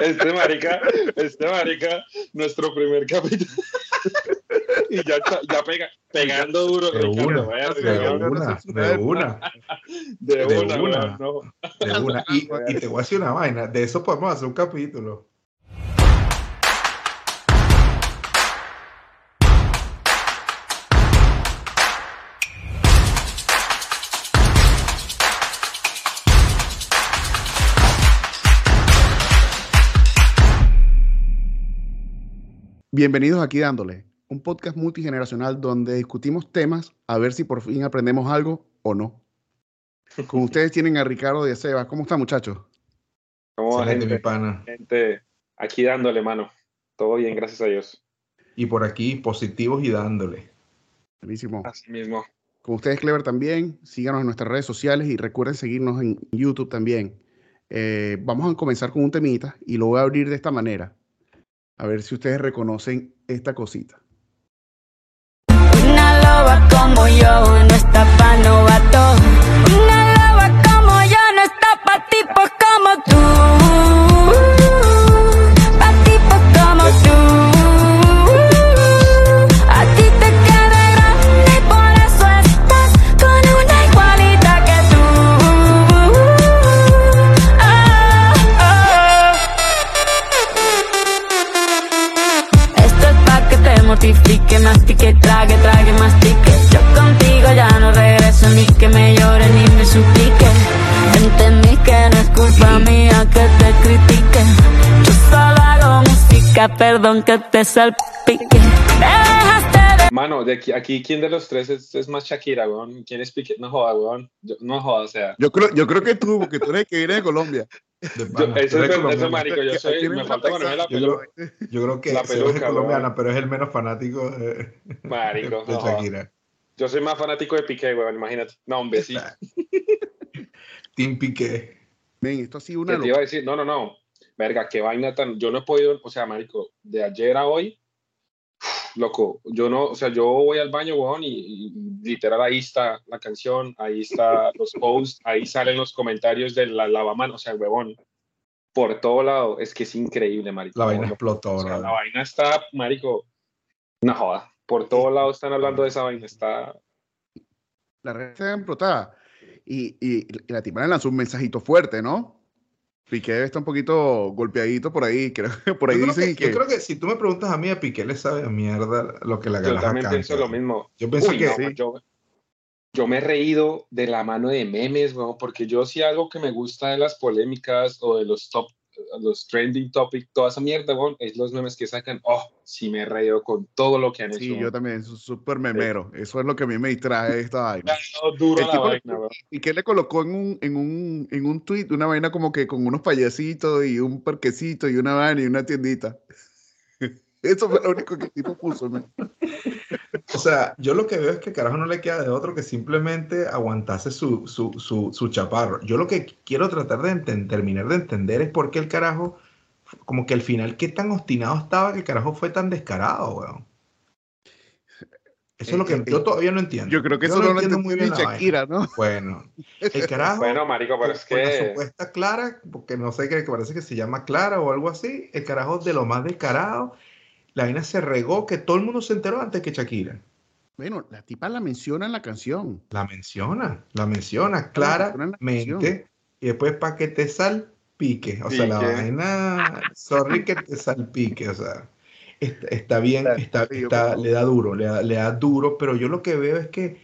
Este 0.00 0.32
marica, 0.32 0.80
este 1.16 1.46
marica, 1.46 2.04
nuestro 2.32 2.74
primer 2.74 3.06
capítulo. 3.06 3.50
y 4.90 4.96
ya 5.06 5.16
está, 5.16 5.40
ya 5.50 5.62
pega, 5.62 5.88
pegando 6.12 6.66
duro. 6.66 6.90
De 6.90 7.00
Ricardo, 7.00 7.28
una, 7.28 7.42
vaya, 7.42 7.68
de 7.68 7.74
Ricardo. 7.74 8.16
una, 8.16 8.58
de 8.58 8.96
una, 8.98 9.40
de 11.80 12.00
una. 12.00 12.24
Y, 12.28 12.48
y 12.68 12.74
te 12.74 12.86
voy 12.86 13.00
a 13.00 13.02
decir 13.02 13.20
una 13.20 13.32
vaina, 13.32 13.66
de 13.66 13.82
eso 13.82 14.02
podemos 14.02 14.32
hacer 14.32 14.48
un 14.48 14.54
capítulo. 14.54 15.28
Bienvenidos 33.00 33.42
aquí 33.42 33.60
dándole, 33.60 34.04
un 34.28 34.42
podcast 34.42 34.76
multigeneracional 34.76 35.58
donde 35.58 35.94
discutimos 35.94 36.52
temas 36.52 36.94
a 37.06 37.16
ver 37.16 37.32
si 37.32 37.44
por 37.44 37.62
fin 37.62 37.82
aprendemos 37.82 38.30
algo 38.30 38.66
o 38.82 38.94
no. 38.94 39.22
Con 40.26 40.42
ustedes 40.44 40.70
tienen 40.70 40.98
a 40.98 41.04
Ricardo 41.04 41.48
y 41.48 41.50
a 41.50 41.56
Sebas. 41.56 41.86
¿Cómo 41.86 42.02
están, 42.02 42.18
muchachos? 42.18 42.58
¿Cómo 43.54 43.78
va, 43.78 43.84
Excelente, 43.84 44.04
mi 44.04 44.10
gente? 44.10 44.22
pana. 44.22 44.62
Gente, 44.66 45.22
aquí 45.56 45.82
dándole 45.82 46.20
mano. 46.20 46.52
Todo 46.96 47.14
bien, 47.14 47.34
gracias 47.34 47.62
a 47.62 47.64
Dios. 47.64 48.04
Y 48.54 48.66
por 48.66 48.84
aquí, 48.84 49.14
positivos 49.16 49.82
y 49.82 49.88
dándole. 49.88 50.50
Buenísimo. 51.22 51.62
Así 51.64 51.90
mismo. 51.90 52.22
Con 52.60 52.74
ustedes, 52.74 53.00
Clever, 53.00 53.22
también. 53.22 53.78
Síganos 53.82 54.20
en 54.20 54.26
nuestras 54.26 54.50
redes 54.50 54.66
sociales 54.66 55.08
y 55.08 55.16
recuerden 55.16 55.54
seguirnos 55.54 56.02
en 56.02 56.18
YouTube 56.32 56.68
también. 56.68 57.18
Eh, 57.70 58.18
vamos 58.20 58.52
a 58.52 58.56
comenzar 58.58 58.90
con 58.90 59.02
un 59.02 59.10
temita 59.10 59.56
y 59.64 59.78
lo 59.78 59.86
voy 59.86 60.00
a 60.00 60.02
abrir 60.02 60.28
de 60.28 60.36
esta 60.36 60.50
manera. 60.50 60.94
A 61.80 61.86
ver 61.86 62.02
si 62.02 62.14
ustedes 62.14 62.38
reconocen 62.38 63.14
esta 63.26 63.54
cosita. 63.54 64.02
Ni 98.60 98.66
que 98.78 98.88
me 98.88 99.14
llore 99.16 99.46
ni 99.50 99.76
me 99.76 99.84
suplique. 99.84 100.46
Entendí 101.16 101.76
que 101.78 101.92
no 102.12 102.18
es 102.20 102.28
culpa 102.30 102.78
mía 102.80 103.26
que 103.32 103.40
te 103.58 103.72
critique. 103.82 104.40
Yo 105.04 105.12
solo 105.30 105.62
hago 105.62 106.02
música, 106.02 106.68
perdón 106.76 107.22
que 107.22 107.38
te 107.38 107.64
salpique. 107.64 108.46
Te 108.48 108.58
dejaste 108.58 109.78
de 110.04 110.10
Mano, 110.12 110.44
de 110.44 110.54
aquí, 110.54 110.72
aquí, 110.72 111.02
¿quién 111.02 111.20
de 111.20 111.28
los 111.30 111.48
tres 111.48 111.70
es, 111.70 111.94
es 111.94 112.08
más 112.08 112.24
Shakira, 112.24 112.68
weón? 112.68 113.02
¿Quién 113.04 113.20
es 113.20 113.32
Piqué? 113.32 113.54
No 113.58 113.70
joda, 113.70 113.94
weón. 113.94 114.30
Yo- 114.42 114.56
no 114.60 114.80
joda, 114.80 115.04
o 115.04 115.08
sea. 115.08 115.34
Yo 115.38 115.50
creo, 115.50 115.72
yo 115.74 115.86
creo 115.86 116.02
que 116.02 116.14
tú, 116.16 116.38
porque 116.40 116.58
tú 116.58 116.70
eres 116.70 116.80
el 116.82 116.86
que 116.86 116.96
viene 116.98 117.14
de 117.14 117.22
Colombia. 117.22 117.66
Yo, 118.16 118.24
eso 118.56 118.82
es 118.84 118.90
eso, 118.90 119.30
marico. 119.30 119.62
Yo 119.62 119.78
soy, 119.78 120.08
me 120.08 120.24
falta 120.24 120.48
ponerme 120.48 120.76
la 120.76 120.84
Yo 120.84 120.88
peluca. 120.88 121.24
creo, 121.34 121.48
yo 121.70 121.82
creo 121.82 122.00
que 122.00 122.12
La 122.12 122.24
Sebas 122.24 122.30
es 122.38 122.44
peluca, 122.52 122.66
colombiana, 122.68 123.02
weón. 123.08 123.14
pero 123.16 123.30
es 123.30 123.36
el 123.36 123.46
menos 123.46 123.70
fanático 123.72 124.30
de, 124.30 124.80
Marico, 125.04 125.64
de 125.64 125.72
no 125.72 125.78
joda. 125.80 125.92
Shakira. 125.92 126.30
Yo 126.80 126.88
soy 126.88 127.02
más 127.02 127.18
fanático 127.18 127.56
de 127.56 127.62
Piqué, 127.64 127.94
weón, 127.94 128.14
imagínate. 128.14 128.54
No, 128.64 128.78
hombre, 128.78 129.02
sí. 129.02 129.14
Team 130.96 131.18
Piqué. 131.18 131.76
Ven, 132.22 132.40
esto 132.40 132.56
ha 132.56 132.60
sido 132.62 132.86
¿Qué 132.86 132.92
una 132.92 133.02
te 133.02 133.08
iba 133.08 133.18
a 133.18 133.20
decir? 133.20 133.44
No, 133.44 133.54
no, 133.54 133.66
no. 133.66 133.98
Verga, 134.38 134.66
qué 134.66 134.80
vaina 134.80 135.14
tan. 135.14 135.38
Yo 135.38 135.50
no 135.50 135.58
he 135.58 135.62
podido, 135.62 136.00
o 136.02 136.08
sea, 136.10 136.24
marico, 136.24 136.70
de 136.82 137.04
ayer 137.04 137.36
a 137.36 137.46
hoy, 137.46 137.78
loco, 138.96 139.42
yo 139.44 139.68
no, 139.68 139.88
o 139.88 139.94
sea, 139.94 140.08
yo 140.08 140.24
voy 140.24 140.58
al 140.58 140.70
baño, 140.70 140.94
weón, 140.94 141.22
y, 141.22 141.28
y 141.66 141.72
literal 142.02 142.40
ahí 142.40 142.60
está 142.60 142.98
la 143.08 143.18
canción, 143.18 143.74
ahí 143.76 144.00
está 144.00 144.50
los 144.54 144.72
posts, 144.72 145.20
ahí 145.24 145.44
salen 145.44 145.76
los 145.76 145.92
comentarios 145.92 146.54
de 146.54 146.64
la 146.64 146.88
lavamano, 146.88 147.34
o 147.34 147.38
sea, 147.38 147.56
huevón, 147.56 147.94
por 148.72 149.02
todo 149.02 149.22
lado, 149.22 149.58
es 149.58 149.74
que 149.74 149.82
es 149.82 149.94
increíble, 149.94 150.50
marico. 150.50 150.78
La 150.78 150.86
vaina 150.86 151.08
explotó, 151.08 151.56
o 151.56 151.60
sea, 151.60 151.76
la 151.76 151.90
vaina 151.90 152.22
está, 152.22 152.64
marico, 152.72 153.26
no 154.00 154.14
joda, 154.14 154.50
por 154.70 154.88
todo 154.88 155.10
lado 155.10 155.32
están 155.32 155.52
hablando 155.52 155.82
de 155.82 155.88
esa 155.88 156.04
vaina, 156.04 156.24
está. 156.26 156.72
la 158.04 158.12
red 158.12 158.28
está 158.30 158.54
explotada. 158.54 159.16
Y, 159.64 159.96
y, 160.00 160.28
y 160.28 160.52
la 160.52 160.62
tipa 160.62 160.82
le 160.82 160.86
lanzó 160.88 161.08
un 161.08 161.16
mensajito 161.16 161.58
fuerte, 161.60 162.00
¿no? 162.02 162.40
Piqué 163.08 163.42
estar 163.42 163.58
un 163.58 163.64
poquito 163.64 164.30
golpeadito 164.30 164.92
por 164.92 165.02
ahí. 165.02 165.32
Creo 165.32 165.50
que 165.64 165.74
por 165.74 165.90
ahí 165.90 165.98
Yo 165.98 166.06
creo, 166.06 166.14
dicen 166.14 166.36
que, 166.36 166.36
que. 166.36 166.44
yo 166.44 166.52
creo 166.52 166.68
que 166.68 166.78
si 166.78 166.94
tú 166.94 167.08
me 167.08 167.16
preguntas 167.16 167.50
a 167.50 167.58
mí, 167.58 167.68
a 167.68 167.80
Piqué 167.80 168.04
le 168.04 168.14
sabe 168.14 168.44
a 168.44 168.48
mierda 168.48 169.14
lo 169.22 169.40
que 169.40 169.50
la 169.50 169.60
Yo 169.60 169.64
galaja 169.66 169.86
también 169.86 170.04
canta. 170.04 170.10
pienso 170.10 170.36
lo 170.36 170.48
mismo. 170.48 170.92
Yo 170.98 171.10
pienso 171.10 171.32
Uy, 171.32 171.38
que 171.38 171.46
no, 171.46 171.56
sí. 171.56 171.74
yo, 171.74 171.94
yo 172.92 173.08
me 173.08 173.18
he 173.18 173.20
reído 173.20 173.88
de 173.90 174.06
la 174.06 174.22
mano 174.22 174.50
de 174.50 174.64
memes, 174.64 175.14
weón, 175.14 175.36
porque 175.36 175.66
yo 175.66 175.84
sí 175.84 176.00
algo 176.02 176.28
que 176.28 176.38
me 176.38 176.52
gusta 176.52 176.90
de 176.90 176.98
las 176.98 177.18
polémicas 177.18 177.98
o 178.02 178.18
de 178.18 178.24
los 178.24 178.50
top, 178.50 178.68
los 179.20 179.46
trending 179.46 179.90
topics, 179.90 180.28
toda 180.32 180.48
esa 180.48 180.60
mierda, 180.60 180.94
weón, 180.94 181.16
es 181.18 181.36
los 181.36 181.52
memes 181.52 181.76
que 181.76 181.86
sacan. 181.86 182.20
Oh, 182.24 182.42
sí 182.64 182.90
me 182.90 183.04
reído 183.04 183.42
con 183.42 183.66
todo 183.74 183.98
lo 183.98 184.12
que 184.12 184.22
han 184.24 184.32
Sí, 184.32 184.44
hecho. 184.46 184.54
yo 184.54 184.60
weón. 184.60 184.72
también, 184.72 185.02
soy 185.04 185.16
súper 185.18 185.58
memero. 185.58 186.10
Eso 186.14 186.40
es 186.40 186.46
lo 186.46 186.54
que 186.56 186.64
a 186.64 186.66
mí 186.66 186.78
me 186.78 186.88
distrae 186.90 187.40
esta 187.40 187.60
vaina. 187.62 187.92
Dado 188.22 188.36
duro 188.36 188.66
la 188.66 188.78
vaina. 188.78 189.18
Y 189.50 189.60
que 189.60 189.72
le 189.74 189.82
colocó 189.82 190.22
en 190.22 190.34
un, 190.34 190.58
en 190.60 190.76
un, 190.76 191.28
en 191.30 191.46
un 191.46 191.64
tweet 191.64 191.86
una 191.90 192.06
vaina 192.06 192.30
como 192.30 192.52
que 192.52 192.66
con 192.66 192.86
unos 192.86 193.00
payasitos 193.02 193.84
y 193.84 193.98
un 194.00 194.22
parquecito 194.22 194.88
y 194.88 194.96
una 194.96 195.14
vaina 195.14 195.42
y 195.42 195.46
una 195.46 195.64
tiendita. 195.64 196.18
Eso 197.42 197.70
fue 197.70 197.80
lo 197.82 197.90
único 197.90 198.18
que 198.18 198.24
el 198.24 198.32
tipo 198.32 198.56
puso. 198.56 198.90
man. 198.90 199.10
O 200.34 200.38
sea, 200.38 200.74
yo 200.78 200.94
lo 200.94 201.06
que 201.06 201.16
veo 201.18 201.30
es 201.30 201.38
que 201.38 201.52
carajo 201.52 201.76
no 201.76 201.86
le 201.86 202.00
queda 202.00 202.22
de 202.22 202.28
otro 202.28 202.54
que 202.54 202.62
simplemente 202.62 203.46
aguantase 203.46 204.10
su, 204.10 204.46
su, 204.46 204.72
su, 204.78 205.10
su 205.12 205.28
chaparro. 205.28 205.80
Yo 205.82 205.96
lo 205.96 206.06
que 206.06 206.26
quiero 206.44 206.68
tratar 206.68 207.00
de 207.00 207.16
terminar 207.46 207.88
de 207.88 207.94
entender 207.94 208.42
es 208.42 208.50
por 208.50 208.70
qué 208.70 208.78
el 208.78 208.88
carajo, 208.88 209.38
como 210.04 210.26
que 210.26 210.34
al 210.34 210.42
final, 210.42 210.76
qué 210.76 210.88
tan 210.88 211.10
obstinado 211.10 211.56
estaba 211.56 211.92
que 211.92 212.00
el 212.00 212.04
carajo 212.04 212.34
fue 212.34 212.50
tan 212.50 212.68
descarado, 212.68 213.36
weón. 213.36 213.66
Eso 215.60 215.72
es 215.72 215.78
lo 215.78 215.84
que 215.84 215.94
Eh, 215.94 216.04
yo 216.06 216.22
todavía 216.22 216.50
no 216.52 216.60
entiendo. 216.60 216.90
Yo 216.90 217.02
creo 217.02 217.18
que 217.18 217.28
Yo 217.28 217.34
eso 217.34 217.42
no 217.42 217.52
lo 217.52 217.60
entiendo 217.60 217.90
la 217.90 217.96
vaina. 217.96 218.16
Shakira, 218.16 218.66
¿no? 218.66 218.88
Bueno, 218.96 219.44
el 219.78 220.06
carajo, 220.06 220.38
Bueno, 220.38 220.64
marico, 220.64 220.98
pero 220.98 221.12
es 221.12 221.26
con 221.26 221.38
la 221.38 221.44
que... 221.44 221.68
supuesta 221.68 222.12
Clara, 222.12 222.60
porque 222.72 222.96
no 222.96 223.12
sé 223.12 223.28
qué, 223.28 223.44
que 223.44 223.50
parece 223.50 223.74
que 223.74 223.82
se 223.82 223.94
llama 223.94 224.24
Clara 224.24 224.58
o 224.60 224.72
algo 224.72 224.88
así, 224.88 225.28
el 225.34 225.44
carajo 225.44 225.78
de 225.78 225.92
lo 225.92 226.06
más 226.06 226.24
descarado, 226.24 226.94
la 227.54 227.64
vaina 227.64 227.82
se 227.82 228.00
regó 228.00 228.46
que 228.46 228.58
todo 228.58 228.76
el 228.76 228.84
mundo 228.84 229.02
se 229.02 229.14
enteró 229.14 229.40
antes 229.40 229.62
que 229.62 229.72
Shakira. 229.72 230.20
Bueno, 230.76 231.06
la 231.10 231.22
tipa 231.22 231.48
la 231.48 231.60
menciona 231.60 232.06
en 232.06 232.12
la 232.12 232.22
canción. 232.22 232.80
La 232.90 233.04
menciona, 233.04 233.84
la 233.92 234.06
menciona 234.06 234.06
menciona 234.06 234.58
en 234.58 234.62
la 234.64 234.72
claramente. 234.72 236.06
Y 236.40 236.46
después 236.46 236.72
para 236.74 236.96
que 236.96 237.08
te 237.08 237.28
salpique. 237.28 238.40
O 238.42 238.50
sea, 238.50 238.66
la 238.66 238.80
vaina, 238.80 239.82
sorry 239.94 240.44
que 240.44 240.56
te 240.56 240.76
salpique. 240.76 241.48
O 241.50 241.54
sea, 241.54 241.88
está, 242.40 242.66
está 242.68 243.00
bien, 243.00 243.26
está, 243.36 243.64
está- 243.64 244.16
le 244.16 244.30
da 244.30 244.42
duro, 244.42 244.74
le 244.74 244.86
da, 244.86 245.02
le 245.02 245.16
da 245.16 245.32
duro, 245.32 245.76
pero 245.76 245.96
yo 245.96 246.08
lo 246.08 246.22
que 246.22 246.36
veo 246.36 246.56
es 246.56 246.68
que 246.68 246.98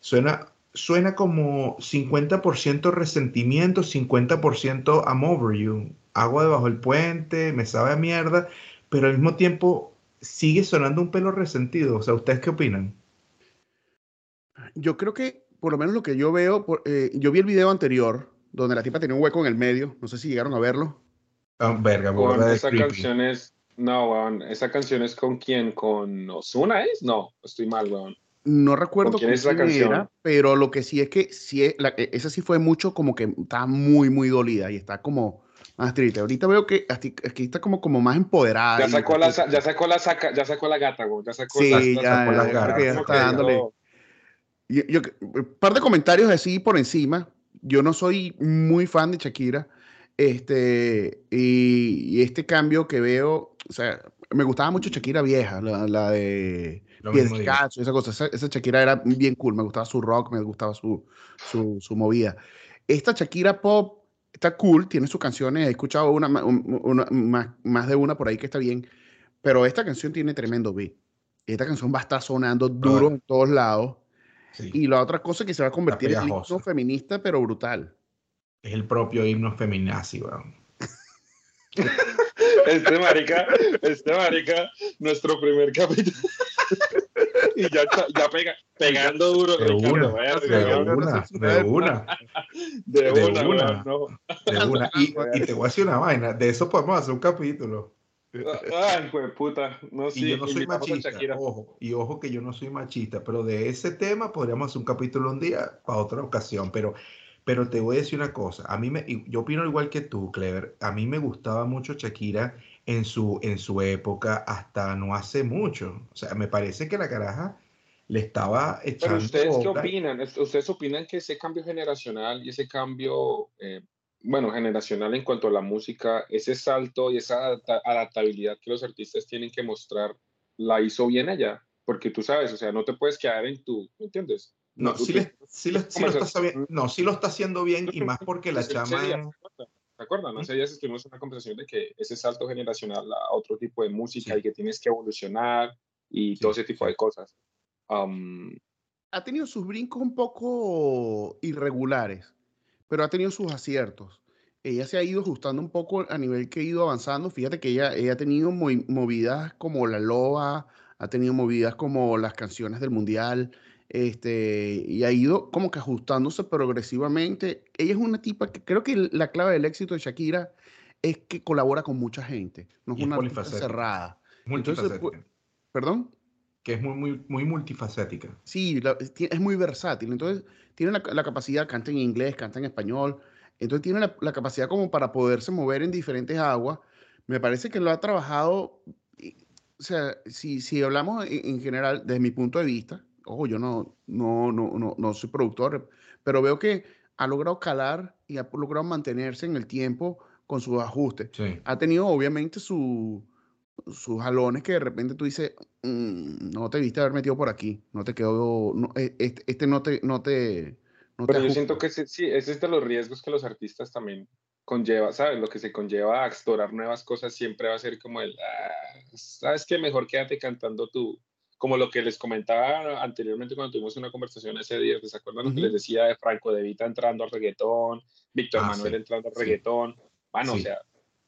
suena, 0.00 0.46
suena 0.74 1.14
como 1.14 1.76
50% 1.80 2.90
resentimiento, 2.90 3.82
50% 3.82 5.04
I'm 5.06 5.24
over 5.24 5.56
you. 5.56 5.94
Agua 6.14 6.42
debajo 6.44 6.64
del 6.64 6.78
puente, 6.80 7.52
me 7.52 7.64
sabe 7.66 7.92
a 7.92 7.96
mierda, 7.96 8.48
pero 8.88 9.06
al 9.06 9.14
mismo 9.14 9.36
tiempo 9.36 9.89
sigue 10.20 10.64
sonando 10.64 11.02
un 11.02 11.10
pelo 11.10 11.32
resentido. 11.32 11.96
O 11.96 12.02
sea, 12.02 12.14
¿ustedes 12.14 12.40
qué 12.40 12.50
opinan? 12.50 12.94
Yo 14.74 14.96
creo 14.96 15.14
que, 15.14 15.46
por 15.60 15.72
lo 15.72 15.78
menos 15.78 15.94
lo 15.94 16.02
que 16.02 16.16
yo 16.16 16.32
veo, 16.32 16.64
por- 16.66 16.82
eh, 16.84 17.10
yo 17.14 17.32
vi 17.32 17.40
el 17.40 17.46
video 17.46 17.70
anterior, 17.70 18.30
donde 18.52 18.74
la 18.74 18.82
tipa 18.82 19.00
tenía 19.00 19.16
un 19.16 19.22
hueco 19.22 19.40
en 19.40 19.46
el 19.46 19.54
medio. 19.56 19.96
No 20.00 20.08
sé 20.08 20.18
si 20.18 20.28
llegaron 20.28 20.54
a 20.54 20.58
verlo. 20.58 21.00
Ah, 21.58 21.76
verga, 21.80 22.12
esa 22.52 22.70
canción 22.70 23.20
es... 23.20 23.54
No, 23.76 24.10
weón, 24.10 24.42
esa 24.42 24.70
canción 24.70 25.02
es 25.02 25.14
con 25.14 25.38
quién, 25.38 25.72
con 25.72 26.28
Ozuna, 26.28 26.84
¿es? 26.84 27.02
No, 27.02 27.30
estoy 27.42 27.66
mal, 27.66 27.90
weón. 27.90 28.14
No 28.44 28.76
recuerdo 28.76 29.12
¿Con 29.12 29.20
quién 29.20 29.32
es 29.32 29.44
la 29.44 29.54
quién 29.54 29.66
canción? 29.66 29.92
era, 29.92 30.10
pero 30.22 30.56
lo 30.56 30.70
que 30.70 30.82
sí 30.82 31.00
es 31.00 31.08
que 31.08 31.32
sí, 31.32 31.74
la- 31.78 31.94
e- 31.96 32.10
esa 32.12 32.28
sí 32.28 32.42
fue 32.42 32.58
mucho 32.58 32.92
como 32.92 33.14
que 33.14 33.32
está 33.38 33.66
muy, 33.66 34.10
muy 34.10 34.28
dolida 34.28 34.70
y 34.70 34.76
está 34.76 35.00
como 35.00 35.42
más 35.80 35.94
triste. 35.94 36.20
Ahorita 36.20 36.46
veo 36.46 36.66
que 36.66 36.84
aquí, 36.88 37.14
aquí 37.26 37.44
está 37.44 37.60
como, 37.60 37.80
como 37.80 38.00
más 38.00 38.16
empoderada. 38.16 38.80
Ya 38.80 38.88
sacó 38.88 39.16
la, 39.16 39.30
ya 39.30 39.60
sacó 39.60 39.86
la, 39.86 39.98
saca, 39.98 40.32
ya 40.34 40.44
sacó 40.44 40.68
la 40.68 40.78
gata, 40.78 41.06
weón, 41.06 41.24
ya 41.24 41.32
sacó 41.32 41.58
Sí, 41.58 41.70
la- 41.70 41.80
ya 41.80 42.02
ya, 42.02 42.12
sacó 42.12 42.32
ya 42.32 42.88
como 42.90 43.00
está 43.00 43.14
dándole. 43.14 43.54
no- 43.56 43.72
Yo, 44.68 44.82
yo- 44.88 45.00
un 45.20 45.56
par 45.58 45.74
de 45.74 45.80
comentarios 45.80 46.30
así 46.30 46.58
por 46.58 46.76
encima. 46.76 47.28
Yo 47.62 47.82
no 47.82 47.92
soy 47.92 48.36
muy 48.38 48.86
fan 48.86 49.10
de 49.10 49.18
Shakira. 49.18 49.68
Este, 50.16 51.22
y, 51.30 52.20
este 52.22 52.44
cambio 52.44 52.86
que 52.86 53.00
veo, 53.00 53.56
o 53.68 53.72
sea, 53.72 54.00
me 54.30 54.44
gustaba 54.44 54.70
mucho 54.70 54.90
Shakira 54.90 55.22
vieja, 55.22 55.62
la, 55.62 55.88
la 55.88 56.10
de 56.10 56.84
Pies. 57.10 57.30
Descalzos, 57.32 57.82
esa 57.82 57.90
cosa. 57.92 58.10
Esa, 58.10 58.26
esa 58.26 58.46
Shakira 58.48 58.82
era 58.82 58.96
bien 58.96 59.34
cool, 59.34 59.54
me 59.54 59.62
gustaba 59.62 59.86
su 59.86 60.00
rock, 60.02 60.30
me 60.30 60.42
gustaba 60.42 60.74
su, 60.74 61.06
su, 61.50 61.78
su 61.80 61.96
movida. 61.96 62.36
Esta 62.86 63.12
Shakira 63.12 63.60
pop 63.62 63.99
está 64.32 64.56
cool, 64.56 64.88
tiene 64.88 65.06
sus 65.06 65.20
canciones, 65.20 65.66
he 65.66 65.70
escuchado 65.70 66.10
una, 66.10 66.28
una- 66.44 67.06
más, 67.10 67.48
más 67.62 67.88
de 67.88 67.96
una 67.96 68.16
por 68.16 68.28
ahí 68.28 68.36
que 68.36 68.46
está 68.46 68.58
bien, 68.58 68.86
pero 69.42 69.66
esta 69.66 69.84
canción 69.84 70.12
tiene 70.12 70.34
tremendo 70.34 70.72
beat. 70.72 70.92
Esta 71.46 71.66
canción 71.66 71.92
va 71.92 71.98
a 71.98 72.02
estar 72.02 72.22
sonando 72.22 72.68
duro 72.68 73.08
en 73.08 73.20
todos 73.20 73.48
lados. 73.48 73.96
Sí. 74.52 74.70
Y 74.72 74.86
la 74.86 75.00
otra 75.02 75.20
cosa 75.22 75.42
es 75.44 75.46
que 75.48 75.54
se 75.54 75.62
va 75.62 75.68
a 75.68 75.72
convertir 75.72 76.12
en 76.12 76.18
un 76.20 76.28
himno 76.28 76.58
feminista, 76.60 77.22
pero 77.22 77.40
brutal. 77.40 77.94
Es 78.62 78.72
el 78.72 78.84
propio 78.86 79.24
himno 79.24 79.56
feminazi, 79.56 80.20
weón. 80.20 80.54
Este 82.66 82.98
marica, 82.98 83.46
este 83.82 84.12
marica, 84.14 84.70
nuestro 84.98 85.40
primer 85.40 85.72
capítulo. 85.72 86.16
y 87.60 87.74
ya, 87.74 87.84
ya 88.16 88.28
pega, 88.28 88.54
pegando 88.78 89.32
duro. 89.32 89.56
De 89.56 89.66
Ricardo, 89.66 90.14
una, 90.16 90.34
de 90.40 90.64
una, 90.84 91.26
de 91.30 91.62
una, 91.62 92.18
de 92.86 93.02
de 93.12 93.46
una, 93.46 93.82
no. 93.84 94.06
de 94.46 94.66
una. 94.66 94.90
Y, 94.94 95.14
y 95.34 95.40
te 95.46 95.52
voy 95.52 95.64
a 95.64 95.68
decir 95.68 95.86
una 95.86 95.98
vaina, 95.98 96.32
de 96.32 96.48
eso 96.48 96.68
podemos 96.68 96.98
hacer 96.98 97.12
un 97.12 97.20
capítulo. 97.20 97.94
Ay, 98.32 99.06
hijo 99.06 99.20
de 99.20 99.28
puta. 99.28 99.78
No, 99.90 100.08
Y 100.08 100.12
sí, 100.12 100.28
yo 100.28 100.36
no 100.36 100.46
soy 100.46 100.66
machista, 100.66 101.10
ojo, 101.36 101.76
y 101.80 101.92
ojo 101.92 102.20
que 102.20 102.30
yo 102.30 102.40
no 102.40 102.52
soy 102.52 102.70
machista, 102.70 103.24
pero 103.24 103.42
de 103.42 103.68
ese 103.68 103.90
tema 103.90 104.32
podríamos 104.32 104.70
hacer 104.70 104.78
un 104.78 104.84
capítulo 104.84 105.30
un 105.30 105.40
día 105.40 105.80
para 105.84 105.98
otra 105.98 106.22
ocasión, 106.22 106.70
pero, 106.70 106.94
pero 107.44 107.68
te 107.68 107.80
voy 107.80 107.96
a 107.96 108.00
decir 108.00 108.20
una 108.20 108.32
cosa, 108.32 108.64
a 108.72 108.78
mí 108.78 108.88
me, 108.88 109.04
yo 109.26 109.40
opino 109.40 109.64
igual 109.64 109.90
que 109.90 110.02
tú, 110.02 110.30
Clever, 110.30 110.76
a 110.80 110.92
mí 110.92 111.06
me 111.06 111.18
gustaba 111.18 111.64
mucho 111.64 111.94
Shakira 111.94 112.56
en 112.86 113.04
su, 113.04 113.38
en 113.42 113.58
su 113.58 113.80
época 113.82 114.36
hasta 114.46 114.94
no 114.96 115.14
hace 115.14 115.44
mucho, 115.44 116.08
o 116.12 116.16
sea, 116.16 116.34
me 116.34 116.48
parece 116.48 116.88
que 116.88 116.98
la 116.98 117.08
caraja 117.08 117.58
le 118.08 118.20
estaba 118.20 118.80
Pero 118.82 118.92
echando 118.92 119.24
ustedes 119.24 119.56
qué 119.62 119.68
opinan? 119.68 120.20
¿Est- 120.20 120.38
¿Ustedes 120.38 120.68
opinan 120.70 121.06
que 121.06 121.18
ese 121.18 121.38
cambio 121.38 121.62
generacional 121.62 122.44
y 122.44 122.48
ese 122.48 122.66
cambio, 122.66 123.50
eh, 123.58 123.82
bueno, 124.22 124.50
generacional 124.50 125.14
en 125.14 125.22
cuanto 125.24 125.48
a 125.48 125.52
la 125.52 125.60
música, 125.60 126.24
ese 126.28 126.54
salto 126.54 127.10
y 127.10 127.18
esa 127.18 127.38
adapta- 127.46 127.80
adaptabilidad 127.84 128.58
que 128.60 128.70
los 128.70 128.82
artistas 128.82 129.26
tienen 129.26 129.50
que 129.50 129.62
mostrar, 129.62 130.16
la 130.56 130.80
hizo 130.80 131.06
bien 131.06 131.28
allá? 131.28 131.62
Porque 131.84 132.10
tú 132.10 132.22
sabes, 132.22 132.52
o 132.52 132.56
sea, 132.56 132.72
no 132.72 132.84
te 132.84 132.94
puedes 132.94 133.16
quedar 133.18 133.46
en 133.46 133.62
tu, 133.62 133.88
¿me 133.98 134.06
entiendes? 134.06 134.54
No, 134.74 134.96
sí, 134.96 135.12
le- 135.12 135.34
sí 135.48 135.70
le- 135.70 135.90
sí 135.90 136.02
lo 136.02 136.08
está 136.08 136.40
no, 136.68 136.88
sí 136.88 137.02
lo 137.02 137.12
está 137.12 137.26
haciendo 137.28 137.64
bien 137.64 137.88
y 137.92 138.00
más 138.00 138.18
porque 138.26 138.52
la 138.52 138.66
chama 138.66 139.06
es- 139.06 139.16
¿te 140.00 140.04
acuerdas? 140.04 140.32
Hace 140.38 140.54
días 140.54 140.72
estuvimos 140.72 141.04
en 141.04 141.12
una 141.12 141.18
conversación 141.20 141.58
de 141.58 141.66
que 141.66 141.92
ese 141.98 142.16
salto 142.16 142.48
generacional 142.48 143.04
a 143.12 143.34
otro 143.34 143.58
tipo 143.58 143.82
de 143.82 143.90
música 143.90 144.32
Sí. 144.32 144.38
y 144.38 144.42
que 144.42 144.52
tienes 144.52 144.80
que 144.80 144.88
evolucionar 144.88 145.76
y 146.08 146.36
Sí, 146.36 146.40
todo 146.40 146.52
ese 146.52 146.64
tipo 146.64 146.86
de 146.86 146.96
cosas. 146.96 147.36
Um, 147.86 148.50
ha 149.10 149.22
tenido 149.22 149.44
sus 149.44 149.66
brincos 149.66 150.00
un 150.00 150.14
poco 150.14 151.38
irregulares, 151.42 152.32
pero 152.88 153.04
ha 153.04 153.10
tenido 153.10 153.30
sus 153.30 153.52
aciertos. 153.52 154.22
Ella 154.62 154.86
se 154.86 154.96
ha 154.96 155.02
ido 155.02 155.20
ajustando 155.20 155.60
un 155.60 155.68
poco 155.68 156.06
a 156.08 156.16
nivel 156.16 156.48
que 156.48 156.60
ha 156.60 156.62
ido 156.62 156.84
avanzando. 156.84 157.28
Fíjate 157.28 157.60
que 157.60 157.68
ella, 157.68 157.94
ella 157.94 158.14
ha 158.14 158.16
tenido 158.16 158.50
movi- 158.52 158.86
movidas 158.88 159.52
como 159.58 159.86
La 159.86 159.98
Loba, 160.00 160.66
ha 160.98 161.08
tenido 161.08 161.34
movidas 161.34 161.74
como 161.74 162.16
las 162.16 162.32
canciones 162.32 162.80
del 162.80 162.88
Mundial, 162.90 163.50
este, 163.90 164.84
y 164.86 165.02
ha 165.02 165.10
ido 165.10 165.50
como 165.50 165.70
que 165.70 165.80
ajustándose 165.80 166.44
progresivamente. 166.44 167.64
Ella 167.76 167.92
es 167.92 167.98
una 167.98 168.22
tipa 168.22 168.46
que 168.46 168.62
creo 168.64 168.84
que 168.84 169.08
la 169.12 169.32
clave 169.32 169.52
del 169.52 169.64
éxito 169.64 169.94
de 169.94 170.00
Shakira 170.00 170.52
es 171.02 171.18
que 171.18 171.42
colabora 171.42 171.82
con 171.82 171.98
mucha 171.98 172.22
gente, 172.22 172.68
no 172.86 172.94
es 172.94 173.00
Y 173.00 173.04
una 173.04 173.16
artista 173.16 173.44
cerrada. 173.44 174.20
Entonces, 174.46 174.84
multifacética, 174.84 175.26
¿Perdón? 175.72 176.14
que 176.62 176.74
es 176.74 176.82
muy, 176.82 176.94
muy, 176.94 177.24
muy 177.28 177.44
multifacética. 177.44 178.28
Sí, 178.44 178.80
la- 178.80 178.96
es, 179.00 179.40
muy 179.40 179.56
versátil. 179.56 180.12
Entonces, 180.12 180.44
tiene 180.76 180.92
la, 180.92 181.02
la 181.12 181.24
capacidad, 181.24 181.66
canta 181.66 181.90
en 181.90 181.98
inglés, 181.98 182.36
canta 182.36 182.58
en 182.60 182.66
español. 182.66 183.18
Entonces, 183.58 183.82
tiene 183.82 183.98
la, 183.98 184.14
la 184.20 184.32
capacidad 184.32 184.68
como 184.68 184.90
para 184.90 185.10
poderse 185.10 185.50
mover 185.50 185.82
en 185.82 185.90
diferentes 185.90 186.38
aguas. 186.38 186.78
Me 187.26 187.40
parece 187.40 187.70
que 187.70 187.80
lo 187.80 187.90
ha 187.90 187.98
trabajado. 187.98 188.82
y- 189.16 189.36
O 189.78 189.82
sea, 189.82 190.16
si, 190.26 190.60
si 190.60 190.82
hablamos 190.82 191.26
en, 191.26 191.44
en 191.46 191.60
general, 191.60 192.02
desde 192.04 192.20
mi 192.20 192.30
punto 192.30 192.58
de 192.60 192.66
vista, 192.66 193.04
ojo, 193.30 193.46
yo 193.46 193.58
no, 193.58 193.96
no, 194.06 194.52
no, 194.52 194.72
no, 194.78 194.94
no 194.98 195.14
soy 195.14 195.30
productor, 195.30 195.88
pero 196.22 196.42
veo 196.42 196.58
que 196.58 196.84
ha 197.16 197.26
logrado 197.26 197.60
calar 197.60 198.16
y 198.26 198.38
ha 198.38 198.48
logrado 198.52 198.84
mantenerse 198.84 199.46
en 199.46 199.56
el 199.56 199.66
tiempo 199.66 200.18
con 200.46 200.60
sus 200.60 200.80
ajustes. 200.82 201.30
Sí. 201.32 201.60
Ha 201.64 201.78
tenido, 201.78 202.06
obviamente, 202.06 202.60
su, 202.60 203.24
sus 203.86 204.22
jalones 204.22 204.62
que 204.62 204.72
de 204.72 204.80
repente 204.80 205.14
tú 205.14 205.24
dices, 205.26 205.54
"Mm, 205.82 206.50
no 206.52 206.70
te 206.70 206.80
viste 206.80 207.00
haber 207.00 207.12
metido 207.12 207.36
por 207.36 207.48
aquí, 207.48 207.82
no 207.92 208.04
te 208.04 208.14
quedó, 208.14 208.72
no, 208.74 208.90
este, 208.96 209.44
este 209.46 209.66
no 209.66 209.82
te, 209.82 210.00
no 210.02 210.22
te, 210.22 210.78
no 211.18 211.28
te 211.28 211.36
Pero 211.36 211.40
yo 211.40 211.50
ajusta". 211.50 211.50
siento 211.50 211.78
que 211.78 211.86
ese- 211.86 212.06
sí, 212.06 212.26
ese 212.26 212.52
es 212.52 212.60
de 212.60 212.68
los 212.68 212.82
riesgos 212.82 213.22
que 213.22 213.30
los 213.30 213.44
artistas 213.44 213.90
también 213.92 214.28
conlleva, 214.64 215.12
¿sabes? 215.12 215.38
Lo 215.38 215.48
que 215.48 215.58
se 215.58 215.72
conlleva 215.72 216.24
a 216.24 216.26
explorar 216.26 216.72
nuevas 216.72 217.04
cosas 217.04 217.34
siempre 217.34 217.68
va 217.68 217.74
a 217.74 217.78
ser 217.78 217.98
como 217.98 218.20
el, 218.20 218.34
"Ah, 218.40 219.00
¿sabes 219.14 219.64
qué? 219.66 219.78
Mejor 219.78 220.06
quédate 220.06 220.38
cantando 220.38 220.88
tú. 220.88 221.20
Como 221.60 221.76
lo 221.76 221.90
que 221.90 222.00
les 222.00 222.16
comentaba 222.16 223.02
anteriormente 223.02 223.54
cuando 223.54 223.70
tuvimos 223.70 223.94
una 223.98 224.10
conversación 224.10 224.56
ese 224.56 224.78
día, 224.78 224.96
¿se 225.02 225.14
acuerdan 225.14 225.44
lo 225.44 225.54
que 225.54 225.60
les 225.60 225.74
decía 225.74 226.04
de 226.04 226.16
Franco 226.16 226.52
De 226.52 226.62
Vita 226.62 226.86
entrando 226.86 227.22
al 227.22 227.30
reggaetón, 227.30 228.00
Víctor 228.32 228.62
Ah, 228.64 228.68
Manuel 228.68 228.92
sí, 228.92 228.96
entrando 228.96 229.28
al 229.28 229.34
reggaetón? 229.34 229.94
Bueno, 230.32 230.54
Sí. 230.54 230.60
o 230.60 230.62
sea, 230.62 230.78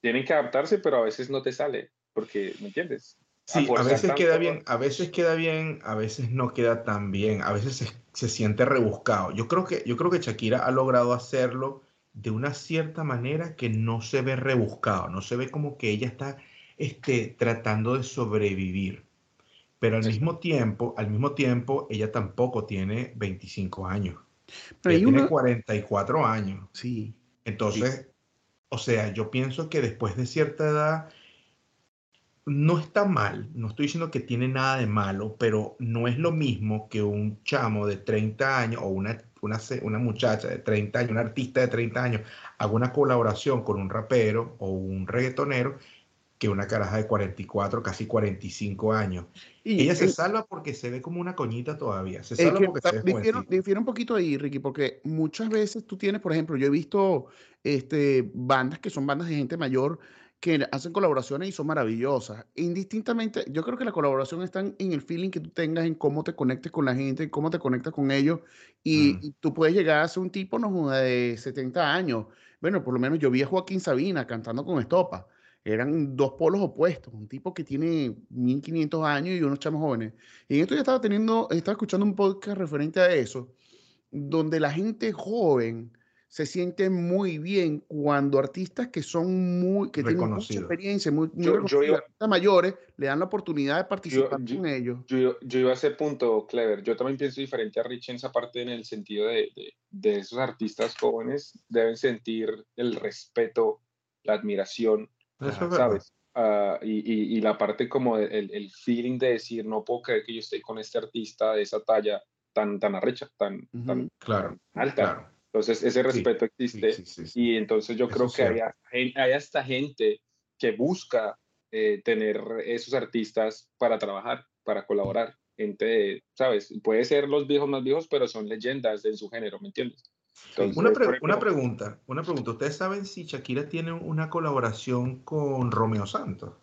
tienen 0.00 0.24
que 0.24 0.32
adaptarse, 0.32 0.78
pero 0.78 0.96
a 0.96 1.02
veces 1.02 1.28
no 1.28 1.42
te 1.42 1.52
sale, 1.52 1.90
porque, 2.14 2.54
¿me 2.60 2.68
entiendes? 2.68 3.18
Sí, 3.44 3.68
a 3.76 3.82
veces 3.82 4.12
queda 4.14 4.38
bien, 4.38 4.62
a 4.64 4.78
veces 4.78 5.10
queda 5.10 5.34
bien, 5.34 5.80
a 5.84 5.94
veces 5.96 6.30
no 6.30 6.54
queda 6.54 6.82
tan 6.82 7.10
bien, 7.10 7.42
a 7.42 7.52
veces 7.52 7.76
se, 7.76 7.88
se 8.14 8.30
siente 8.30 8.64
rebuscado. 8.64 9.32
Yo 9.32 9.48
creo 9.48 9.66
que, 9.66 9.82
yo 9.84 9.98
creo 9.98 10.10
que 10.10 10.20
Shakira 10.20 10.64
ha 10.64 10.70
logrado 10.70 11.12
hacerlo 11.12 11.82
de 12.14 12.30
una 12.30 12.54
cierta 12.54 13.04
manera 13.04 13.54
que 13.54 13.68
no 13.68 14.00
se 14.00 14.22
ve 14.22 14.36
rebuscado, 14.36 15.10
no 15.10 15.20
se 15.20 15.36
ve 15.36 15.50
como 15.50 15.76
que 15.76 15.90
ella 15.90 16.06
está 16.06 16.38
este, 16.78 17.36
tratando 17.38 17.98
de 17.98 18.02
sobrevivir. 18.02 19.11
Pero 19.82 19.96
al 19.96 20.04
mismo 20.04 20.38
tiempo, 20.38 20.94
al 20.96 21.10
mismo 21.10 21.32
tiempo, 21.32 21.88
ella 21.90 22.12
tampoco 22.12 22.66
tiene 22.66 23.14
25 23.16 23.84
años. 23.84 24.14
Pero 24.80 24.94
Ella 24.94 24.98
hay 24.98 25.02
tiene 25.02 25.18
una, 25.22 25.28
44 25.28 26.24
años. 26.24 26.68
sí, 26.70 27.16
Entonces, 27.44 28.06
o 28.68 28.78
sea, 28.78 29.12
yo 29.12 29.32
pienso 29.32 29.68
que 29.68 29.80
después 29.80 30.16
de 30.16 30.26
cierta 30.26 30.68
edad 30.68 31.08
no 32.46 32.78
está 32.78 33.06
mal, 33.06 33.50
no 33.54 33.66
estoy 33.66 33.86
diciendo 33.86 34.12
que 34.12 34.20
tiene 34.20 34.46
nada 34.46 34.76
de 34.76 34.86
malo, 34.86 35.34
pero 35.36 35.74
no 35.80 36.06
es 36.06 36.16
lo 36.16 36.30
mismo 36.30 36.88
que 36.88 37.02
un 37.02 37.42
chamo 37.42 37.84
de 37.88 37.96
30 37.96 38.60
años 38.60 38.82
o 38.84 38.86
una, 38.86 39.20
una, 39.40 39.58
una 39.82 39.98
muchacha 39.98 40.46
de 40.46 40.58
30 40.58 41.00
años, 41.00 41.10
un 41.10 41.18
artista 41.18 41.60
de 41.60 41.66
30 41.66 42.04
años, 42.04 42.20
haga 42.56 42.72
una 42.72 42.92
colaboración 42.92 43.64
con 43.64 43.80
un 43.80 43.90
rapero 43.90 44.54
o 44.60 44.70
un 44.70 45.08
reggaetonero 45.08 45.78
que 46.42 46.48
una 46.48 46.66
caraja 46.66 46.96
de 46.96 47.06
44, 47.06 47.84
casi 47.84 48.04
45 48.04 48.92
años. 48.92 49.26
y 49.62 49.82
Ella 49.82 49.94
se 49.94 50.08
salva 50.08 50.44
porque 50.44 50.74
se 50.74 50.90
ve 50.90 51.00
como 51.00 51.20
una 51.20 51.36
coñita 51.36 51.78
todavía, 51.78 52.24
se 52.24 52.34
salva 52.34 52.58
que 52.58 52.66
porque 52.66 52.80
se 52.88 53.00
ve 53.00 53.12
difiero, 53.14 53.44
difiero 53.48 53.78
un 53.78 53.86
poquito 53.86 54.16
ahí, 54.16 54.36
Ricky, 54.36 54.58
porque 54.58 55.00
muchas 55.04 55.48
veces 55.48 55.86
tú 55.86 55.96
tienes, 55.96 56.20
por 56.20 56.32
ejemplo, 56.32 56.56
yo 56.56 56.66
he 56.66 56.70
visto 56.70 57.26
este, 57.62 58.28
bandas 58.34 58.80
que 58.80 58.90
son 58.90 59.06
bandas 59.06 59.28
de 59.28 59.36
gente 59.36 59.56
mayor 59.56 60.00
que 60.40 60.66
hacen 60.72 60.92
colaboraciones 60.92 61.48
y 61.48 61.52
son 61.52 61.68
maravillosas. 61.68 62.44
Indistintamente, 62.56 63.44
yo 63.48 63.62
creo 63.62 63.78
que 63.78 63.84
la 63.84 63.92
colaboración 63.92 64.42
está 64.42 64.58
en 64.58 64.92
el 64.92 65.00
feeling 65.00 65.30
que 65.30 65.38
tú 65.38 65.50
tengas, 65.50 65.86
en 65.86 65.94
cómo 65.94 66.24
te 66.24 66.34
conectes 66.34 66.72
con 66.72 66.84
la 66.84 66.96
gente, 66.96 67.22
en 67.22 67.30
cómo 67.30 67.50
te 67.50 67.60
conectas 67.60 67.92
con 67.92 68.10
ellos. 68.10 68.40
Y, 68.82 69.12
Mm. 69.12 69.18
y 69.22 69.30
tú 69.38 69.54
puedes 69.54 69.76
llegar 69.76 70.02
a 70.02 70.08
ser 70.08 70.24
un 70.24 70.30
tipo 70.30 70.58
no 70.58 70.90
de 70.90 71.36
70 71.38 71.94
años. 71.94 72.26
Bueno, 72.60 72.82
por 72.82 72.94
lo 72.94 72.98
menos 72.98 73.20
yo 73.20 73.30
vi 73.30 73.42
a 73.42 73.46
Joaquín 73.46 73.78
Sabina 73.78 74.26
cantando 74.26 74.64
con 74.64 74.80
Estopa. 74.80 75.28
Eran 75.64 76.16
dos 76.16 76.32
polos 76.32 76.60
opuestos, 76.60 77.14
un 77.14 77.28
tipo 77.28 77.54
que 77.54 77.62
tiene 77.62 78.16
1500 78.30 79.04
años 79.04 79.36
y 79.38 79.42
unos 79.42 79.60
chamos 79.60 79.80
jóvenes. 79.80 80.12
Y 80.48 80.56
en 80.56 80.62
esto 80.62 80.74
yo 80.74 80.80
estaba 80.80 81.00
teniendo, 81.00 81.46
estaba 81.50 81.74
escuchando 81.74 82.04
un 82.04 82.16
podcast 82.16 82.58
referente 82.58 82.98
a 83.00 83.14
eso, 83.14 83.52
donde 84.10 84.58
la 84.58 84.72
gente 84.72 85.12
joven 85.12 85.96
se 86.26 86.46
siente 86.46 86.88
muy 86.88 87.36
bien 87.38 87.80
cuando 87.86 88.38
artistas 88.38 88.88
que 88.88 89.02
son 89.02 89.60
muy, 89.60 89.90
que 89.90 90.02
tienen 90.02 90.30
mucha 90.30 90.54
experiencia, 90.54 91.12
muy, 91.12 91.28
muy 91.34 91.44
Yo- 91.44 91.64
yo 91.66 91.82
iba- 91.82 92.02
mayores, 92.26 92.74
le 92.96 93.06
dan 93.06 93.18
la 93.18 93.26
oportunidad 93.26 93.76
de 93.76 93.84
participar 93.84 94.42
yo- 94.42 94.56
con 94.56 94.66
ellos. 94.66 94.98
Yo, 95.08 95.36
yo 95.42 95.58
iba 95.60 95.70
a 95.70 95.74
ese 95.74 95.90
punto, 95.90 96.46
Clever. 96.46 96.82
Yo 96.82 96.96
también 96.96 97.18
pienso 97.18 97.40
diferente 97.40 97.78
a 97.80 97.82
Rich 97.82 98.08
en 98.08 98.16
esa 98.16 98.32
parte, 98.32 98.62
en 98.62 98.70
el 98.70 98.84
sentido 98.86 99.26
de, 99.28 99.50
de, 99.54 99.74
de 99.90 100.18
esos 100.20 100.38
artistas 100.38 100.96
jóvenes 100.98 101.58
deben 101.68 101.98
sentir 101.98 102.48
el 102.76 102.94
respeto, 102.96 103.80
la 104.24 104.32
admiración, 104.32 105.10
Eso 105.48 105.66
es. 105.66 105.74
¿sabes? 105.74 106.12
Ah, 106.34 106.78
y, 106.82 106.98
y, 107.12 107.36
y 107.36 107.40
la 107.40 107.58
parte 107.58 107.88
como 107.88 108.16
de- 108.16 108.26
el, 108.38 108.54
el 108.54 108.70
feeling 108.70 109.18
de 109.18 109.32
decir, 109.34 109.64
no 109.66 109.84
puedo 109.84 110.02
creer 110.02 110.24
que 110.24 110.34
yo 110.34 110.40
esté 110.40 110.60
con 110.62 110.78
este 110.78 110.98
artista 110.98 111.52
de 111.52 111.62
esa 111.62 111.82
talla 111.82 112.22
tan, 112.54 112.78
tan 112.80 112.94
arrecha, 112.94 113.28
tan, 113.36 113.68
tan, 113.86 114.00
Ujú. 114.00 114.08
Claro, 114.18 114.56
tan 114.72 114.82
alta. 114.82 114.94
claro. 114.94 115.28
Entonces, 115.52 115.82
ese 115.82 116.02
respeto 116.02 116.46
Sí, 116.46 116.50
existe. 116.56 116.92
sí, 116.92 117.04
sí, 117.04 117.26
sí. 117.26 117.40
Y 117.42 117.56
entonces 117.56 117.96
yo 117.96 118.06
Eso 118.06 118.14
creo 118.14 118.32
que 118.32 118.62
hay, 118.92 119.12
hay 119.14 119.32
hasta 119.32 119.62
gente 119.62 120.20
que 120.58 120.70
busca 120.72 121.38
eh, 121.70 122.00
tener 122.02 122.40
esos 122.64 122.94
artistas 122.94 123.70
para 123.78 123.98
trabajar, 123.98 124.46
para 124.64 124.86
colaborar. 124.86 125.34
Gente, 125.56 126.22
¿sabes? 126.32 126.72
Puede 126.82 127.04
ser 127.04 127.28
los 127.28 127.46
viejos 127.46 127.68
más 127.68 127.84
viejos, 127.84 128.08
pero 128.08 128.26
son 128.26 128.48
leyendas 128.48 129.04
en 129.04 129.16
su 129.18 129.28
género, 129.28 129.58
¿me 129.60 129.68
entiendes? 129.68 130.02
Entonces, 130.50 130.76
Una, 130.76 130.92
pre- 130.92 131.04
ejemplo, 131.04 131.24
una 131.24 131.38
pregunta, 131.38 131.98
una 132.06 132.22
pregunta. 132.22 132.50
¿Ustedes 132.52 132.76
saben 132.76 133.04
si 133.06 133.24
Shakira 133.24 133.68
tiene 133.68 133.92
una 133.92 134.30
colaboración 134.30 135.20
con 135.20 135.70
Romeo 135.70 136.06
Santos? 136.06 136.54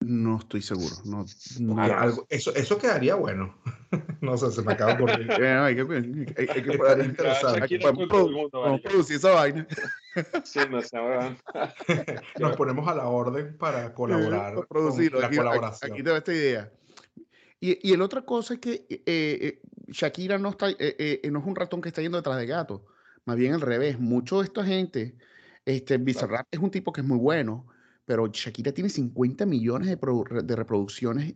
No 0.00 0.38
estoy 0.38 0.62
seguro. 0.62 0.94
No, 1.04 1.24
no- 1.60 1.80
algo- 1.82 2.26
eso, 2.28 2.52
eso 2.56 2.76
quedaría 2.78 3.14
bueno. 3.14 3.56
no 4.20 4.36
sé, 4.36 4.50
se 4.50 4.62
me 4.62 4.72
acaba 4.72 4.94
de 4.94 5.02
ocurrir. 5.02 5.28
Eh, 5.40 5.46
hay 5.48 5.76
que, 5.76 5.82
hay- 5.82 6.48
hay 6.48 6.62
que- 6.62 7.78
mundo, 7.92 8.08
podemos 8.08 8.52
marica. 8.52 8.88
producir 8.88 9.16
esa 9.16 9.30
vaina. 9.30 9.66
Sí, 10.44 10.58
no 10.70 10.80
sé, 10.82 10.98
weón. 10.98 11.38
Nos 12.40 12.56
ponemos 12.56 12.86
a 12.88 12.94
la 12.96 13.06
orden 13.08 13.56
para 13.58 13.94
colaborar 13.94 14.54
Para 14.54 14.66
producirlo. 14.66 15.18
con 15.18 15.20
la 15.22 15.26
Aquí, 15.28 15.36
colaboración. 15.36 15.92
aquí 15.92 16.02
te 16.02 16.10
va 16.10 16.18
esta 16.18 16.32
idea. 16.32 16.72
Y, 17.60 17.92
y 17.92 17.96
la 17.96 18.04
otra 18.04 18.22
cosa 18.22 18.54
es 18.54 18.60
que 18.60 18.84
eh, 18.90 19.02
eh, 19.06 19.60
Shakira 19.88 20.38
no, 20.38 20.50
está, 20.50 20.70
eh, 20.70 20.76
eh, 20.78 21.30
no 21.30 21.40
es 21.40 21.46
un 21.46 21.56
ratón 21.56 21.80
que 21.80 21.88
está 21.88 22.02
yendo 22.02 22.18
detrás 22.18 22.38
de 22.38 22.46
gato. 22.46 22.84
Más 23.24 23.36
bien 23.36 23.54
al 23.54 23.60
revés. 23.60 23.98
Mucho 23.98 24.38
de 24.38 24.44
esta 24.44 24.64
gente, 24.64 25.16
este, 25.64 25.98
Bizarrap 25.98 26.46
es 26.50 26.60
un 26.60 26.70
tipo 26.70 26.92
que 26.92 27.00
es 27.00 27.06
muy 27.06 27.18
bueno, 27.18 27.66
pero 28.04 28.26
Shakira 28.26 28.72
tiene 28.72 28.90
50 28.90 29.46
millones 29.46 29.88
de, 29.88 30.42
de 30.42 30.56
reproducciones 30.56 31.34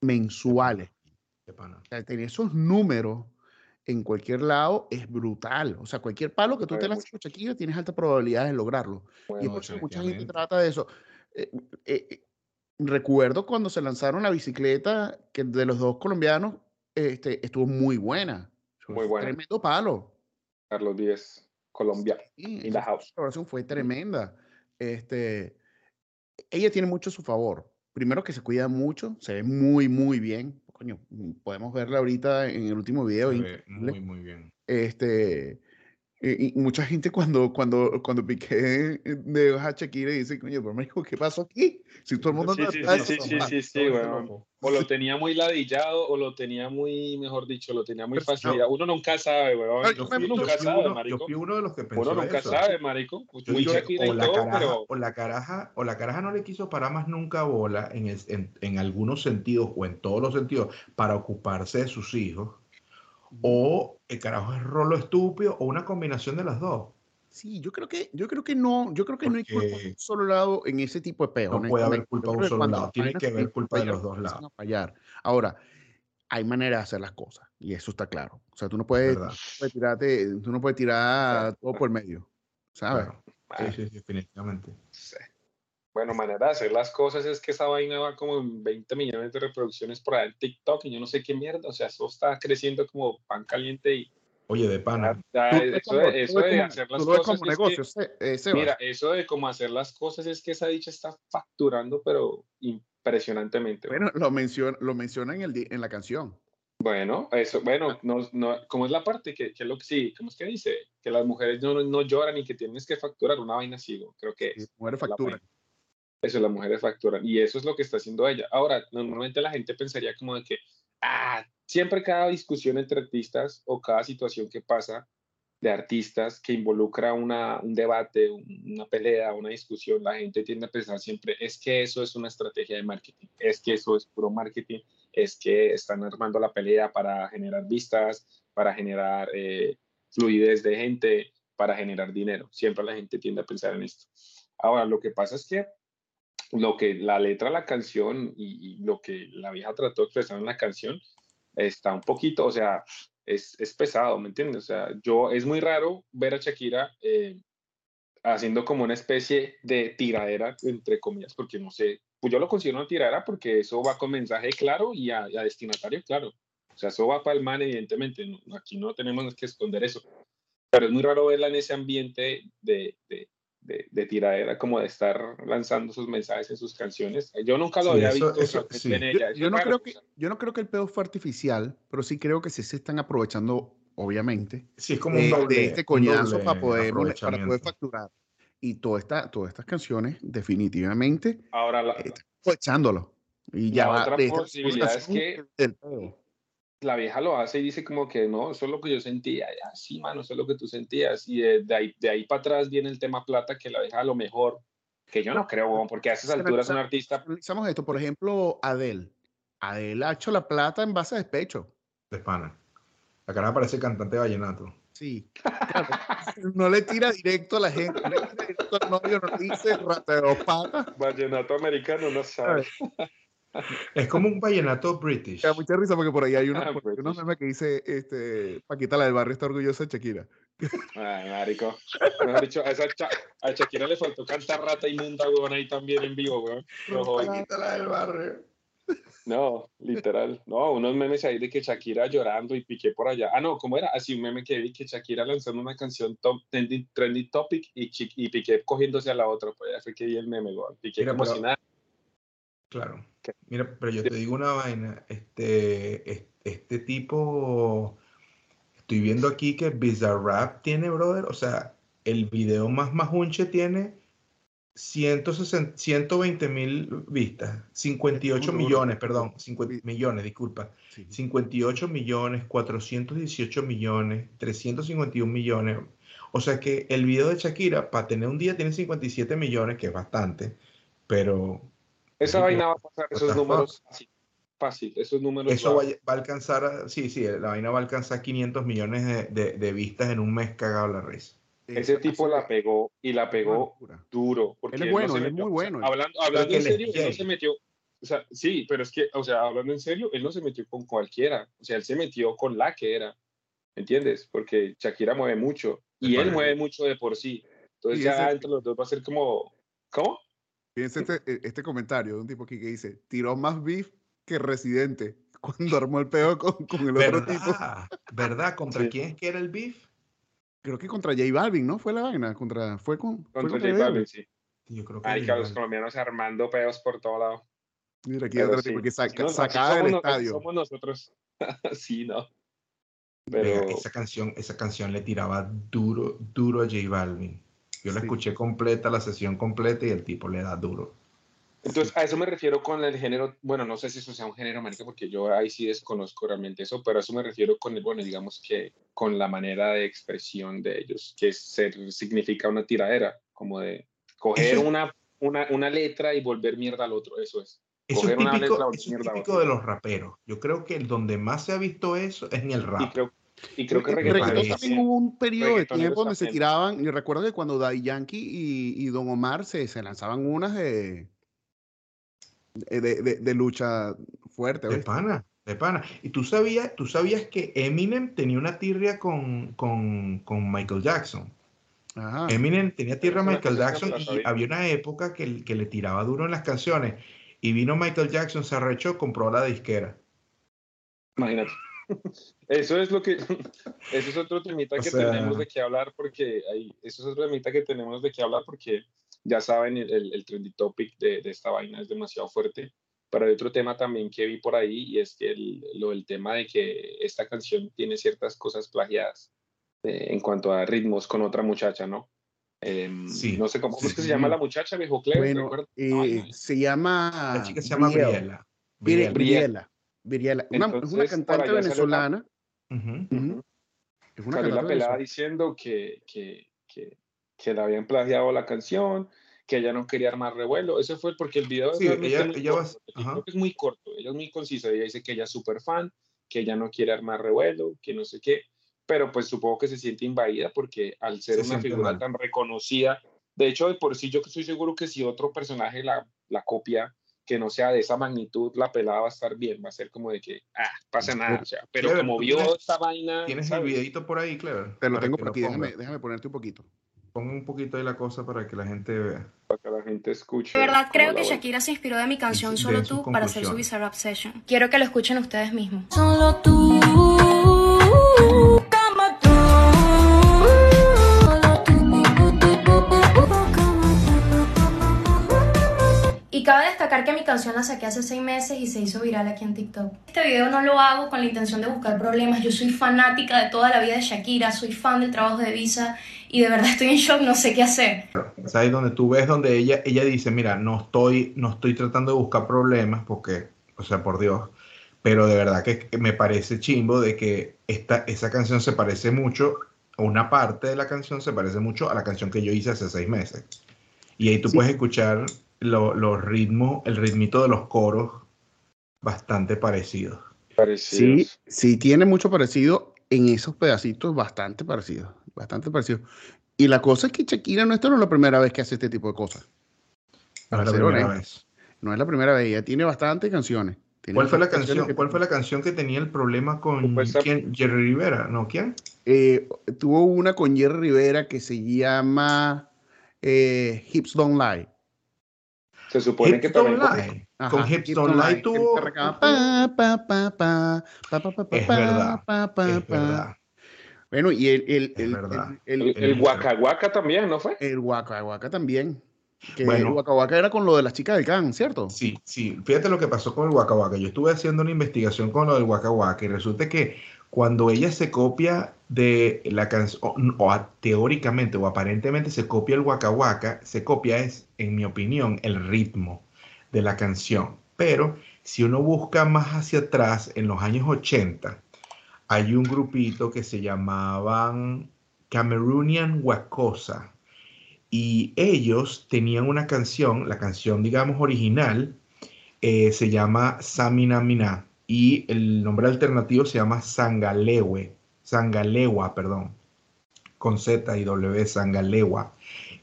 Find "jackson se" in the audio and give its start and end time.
388.08-388.54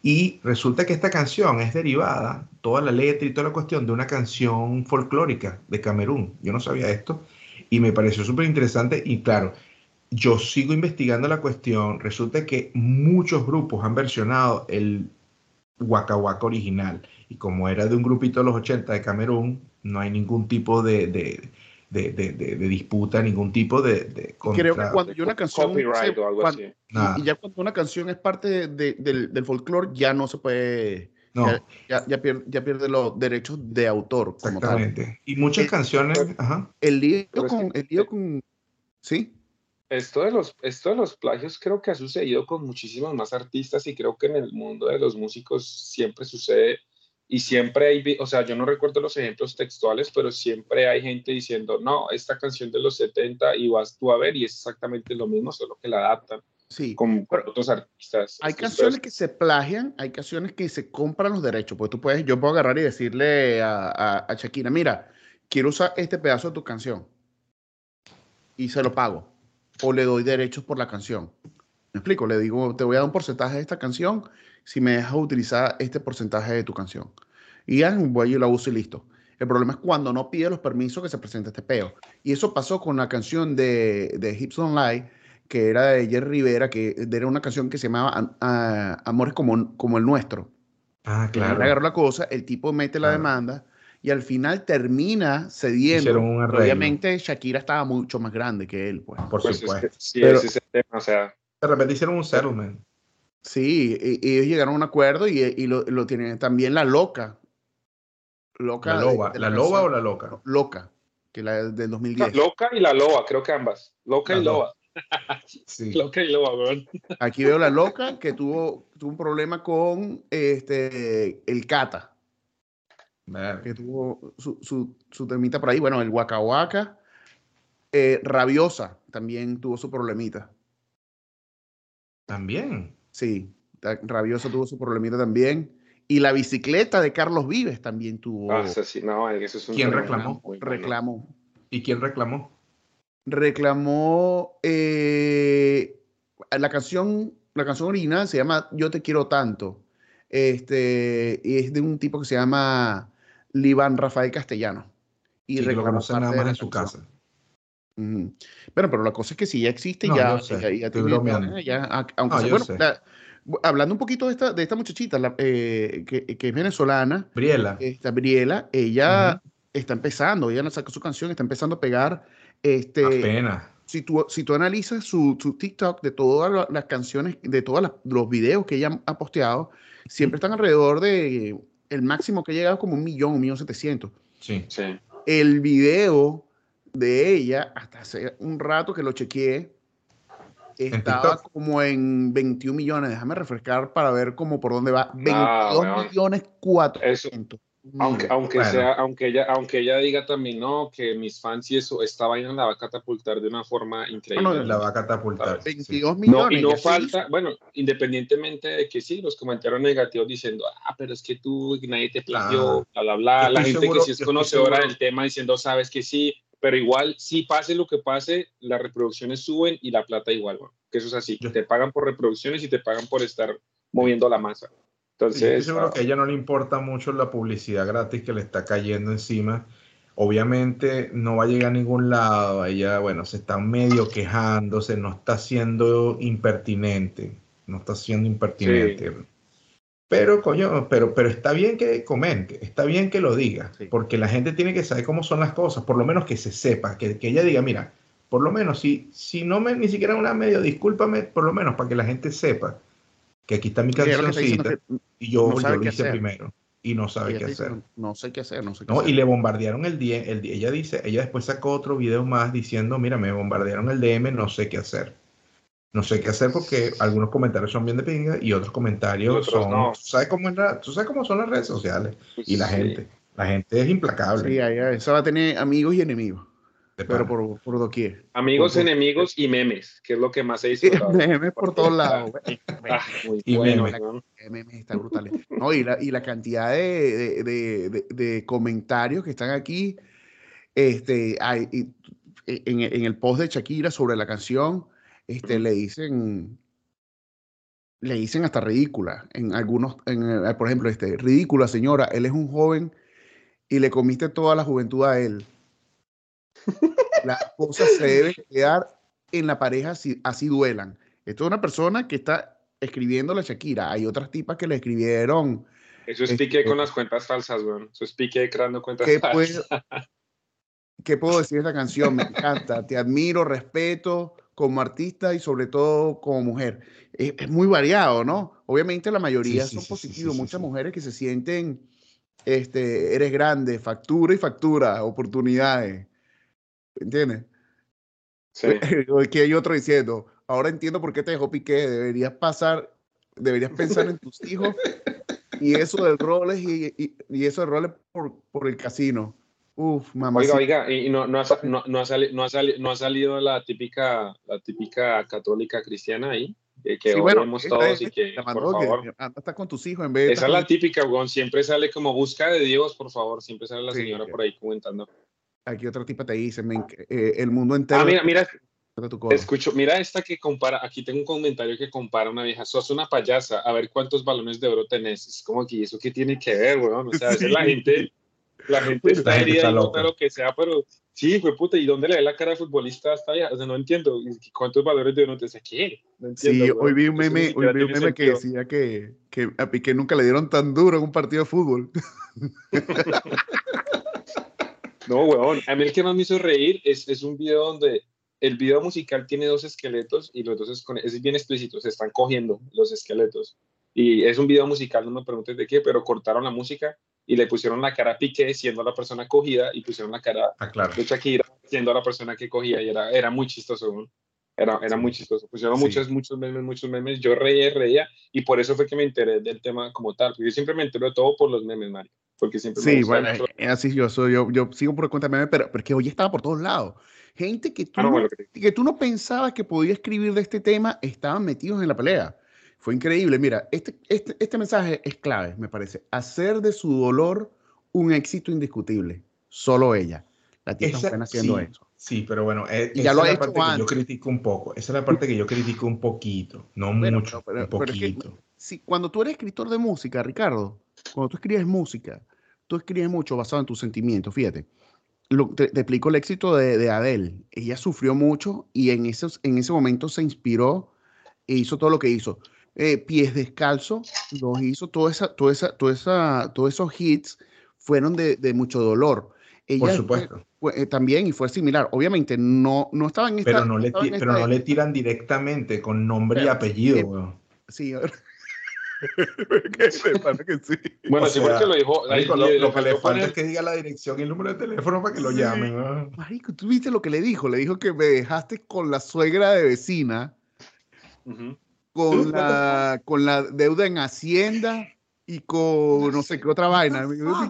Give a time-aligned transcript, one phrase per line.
[0.01, 3.91] Y resulta que esta canción es derivada, toda la letra y toda la cuestión, de
[3.91, 6.37] una canción folclórica de Camerún.
[6.41, 7.21] Yo no sabía esto
[7.69, 9.03] y me pareció súper interesante.
[9.05, 9.53] Y claro,
[10.11, 11.99] yo sigo investigando la cuestión.
[11.99, 15.09] Resulta que muchos grupos han versionado el
[15.79, 17.01] Waka Waka original.
[17.29, 20.81] Y como era de un grupito de los 80 de Camerún, no hay ningún tipo
[20.81, 21.49] de, de,
[21.89, 25.35] de, de- de- de disputa, ningún tipo de, de Creo que contra- cuando ya una
[25.35, 26.73] canción Copyright se- o algo cuando- así.
[27.17, 30.37] y, y ya cuando una canción es parte de- del, del folclore, ya no se
[30.37, 34.79] puede, No, ya, ya, ya pierde, ya pierde los derechos de autor como tal.
[34.79, 35.19] exactamente.
[35.25, 36.71] Y muchas Eh, canciones, ajá.
[36.81, 38.41] El lío Pero es con, que- el lío con,
[39.01, 39.33] sí,
[39.89, 43.87] Esto de, los, esto de los plagios creo que ha sucedido con muchísimos más artistas
[43.87, 46.77] y creo que en el mundo de los músicos siempre sucede
[47.31, 51.31] y siempre hay, o sea, yo no recuerdo los ejemplos textuales, pero siempre hay gente
[51.31, 55.13] diciendo, no, esta canción de los 70 y vas tú a ver y es exactamente
[55.13, 56.95] lo mismo, solo que la adaptan sí.
[56.95, 58.39] con, con otros artistas.
[58.41, 61.77] Hay Esto es- canciones que se plagian, hay canciones que se compran los derechos.
[61.77, 65.11] Pues tú puedes, yo puedo agarrar y decirle a, a, a Shakira, mira,
[65.49, 67.07] quiero usar este pedazo de tu canción
[68.57, 69.31] y se lo pago.
[69.83, 71.31] O le doy derechos por la canción.
[71.93, 74.27] Me explico, le digo, te voy a dar un porcentaje de esta canción
[74.63, 77.09] si me dejas utilizar este porcentaje de tu canción.
[77.65, 79.05] Y ya voy y la uso y listo.
[79.37, 81.93] El problema es cuando no pide los permisos que se presenta este peo.
[82.23, 85.09] Y eso pasó con la canción de, de Hips Don't Lie,
[85.47, 89.33] que era de Jerry Rivera, que era una canción que se llamaba Am- ah, Amores
[89.33, 90.49] como, como el nuestro.
[91.05, 91.63] Ah, Que él claro.
[91.63, 93.17] agarró la cosa, el tipo mete la Claro.
[93.17, 93.65] demanda
[94.01, 96.01] y al final termina cediendo.
[96.11, 96.43] Hicieron un.
[96.55, 99.21] Obviamente Shakira estaba mucho más grande que él, pues.
[99.29, 99.87] Por pues es supuesto.
[99.87, 102.79] que sí, Pero- ese es el tema, o sea, De repente hicieron un settlement.
[103.41, 107.39] Sí, e- ellos llegaron a un acuerdo y, y lo, lo tienen también la loca.
[108.55, 108.95] Loca.
[108.95, 110.41] ¿La loba, de la loba o la loca?
[110.43, 110.91] Loca,
[111.31, 112.35] que la del 2010.
[112.35, 113.93] Loca y la Loba, creo que ambas.
[114.05, 114.43] Loca y.
[114.43, 114.73] Loba.
[115.65, 115.93] Sí.
[115.93, 116.85] Loca y Loba, weón.
[117.21, 122.13] Aquí veo la loca que tuvo, tuvo un problema con este el Cata,
[123.63, 125.79] que tuvo su, su, su temita por ahí.
[125.79, 126.99] Bueno, el Waka Waka.
[127.91, 130.51] Eh, Rabiosa también tuvo su problemita.
[132.25, 132.98] También.
[133.19, 133.51] Sí,
[133.81, 135.69] Rabiosa tuvo su problemita también.
[136.07, 139.91] Y la bicicleta de Carlos Vives también tuvo Ah, sí, no, eso es un ¿Quién
[139.91, 140.39] reclamó?
[140.41, 140.65] bueno.
[140.65, 141.35] reclamo.
[141.69, 142.57] ¿Y quién reclamó?
[143.25, 145.99] Reclamó eh,
[146.57, 149.81] la canción, la canción original se llama Yo te quiero tanto.
[150.29, 153.11] Este, y es de un tipo que se llama
[153.51, 154.85] Liván Rafael Castellano.
[155.45, 157.01] Y lo reclamó nada más en su canción.
[157.01, 157.18] casa.
[157.99, 161.01] Bueno, pero la cosa es que si ya existe, No, ya, yo sé, ya- ya
[161.01, 161.59] bromeando.
[161.59, 162.77] ya- a- aunque No, sea- yo bueno, sé.
[162.79, 163.01] la-
[163.63, 167.77] hablando un poquito de esta, de esta muchachita, la- eh, que, que es venezolana, Briela.
[167.79, 169.41] esta Briela, ella
[169.73, 172.25] está empezando, ella sacó su canción, está empezando a pegar.
[172.63, 173.63] Este, Apenas.
[173.85, 177.91] si tú, si tú analizas su, su TikTok de todas la- las canciones, de todos
[178.03, 179.71] los videos que ella ha posteado,
[180.07, 181.57] siempre están alrededor de
[181.89, 184.11] el máximo que ha llegado como un millón, un millón setecientos.
[184.39, 184.65] Sí.
[184.67, 184.99] Sí.
[185.25, 186.45] El video
[186.93, 189.75] de ella, hasta hace un rato que lo chequeé,
[190.77, 191.51] estaba TikTok?
[191.51, 193.09] como en 21 millones.
[193.09, 195.11] Déjame refrescar para ver cómo por dónde va.
[195.13, 196.07] 22 Ah, weón.
[196.07, 197.59] millones 400.
[197.97, 198.71] Aunque, aunque Bueno.
[198.71, 202.51] sea, aunque ella, aunque ella diga también no, que mis fans y eso, esta vaina
[202.53, 204.43] la va a catapultar de una forma increíble.
[204.43, 205.61] No, no, La va a catapultar.
[205.63, 205.75] sí.
[205.75, 206.59] 22 No, millones.
[206.59, 207.29] y no ya se falta, hizo.
[207.29, 212.09] bueno, independientemente de que sí, los comentarios negativos diciendo, ah, pero es que tú, nadie
[212.09, 213.43] te plagió, bla, bla, bla.
[213.47, 216.77] Yo La gente seguro- que sí es conocedora del tema diciendo, sabes que sí, pero
[216.77, 220.97] igual, si pase lo que pase, las reproducciones suben y la plata igual, bueno, que
[220.97, 221.37] eso es así.
[221.39, 223.57] Yo- Te pagan por reproducciones y te pagan por estar
[223.91, 224.67] moviendo la masa.
[224.69, 224.75] Yo
[225.27, 228.33] Entonces, estoy seguro ah, que a ella no le importa mucho la publicidad gratis que
[228.33, 229.65] le está cayendo encima.
[230.15, 232.65] Obviamente no va a llegar a ningún lado.
[232.65, 237.37] Ella, bueno, se está medio quejándose, no está siendo impertinente.
[237.67, 239.13] No está siendo impertinente.
[240.09, 243.85] Pero, coño, pero, pero está bien que comente, está bien que lo diga, Sí.
[243.85, 246.51] porque la gente tiene que saber cómo son las cosas, por lo menos que se
[246.51, 247.93] sepa, que, que ella diga, mira,
[248.27, 251.75] por lo menos, si, si no me, ni siquiera una medio, discúlpame, por lo menos
[251.75, 252.79] para que la gente sepa
[253.45, 254.77] que aquí está mi cancioncita
[255.19, 256.11] y yo, no yo lo hice hacer.
[256.11, 257.71] primero y no sabe qué hacer.
[257.71, 259.11] No, no sé qué hacer, no sé qué No, hacer.
[259.11, 262.51] y le bombardearon el DM, el D- ella dice, ella después sacó otro video más
[262.53, 265.13] diciendo, mira, me bombardearon el DM, no sé qué hacer.
[265.91, 269.63] No sé qué hacer porque algunos comentarios son bien de pinga y otros comentarios Otros
[269.63, 269.91] son, no.
[269.93, 272.75] ¿tú sabes cómo es la- tú sabes cómo son las redes sociales y la Sí.
[272.75, 274.47] gente, la gente es implacable.
[274.49, 276.45] Sí, ahí- ahí- eso va a tener amigos y enemigos,
[276.95, 278.25] de pero por, por doquier.
[278.33, 281.09] Amigos, Por- enemigos y memes, que es lo que más Y disfrutado.
[281.41, 282.31] memes por todos lados.
[282.91, 283.01] Ah,
[283.45, 283.99] Y bueno, memes.
[283.99, 284.23] weón.
[284.49, 285.29] memes está brutal.
[285.49, 289.95] No, y, la, y la cantidad de, de- de- comentarios que están aquí.
[290.75, 291.87] Este, hay, y-
[292.45, 294.85] en, en el post de Shakira sobre la canción,
[295.35, 296.57] este, le dicen.
[298.01, 299.27] Le dicen hasta ridícula.
[299.33, 302.05] En algunos, en, eh, por ejemplo, este, ridícula, señora.
[302.05, 302.95] Él es un joven
[303.67, 305.45] y le comiste toda la juventud a él.
[307.25, 308.87] Las cosas se deben quedar
[309.31, 310.97] en la pareja si así duelan.
[311.25, 313.91] Esto es una persona que está escribiendo la Shakira.
[313.91, 315.65] Hay otras tipas que le escribieron.
[316.07, 317.89] Eso es Este- pique con las cuentas falsas, weón.
[317.91, 319.67] Eso es pique creando cuentas ¿Qué falsas.
[319.67, 319.83] puedo,
[321.03, 322.15] ¿Qué puedo decir de esta canción?
[322.15, 322.87] Me encanta.
[322.87, 326.81] Te admiro, respeto como artista y sobre todo como mujer.
[327.13, 328.61] Es, es muy variado, ¿no?
[328.65, 330.35] Obviamente la mayoría Sí, son sí, positivos.
[330.35, 331.79] sí, Muchas mujeres que se sienten,
[332.43, 336.07] este, eres grande, factura y factura, oportunidades.
[336.95, 337.45] ¿Entiendes?
[338.51, 338.67] Sí.
[339.21, 342.93] Aquí hay otro diciendo, ahora entiendo por qué te dejó Piqué, deberías pasar,
[343.37, 344.75] deberías pensar en tus hijos
[345.61, 349.38] y eso del roles y, y, y eso del roles por, por el casino.
[349.81, 350.41] Uf, mamá.
[350.41, 352.97] Oiga, oiga, y no, no, ha, no, no ha sali- no ha sali- no ha
[352.97, 358.11] salido la típica, la típica católica cristiana ahí, que, que Sí, bueno, esta todos y
[358.11, 359.15] que, la por favor.
[359.37, 361.29] está con tus hijos en vez de Esa es la típica, weón.
[361.29, 363.41] Siempre sale como busca de Dios, por favor.
[363.41, 365.07] Siempre sale la Sí, señora por ahí comentando.
[365.63, 368.45] Aquí otra tipa te dice, men, eh, el mundo entero Ah, mira, mira,
[369.31, 373.07] escucho, mira esta que compara, aquí tengo un comentario que compara una vieja, sos una
[373.07, 375.25] payasa, a ver cuántos balones de oro tenés.
[375.25, 377.07] Es como que eso qué tiene que ver, weón.
[377.07, 377.53] O sea, a veces Sí.
[377.53, 378.11] la gente,
[378.69, 381.77] la gente está La gente herida está y lo que sea, pero sí, fue puta,
[381.77, 383.49] ¿y dónde le ve la cara al futbolista a esta vieja?
[383.51, 384.21] O sea, no entiendo.
[384.21, 386.01] ¿Y ¿Cuántos valores de oro te dice qué?
[386.19, 386.85] No entiendo, Sí, weón.
[386.85, 389.93] hoy vi un Eso meme, hoy vi un meme que decía que, que a Piqué
[389.93, 391.91] nunca le dieron tan duro en un partido de fútbol.
[395.07, 395.59] No, weón.
[395.65, 398.03] A mí el que más me hizo reír es, es un video donde
[398.41, 402.61] el video musical tiene dos esqueletos y los dos es bien explícito, se están cogiendo
[402.73, 403.57] los esqueletos.
[403.93, 406.95] Y es un video musical, no me preguntes de qué, pero cortaron la música
[407.31, 410.51] y le pusieron la cara a Piqué siendo la persona cogida y pusieron la cara
[410.57, 410.95] Ah, claro.
[410.95, 413.91] de Shakira siendo la persona que cogía y era, era muy chistoso.
[413.91, 414.09] weón.
[414.57, 415.47] Era, era muy chistoso.
[415.47, 415.83] Pusieron Sí.
[415.85, 417.19] muchos, muchos memes, muchos memes.
[417.19, 420.31] Yo reía, reía y por eso fue que me enteré del tema como tal.
[420.31, 422.11] Porque yo siempre me entero de todo por los memes, Mario.
[422.39, 425.07] Porque siempre me Sí, gusta bueno, mucho- es así yo soy, yo, yo sigo por
[425.11, 426.95] cuenta de meme, pero, pero es que hoy estaba por todos lados.
[427.35, 430.41] Gente que tú, Ah, no, no, bueno, que tú no pensabas que podía escribir de
[430.41, 432.35] este tema, estaban metidos en la pelea.
[432.79, 433.37] Fue increíble.
[433.39, 436.03] Mira, este, este, este mensaje es clave, me parece.
[436.11, 437.51] Hacer de su dolor
[437.91, 439.21] un éxito indiscutible.
[439.49, 440.25] Solo ella.
[440.65, 441.87] La tía Esa- está haciendo sí, eso.
[441.97, 443.63] Sí, pero bueno, eh, Y ya esa lo es ha la hecho parte que yo
[443.71, 443.85] antes.
[443.87, 444.73] critico un poco.
[444.75, 447.83] Esa es la parte que yo critico un poquito, no Bueno, mucho, pero- un pero
[447.85, 448.37] es que- poquito.
[448.55, 450.79] Sí, cuando tú eres escritor de música, Ricardo,
[451.13, 452.21] cuando tú escribes música,
[452.67, 454.33] tú escribes mucho basado en tus sentimientos.
[454.33, 454.65] Fíjate,
[455.31, 457.35] Lo- te, te explico el éxito de, de Adele.
[457.51, 460.91] Ella sufrió mucho y en, esos, en ese momento se inspiró
[461.45, 462.39] e hizo todo lo que hizo.
[462.81, 467.37] Eh, Pies descalzos, los hizo, toda esa, toda esa, toda esa, todos esos hits
[467.77, 469.31] fueron de, de mucho dolor.
[469.67, 470.45] Ella Por supuesto.
[470.61, 471.89] fue- eh, también y fue similar.
[471.91, 473.51] Obviamente no, no estaba en esta.
[473.51, 477.03] Pero no le, en pero esta no le tiran directamente con nombre y apellido, eh,
[477.03, 477.39] weón.
[477.67, 477.93] Sí,
[479.77, 480.75] que sí.
[481.09, 482.03] Bueno, O sí, sea, porque lo dijo.
[482.07, 484.53] Marico, lo, le- lo que le falta es que diga la dirección y el número
[484.53, 485.37] de teléfono para que lo Sí.
[485.37, 485.75] llamen.
[485.75, 486.11] weón.
[486.17, 487.49] Marico, ¿tú viste lo que le dijo?
[487.49, 490.33] Le dijo que me dejaste con la suegra de vecina,
[491.25, 491.57] Ujú.
[491.93, 494.87] Con la, con la deuda en Hacienda
[495.25, 497.07] y con no sé qué otra vaina.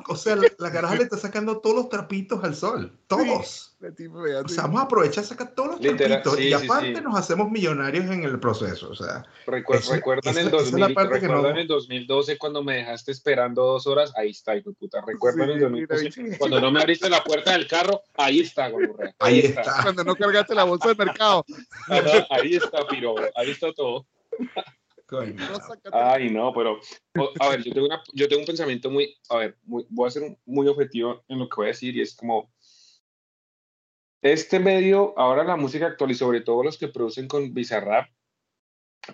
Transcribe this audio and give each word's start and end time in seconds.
O 0.10 0.16
sea, 0.18 0.36
la, 0.36 0.48
la 0.58 0.70
caraja 0.70 0.96
le 0.96 1.04
está 1.04 1.18
sacando 1.18 1.60
todos 1.60 1.76
los 1.78 1.88
trapitos 1.90 2.44
al 2.44 2.54
sol. 2.54 2.92
Todos. 3.08 3.78
Me 3.80 3.90
O 4.36 4.48
sea, 4.50 4.64
vamos 4.64 4.82
a 4.82 4.84
aprovechar, 4.84 5.24
sacar 5.24 5.56
todos 5.56 5.70
los 5.72 5.80
Literal, 5.80 6.22
trapitos 6.22 6.36
sí, 6.36 6.44
y 6.44 6.48
sí, 6.50 6.54
aparte 6.66 6.96
sí. 6.98 7.02
nos 7.02 7.18
hacemos 7.18 7.50
millonarios 7.50 8.06
en 8.12 8.24
el 8.26 8.38
proceso. 8.38 8.90
O 8.90 8.96
sea, 8.96 9.24
Recu- 9.48 9.76
Esa- 9.76 9.96
recuerdan 9.96 10.38
es 10.38 10.44
la 10.46 10.52
2000, 10.52 10.94
parte 10.94 11.20
que 11.22 11.28
no- 11.30 11.48
en 11.58 11.66
2012 11.68 12.38
cuando 12.38 12.62
me 12.62 12.76
dejaste 12.76 13.14
esperando 13.14 13.64
dos 13.64 13.88
horas, 13.88 14.12
ahí 14.18 14.32
está, 14.32 14.58
hijo 14.58 14.72
de 14.72 14.76
puta. 14.76 15.00
Recuerdan 15.08 15.48
Sí, 15.48 15.54
en 15.54 15.60
2012 15.62 16.22
mira, 16.22 16.38
cuando 16.38 16.60
no 16.60 16.72
me 16.72 16.82
abriste 16.82 17.10
la 17.10 17.24
puerta 17.24 17.54
del 17.54 17.66
carro, 17.68 18.02
ahí 18.18 18.42
está, 18.42 18.68
gonorrea. 18.70 19.16
ahí 19.20 19.40
está. 19.40 19.82
Cuando 19.84 20.04
no 20.04 20.16
cargaste 20.18 20.54
la 20.54 20.66
bolsa 20.66 20.90
de 20.90 20.96
mercado. 20.96 21.46
Ahí 21.88 22.56
está, 22.56 22.86
piro, 22.90 23.16
ahí 23.36 23.52
está 23.52 23.72
todo. 23.72 24.06
Ay, 25.92 26.30
no, 26.30 26.54
pero, 26.54 26.80
a 27.40 27.50
ver, 27.50 27.64
yo 27.64 27.74
tengo, 27.74 27.88
una, 27.88 28.02
yo 28.14 28.28
tengo 28.28 28.42
un 28.42 28.46
pensamiento 28.46 28.92
muy, 28.92 29.16
a 29.30 29.38
ver, 29.38 29.58
muy- 29.64 29.86
voy 29.90 30.08
a 30.08 30.12
ser 30.12 30.38
muy 30.46 30.68
objetivo 30.68 31.24
en 31.28 31.40
lo 31.40 31.50
que 31.50 31.56
voy 31.58 31.66
a 31.66 31.68
decir 31.70 31.96
y 31.96 32.02
es 32.02 32.16
como, 32.16 32.52
este 34.22 34.60
medio, 34.60 35.18
ahora 35.18 35.44
la 35.44 35.56
música 35.56 35.88
actual 35.88 36.12
y 36.12 36.16
sobre 36.16 36.42
todo 36.42 36.64
los 36.64 36.78
que 36.78 36.90
producen 36.90 37.28
con 37.28 37.54
Bizarrap, 37.54 38.10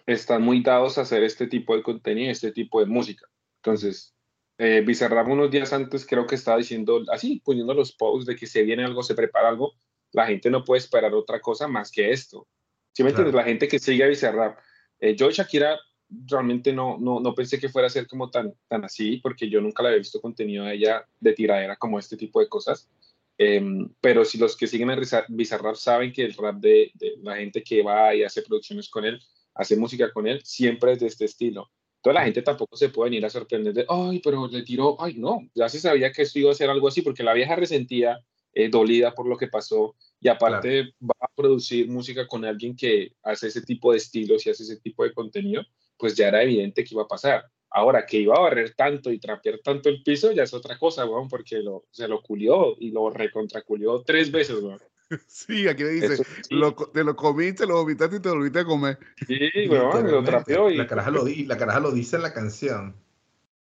están 0.06 0.42
muy 0.42 0.62
dados 0.62 0.98
a 0.98 1.02
hacer 1.02 1.24
este 1.24 1.48
tipo 1.48 1.76
de 1.76 1.84
contenido, 1.84 2.32
este 2.32 2.52
tipo 2.52 2.80
de 2.80 2.88
música. 2.88 3.28
Entonces, 3.64 4.14
eh, 4.58 4.82
Bizarrap 4.86 5.28
unos 5.28 5.52
días 5.52 5.72
antes 5.74 6.06
creo 6.06 6.26
que 6.26 6.36
estaba 6.36 6.58
diciendo 6.58 7.04
así, 7.12 7.42
poniendo 7.46 7.74
los 7.74 7.96
posts 7.96 8.26
de 8.26 8.36
que 8.36 8.48
se 8.48 8.64
viene 8.64 8.84
algo, 8.84 9.04
se 9.04 9.16
prepara 9.16 9.50
algo, 9.50 9.74
la 10.12 10.26
gente 10.28 10.50
no 10.50 10.64
puede 10.64 10.80
esperar 10.80 11.14
otra 11.14 11.40
cosa 11.40 11.68
más 11.68 11.92
que 11.92 12.12
esto. 12.12 12.48
¿Sí 12.94 13.04
me 13.04 13.10
entiendes? 13.10 13.36
La 13.36 13.44
gente 13.44 13.68
que 13.68 13.80
sigue 13.80 14.04
a 14.04 14.08
Bizarrap. 14.08 14.58
Eh, 15.00 15.16
yo, 15.16 15.30
Shakira, 15.30 15.78
realmente 16.10 16.72
no, 16.72 16.98
no, 17.00 17.20
no 17.20 17.34
pensé 17.34 17.60
que 17.60 17.70
fuera 17.70 17.88
a 17.88 17.92
ser 17.92 18.08
como 18.08 18.30
tan, 18.30 18.54
tan 18.68 18.84
así, 18.86 19.18
porque 19.18 19.50
yo 19.50 19.62
nunca 19.62 19.84
la 19.84 19.90
había 19.90 20.00
visto 20.00 20.22
contenido 20.22 20.66
de 20.66 20.76
ella 20.76 21.06
de 21.20 21.34
tiradera 21.34 21.76
como 21.76 22.00
este 22.00 22.18
tipo 22.18 22.40
de 22.40 22.48
cosas. 22.48 22.90
Em, 23.38 23.90
pero 24.00 24.24
si 24.24 24.38
los 24.38 24.56
que 24.56 24.68
siguen 24.68 24.90
a 24.90 24.98
Bizarrap 25.28 25.76
saben 25.76 26.14
que 26.14 26.24
el 26.24 26.34
rap 26.34 26.56
de, 26.56 26.92
la 27.22 27.36
gente 27.36 27.64
que 27.64 27.84
va 27.84 28.16
y 28.16 28.24
hace 28.24 28.42
producciones 28.42 28.90
con 28.90 29.06
él, 29.06 29.20
hace 29.54 29.76
música 29.76 30.12
con 30.12 30.28
él, 30.28 30.42
siempre 30.44 30.94
es 30.94 31.00
de 31.00 31.08
este 31.08 31.26
estilo. 31.26 31.70
Toda 32.02 32.16
la 32.16 32.24
gente 32.24 32.42
tampoco 32.42 32.78
se 32.78 32.90
puede 32.90 33.10
venir 33.10 33.26
a 33.26 33.30
sorprender 33.30 33.74
de, 33.74 33.86
ay, 33.90 34.22
pero 34.24 34.48
le 34.48 34.64
tiró, 34.64 34.96
ay, 35.02 35.16
no, 35.16 35.40
ya 35.54 35.68
se 35.70 35.80
sabía 35.80 36.12
que 36.12 36.22
esto 36.22 36.40
iba 36.40 36.52
a 36.52 36.56
ser 36.56 36.70
algo 36.70 36.88
así, 36.88 37.02
porque 37.02 37.24
la 37.24 37.34
vieja 37.34 37.56
resentía, 37.56 38.20
eh, 38.54 38.70
dolida 38.70 39.14
por 39.14 39.28
lo 39.28 39.38
que 39.38 39.48
pasó, 39.48 39.96
y 40.20 40.28
aparte 40.28 40.94
va 41.02 41.16
a 41.20 41.28
producir 41.36 41.88
música 41.88 42.28
con 42.28 42.46
alguien 42.46 42.76
que 42.76 43.14
hace 43.24 43.48
ese 43.48 43.62
tipo 43.62 43.92
de 43.92 43.98
estilos 43.98 44.46
y 44.46 44.50
hace 44.50 44.64
ese 44.64 44.78
tipo 44.78 45.04
de 45.04 45.14
contenido, 45.14 45.64
pues 45.98 46.16
ya 46.16 46.28
era 46.28 46.44
evidente 46.44 46.84
que 46.84 46.94
iba 46.94 47.04
a 47.04 47.08
pasar. 47.08 47.44
Ahora, 47.70 48.06
que 48.06 48.18
iba 48.18 48.36
a 48.36 48.40
barrer 48.40 48.74
tanto 48.74 49.12
y 49.12 49.20
trapear 49.20 49.60
tanto 49.64 49.90
el 49.90 50.02
piso, 50.02 50.32
ya 50.32 50.44
es 50.44 50.54
otra 50.54 50.80
cosa, 50.80 51.06
weón, 51.06 51.28
porque 51.28 51.58
lo, 51.58 51.86
se 51.92 52.08
lo 52.08 52.22
culió 52.22 52.76
y 52.80 52.92
lo 52.92 53.10
recontraculió 53.10 54.02
tres 54.04 54.32
veces, 54.32 54.62
weón. 54.62 54.80
Sí, 55.28 55.68
aquí 55.68 55.84
me 55.84 55.90
dice, 55.90 56.24
lo, 56.50 56.74
te 56.74 57.04
lo 57.04 57.16
comiste, 57.16 57.68
lo 57.68 57.76
vomitaste 57.76 58.16
y 58.16 58.20
te 58.20 58.30
lo 58.30 58.36
volviste 58.36 58.60
a 58.60 58.66
comer. 58.66 58.98
Sí, 59.28 59.38
weón, 59.70 60.10
lo 60.10 60.24
trapeó. 60.24 60.72
Y, 60.72 60.78
la, 60.78 60.88
caraja 60.88 61.12
lo, 61.12 61.26
la 61.28 61.58
caraja 61.58 61.80
lo 61.80 61.92
dice 61.92 62.16
en 62.16 62.24
la 62.24 62.34
canción. 62.34 62.96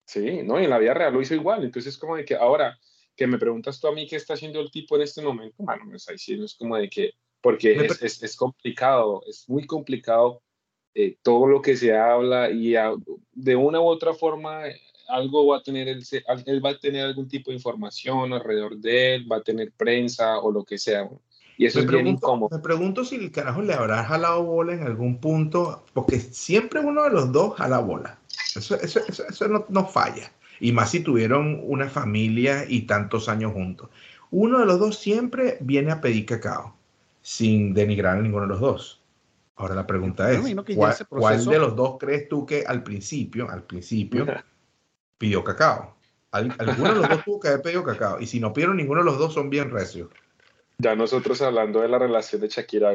Sí, 0.05 0.43
no, 0.43 0.61
y 0.61 0.63
en 0.63 0.69
la 0.69 0.77
vida 0.77 0.93
real 0.93 1.13
lo 1.13 1.21
hizo 1.21 1.35
igual. 1.35 1.65
Entonces, 1.65 1.97
como 1.97 2.15
de 2.15 2.23
que 2.23 2.35
ahora 2.35 2.79
que 3.15 3.27
me 3.27 3.37
preguntas 3.37 3.79
tú 3.79 3.87
a 3.87 3.93
mí 3.93 4.07
qué 4.07 4.15
está 4.15 4.33
haciendo 4.33 4.59
el 4.59 4.71
tipo 4.71 4.95
en 4.95 5.03
este 5.03 5.21
momento, 5.21 5.55
bueno, 5.59 5.85
me 5.85 5.97
está 5.97 6.11
diciendo, 6.11 6.45
es 6.45 6.55
como 6.55 6.75
de 6.75 6.89
que, 6.89 7.11
porque 7.41 7.73
es, 7.73 8.01
es, 8.01 8.23
es 8.23 8.35
complicado, 8.35 9.23
es 9.27 9.47
muy 9.47 9.65
complicado 9.65 10.41
eh, 10.93 11.17
todo 11.21 11.47
lo 11.47 11.61
que 11.61 11.75
se 11.77 11.95
habla 11.95 12.49
y 12.49 12.75
a, 12.75 12.93
de 13.33 13.55
una 13.55 13.79
u 13.81 13.85
otra 13.85 14.13
forma 14.13 14.63
algo 15.07 15.47
va 15.47 15.57
a 15.57 15.63
tener, 15.63 15.87
él, 15.87 16.03
él 16.45 16.65
va 16.65 16.71
a 16.71 16.79
tener 16.79 17.05
algún 17.05 17.27
tipo 17.27 17.51
de 17.51 17.57
información 17.57 18.33
alrededor 18.33 18.77
de 18.77 19.15
él, 19.15 19.31
va 19.31 19.37
a 19.37 19.43
tener 19.43 19.71
prensa 19.71 20.39
o 20.39 20.51
lo 20.51 20.63
que 20.63 20.77
sea. 20.77 21.09
Y 21.57 21.65
eso 21.65 21.79
me 21.79 21.83
es 21.83 21.87
pregunto, 21.87 22.03
bien 22.03 22.15
incómodo. 22.15 22.49
Me 22.51 22.61
pregunto 22.61 23.05
si 23.05 23.15
el 23.15 23.31
carajo 23.31 23.61
le 23.61 23.73
habrá 23.73 24.03
jalado 24.03 24.43
bola 24.43 24.73
en 24.73 24.83
algún 24.83 25.19
punto, 25.19 25.85
porque 25.93 26.19
siempre 26.19 26.79
uno 26.79 27.03
de 27.03 27.11
los 27.11 27.31
dos 27.31 27.55
jala 27.55 27.79
bola. 27.79 28.19
Eso, 28.55 28.75
eso, 28.75 28.99
eso, 29.07 29.23
eso 29.27 29.47
no, 29.47 29.65
no, 29.69 29.85
falla. 29.85 30.31
Y 30.59 30.71
más 30.71 30.91
si 30.91 31.01
tuvieron 31.01 31.59
una 31.63 31.89
familia 31.89 32.65
y 32.67 32.81
tantos 32.81 33.29
años 33.29 33.53
juntos. 33.53 33.89
Uno 34.31 34.59
de 34.59 34.65
los 34.65 34.79
dos 34.79 34.97
siempre 34.97 35.57
viene 35.61 35.91
a 35.91 36.01
pedir 36.01 36.25
cacao, 36.25 36.75
sin 37.21 37.73
denigrar 37.73 38.17
a 38.17 38.21
ninguno 38.21 38.43
de 38.43 38.49
los 38.49 38.59
dos. 38.59 39.01
Ahora 39.57 39.75
la 39.75 39.87
pregunta 39.87 40.31
es, 40.31 40.39
¿cuál, 40.39 40.65
proceso... 40.65 41.05
¿cuál, 41.07 41.45
de 41.45 41.59
los 41.59 41.75
dos 41.75 41.97
crees 41.97 42.27
tú 42.27 42.45
que 42.45 42.65
al 42.65 42.83
principio, 42.83 43.49
al 43.49 43.63
principio, 43.63 44.25
pidió 45.17 45.43
cacao? 45.43 45.95
Alguno 46.31 46.93
de 46.93 46.95
los 46.95 47.09
dos 47.09 47.23
tuvo 47.23 47.39
que 47.39 47.47
haber 47.47 47.61
pedido 47.61 47.83
cacao. 47.83 48.19
Y 48.19 48.27
si 48.27 48.41
no 48.41 48.51
pidieron 48.51 48.75
ninguno 48.75 48.99
de 48.99 49.05
los 49.05 49.17
dos, 49.17 49.33
son 49.33 49.49
bien 49.49 49.71
recios. 49.71 50.09
Ya 50.77 50.95
nosotros 50.95 51.41
hablando 51.41 51.79
de 51.79 51.87
la 51.87 51.97
relación 51.97 52.41
de 52.41 52.49
Shakira, 52.49 52.91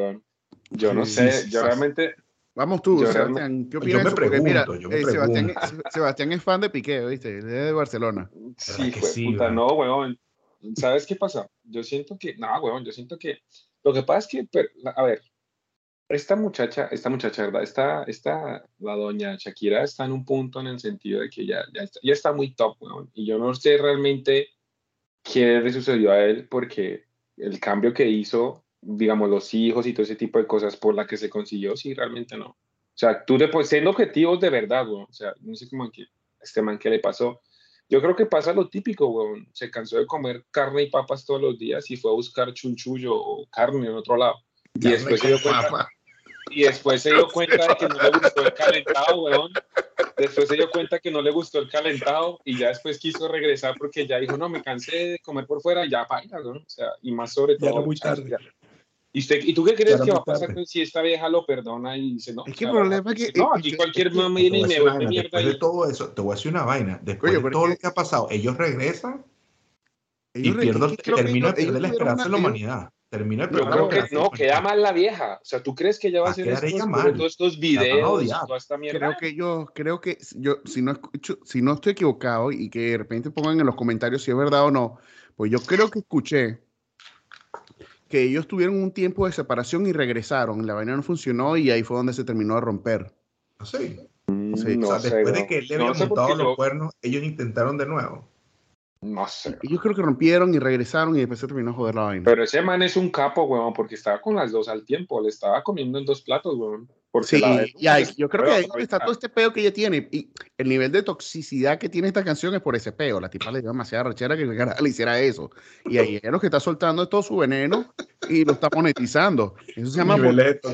yo 0.68 0.92
no 0.92 1.06
sí, 1.06 1.12
sé, 1.12 1.32
sí, 1.32 1.50
yo 1.50 1.62
realmente... 1.62 2.16
Vamos 2.60 2.82
tú, 2.82 2.98
Sebastián, 3.06 3.70
¿qué 3.70 3.78
opinas? 3.78 4.02
Yo 4.02 4.10
me 4.10 4.14
pregunto, 4.14 4.44
mira, 4.44 4.66
yo 4.78 4.90
me 4.90 5.00
eh, 5.00 5.02
pregunto. 5.02 5.34
Sebastián, 5.34 5.82
Sebastián, 5.90 6.32
es 6.32 6.42
fan 6.42 6.60
de 6.60 6.68
Piqué, 6.68 7.06
¿viste? 7.06 7.38
Es 7.38 7.44
de 7.46 7.72
Barcelona. 7.72 8.30
Sí, 8.58 8.92
fue, 8.92 9.08
sí 9.08 9.24
puta, 9.32 9.50
no, 9.50 9.68
weón. 9.68 10.20
¿Sabes 10.76 11.06
qué 11.06 11.16
pasa? 11.16 11.48
Yo 11.64 11.82
siento 11.82 12.18
que, 12.18 12.36
no, 12.36 12.60
weón, 12.60 12.84
yo 12.84 12.92
siento 12.92 13.18
que, 13.18 13.38
lo 13.82 13.94
que 13.94 14.02
pasa 14.02 14.28
es 14.38 14.48
que, 14.50 14.68
a 14.94 15.02
ver, 15.02 15.22
esta 16.06 16.36
muchacha, 16.36 16.88
esta 16.90 17.08
muchacha, 17.08 17.46
¿verdad? 17.46 17.62
Esta, 17.62 18.02
esta, 18.02 18.62
la 18.78 18.94
doña 18.94 19.36
Shakira 19.38 19.82
está 19.82 20.04
en 20.04 20.12
un 20.12 20.26
punto 20.26 20.60
en 20.60 20.66
el 20.66 20.80
sentido 20.80 21.22
de 21.22 21.30
que 21.30 21.46
ya, 21.46 21.64
ya, 21.72 21.84
está, 21.84 21.98
ya 22.02 22.12
está 22.12 22.34
muy 22.34 22.54
top, 22.54 22.76
weón. 22.82 23.10
Y 23.14 23.24
yo 23.24 23.38
no 23.38 23.54
sé 23.54 23.78
realmente 23.78 24.48
qué 25.22 25.60
le 25.60 25.72
sucedió 25.72 26.10
a 26.10 26.22
él 26.22 26.46
porque 26.46 27.04
el 27.38 27.58
cambio 27.58 27.94
que 27.94 28.06
hizo, 28.06 28.66
digamos, 28.80 29.28
los 29.28 29.52
hijos 29.54 29.86
y 29.86 29.92
todo 29.92 30.02
ese 30.02 30.16
tipo 30.16 30.38
de 30.38 30.46
cosas 30.46 30.76
por 30.76 30.94
la 30.94 31.06
que 31.06 31.16
se 31.16 31.30
consiguió, 31.30 31.76
sí, 31.76 31.94
realmente 31.94 32.36
no. 32.36 32.46
O 32.48 32.56
sea, 33.00 33.24
tú 33.24 33.38
después, 33.38 33.68
siendo 33.68 33.90
objetivos 33.90 34.40
de 34.40 34.50
verdad, 34.50 34.88
weón. 34.88 35.06
O 35.08 35.12
sea, 35.12 35.32
no 35.40 35.54
sé 35.54 35.68
cómo 35.68 35.90
que 35.90 36.06
este 36.40 36.62
man 36.62 36.78
que 36.78 36.90
le 36.90 36.98
pasó. 36.98 37.40
Yo 37.88 38.00
creo 38.00 38.14
que 38.14 38.26
pasa 38.26 38.52
lo 38.52 38.68
típico, 38.68 39.08
weón. 39.08 39.48
Se 39.52 39.70
cansó 39.70 39.98
de 39.98 40.06
comer 40.06 40.44
carne 40.50 40.82
y 40.82 40.90
papas 40.90 41.24
todos 41.24 41.40
los 41.40 41.58
días 41.58 41.90
y 41.90 41.96
fue 41.96 42.10
a 42.10 42.14
buscar 42.14 42.52
chunchullo 42.52 43.14
o 43.14 43.46
carne 43.50 43.86
en 43.86 43.94
otro 43.94 44.16
lado. 44.16 44.36
Y 44.74 44.90
después 44.90 45.20
se 45.20 45.28
dio 45.28 45.42
cuenta, 45.42 45.88
y 46.50 46.62
después 46.62 47.02
se 47.02 47.10
dio 47.10 47.28
cuenta 47.28 47.66
de 47.68 47.76
que 47.76 47.88
no 47.88 47.94
le 47.94 48.10
gustó 48.18 48.42
el 48.42 48.54
calentado, 48.54 49.22
weón. 49.22 49.52
Después 50.16 50.48
se 50.48 50.56
dio 50.56 50.70
cuenta 50.70 50.98
que 50.98 51.10
no 51.10 51.22
le 51.22 51.30
gustó 51.30 51.60
el 51.60 51.70
calentado 51.70 52.38
y 52.44 52.58
ya 52.58 52.68
después 52.68 52.98
quiso 52.98 53.28
regresar 53.28 53.74
porque 53.78 54.06
ya 54.06 54.18
dijo, 54.18 54.36
no, 54.36 54.48
me 54.48 54.62
cansé 54.62 54.96
de 54.96 55.18
comer 55.20 55.46
por 55.46 55.62
fuera 55.62 55.86
y 55.86 55.90
ya 55.90 56.04
baila, 56.04 56.40
¿no? 56.40 56.50
O 56.50 56.64
sea, 56.66 56.88
y 57.00 57.12
más 57.12 57.32
sobre 57.32 57.56
todo. 57.56 57.74
Ya 57.74 57.80
muy 57.80 57.96
tarde. 57.96 58.36
¿Y, 59.12 59.18
usted, 59.18 59.40
¿Y 59.42 59.52
tú 59.54 59.64
qué 59.64 59.74
crees 59.74 60.00
que 60.00 60.12
va 60.12 60.18
a 60.18 60.24
pasar 60.24 60.54
si 60.66 60.82
esta 60.82 61.02
vieja 61.02 61.28
lo 61.28 61.44
perdona 61.44 61.96
y 61.96 62.14
dice, 62.14 62.32
no? 62.32 62.44
Es 62.46 62.54
que 62.54 62.64
el 62.64 62.70
problema 62.70 63.12
es 63.12 63.16
que. 63.16 63.38
No, 63.38 63.52
aquí 63.54 63.74
cualquier 63.74 64.14
mamá 64.14 64.38
viene 64.38 64.60
y 64.60 64.64
me 64.64 64.80
vuelve 64.80 65.08
mierda. 65.08 65.22
Después 65.22 65.46
de 65.46 65.54
todo 65.54 65.90
eso, 65.90 66.08
te 66.10 66.22
voy 66.22 66.32
a 66.32 66.34
decir 66.36 66.52
una 66.52 66.64
vaina. 66.64 67.00
Después 67.02 67.32
Oye, 67.32 67.42
de 67.42 67.50
todo 67.50 67.66
lo 67.66 67.76
que 67.76 67.86
ha 67.86 67.94
pasado, 67.94 68.28
ellos 68.30 68.56
regresan 68.56 69.24
ellos 70.32 70.56
y 70.56 70.58
pierden, 70.60 70.96
terminan 70.96 71.54
de 71.54 71.64
perder 71.64 71.82
la 71.82 71.88
esperanza 71.88 72.24
en 72.26 72.30
la 72.30 72.38
humanidad. 72.38 72.90
Termina 73.08 73.44
el 73.44 73.50
Yo 73.50 73.68
creo 73.68 73.88
que 73.88 74.04
no, 74.12 74.30
queda 74.30 74.60
mal 74.60 74.80
la 74.80 74.92
vieja. 74.92 75.40
O 75.42 75.44
sea, 75.44 75.60
¿tú 75.60 75.74
crees 75.74 75.98
que 75.98 76.08
ella 76.08 76.20
va 76.20 76.28
a 76.28 76.30
hacer 76.30 76.46
estos, 76.46 76.78
todos 76.78 77.32
estos 77.32 77.58
videos 77.58 78.22
y 78.22 78.28
toda 78.28 78.56
esta 78.56 78.78
mierda? 78.78 78.98
Creo 78.98 79.16
que 79.18 79.34
yo, 79.34 79.66
creo 79.74 80.00
que 80.00 80.18
yo, 80.36 80.58
si 80.64 80.80
no 80.80 80.92
escucho, 80.92 81.36
si 81.44 81.60
no 81.60 81.74
estoy 81.74 81.92
equivocado 81.92 82.52
y 82.52 82.70
que 82.70 82.92
de 82.92 82.98
repente 82.98 83.32
pongan 83.32 83.58
en 83.58 83.66
los 83.66 83.74
comentarios 83.74 84.22
si 84.22 84.30
es 84.30 84.36
verdad 84.36 84.66
o 84.66 84.70
no, 84.70 84.98
pues 85.34 85.50
yo 85.50 85.58
creo 85.58 85.90
que 85.90 85.98
escuché 85.98 86.62
que 88.10 88.22
ellos 88.22 88.46
tuvieron 88.48 88.74
un 88.82 88.90
tiempo 88.90 89.24
de 89.24 89.32
separación 89.32 89.86
y 89.86 89.92
regresaron. 89.92 90.66
La 90.66 90.74
vaina 90.74 90.96
no 90.96 91.02
funcionó 91.02 91.56
y 91.56 91.70
ahí 91.70 91.82
fue 91.84 91.96
donde 91.96 92.12
se 92.12 92.24
terminó 92.24 92.56
de 92.56 92.60
romper. 92.60 93.14
¿Sí? 93.62 94.00
sí. 94.26 94.76
No 94.76 94.88
o 94.88 94.90
sea, 94.90 94.98
sé, 95.00 95.16
después 95.16 95.32
no. 95.34 95.40
de 95.40 95.46
que 95.46 95.58
él 95.58 95.66
le 95.68 95.74
había 95.76 95.86
No 95.86 95.94
montado 95.94 96.28
los 96.30 96.38
yo- 96.38 96.56
cuernos, 96.56 96.92
ellos 97.00 97.22
intentaron 97.22 97.78
de 97.78 97.86
nuevo. 97.86 98.28
No 99.02 99.26
sé. 99.28 99.56
Ellos 99.62 99.80
creo 99.80 99.94
que 99.94 100.02
rompieron 100.02 100.52
y 100.52 100.58
regresaron 100.58 101.14
y 101.16 101.20
después 101.20 101.38
se 101.40 101.46
terminó 101.46 101.70
de 101.70 101.76
joder 101.76 101.94
la 101.94 102.02
vaina. 102.02 102.24
Pero 102.24 102.42
ese 102.42 102.60
man 102.60 102.82
es 102.82 102.96
un 102.96 103.10
capo, 103.10 103.44
weón, 103.44 103.72
porque 103.72 103.94
estaba 103.94 104.20
con 104.20 104.34
las 104.36 104.50
dos 104.52 104.68
al 104.68 104.84
tiempo. 104.84 105.22
Le 105.22 105.28
estaba 105.28 105.62
comiendo 105.62 105.98
en 105.98 106.04
dos 106.04 106.20
platos, 106.20 106.54
weón. 106.58 106.90
Porque 107.12 107.26
Sí, 107.26 107.40
la 107.40 107.56
de- 107.62 107.72
y 107.76 107.86
ahí- 107.88 108.06
yo 108.16 108.28
creo 108.28 108.44
que 108.44 108.50
ahí 108.52 108.66
está 108.78 109.00
todo 109.00 109.10
este 109.12 109.28
peo 109.28 109.52
que 109.52 109.60
ella 109.62 109.72
tiene. 109.72 110.08
Y 110.12 110.30
el 110.56 110.68
nivel 110.68 110.92
de 110.92 111.02
toxicidad 111.02 111.76
que 111.78 111.88
tiene 111.88 112.06
esta 112.06 112.22
canción 112.22 112.54
es 112.54 112.60
por 112.60 112.76
ese 112.76 112.92
peo. 112.92 113.20
La 113.20 113.28
tipa 113.28 113.50
le 113.50 113.60
dio 113.60 113.70
demasiada 113.70 114.04
rechera 114.04 114.36
que 114.36 114.46
le 114.46 114.88
hiciera 114.88 115.20
eso. 115.20 115.50
Y 115.86 115.98
ahí 115.98 116.16
ella 116.16 116.30
lo 116.30 116.38
que 116.38 116.46
está 116.46 116.60
soltando 116.60 117.02
es 117.02 117.08
todo 117.08 117.22
su 117.22 117.36
veneno 117.36 117.92
y 118.28 118.44
lo 118.44 118.52
está 118.52 118.68
monetizando. 118.72 119.54
Eso 119.74 119.90
se 119.90 119.98
llama 119.98 120.16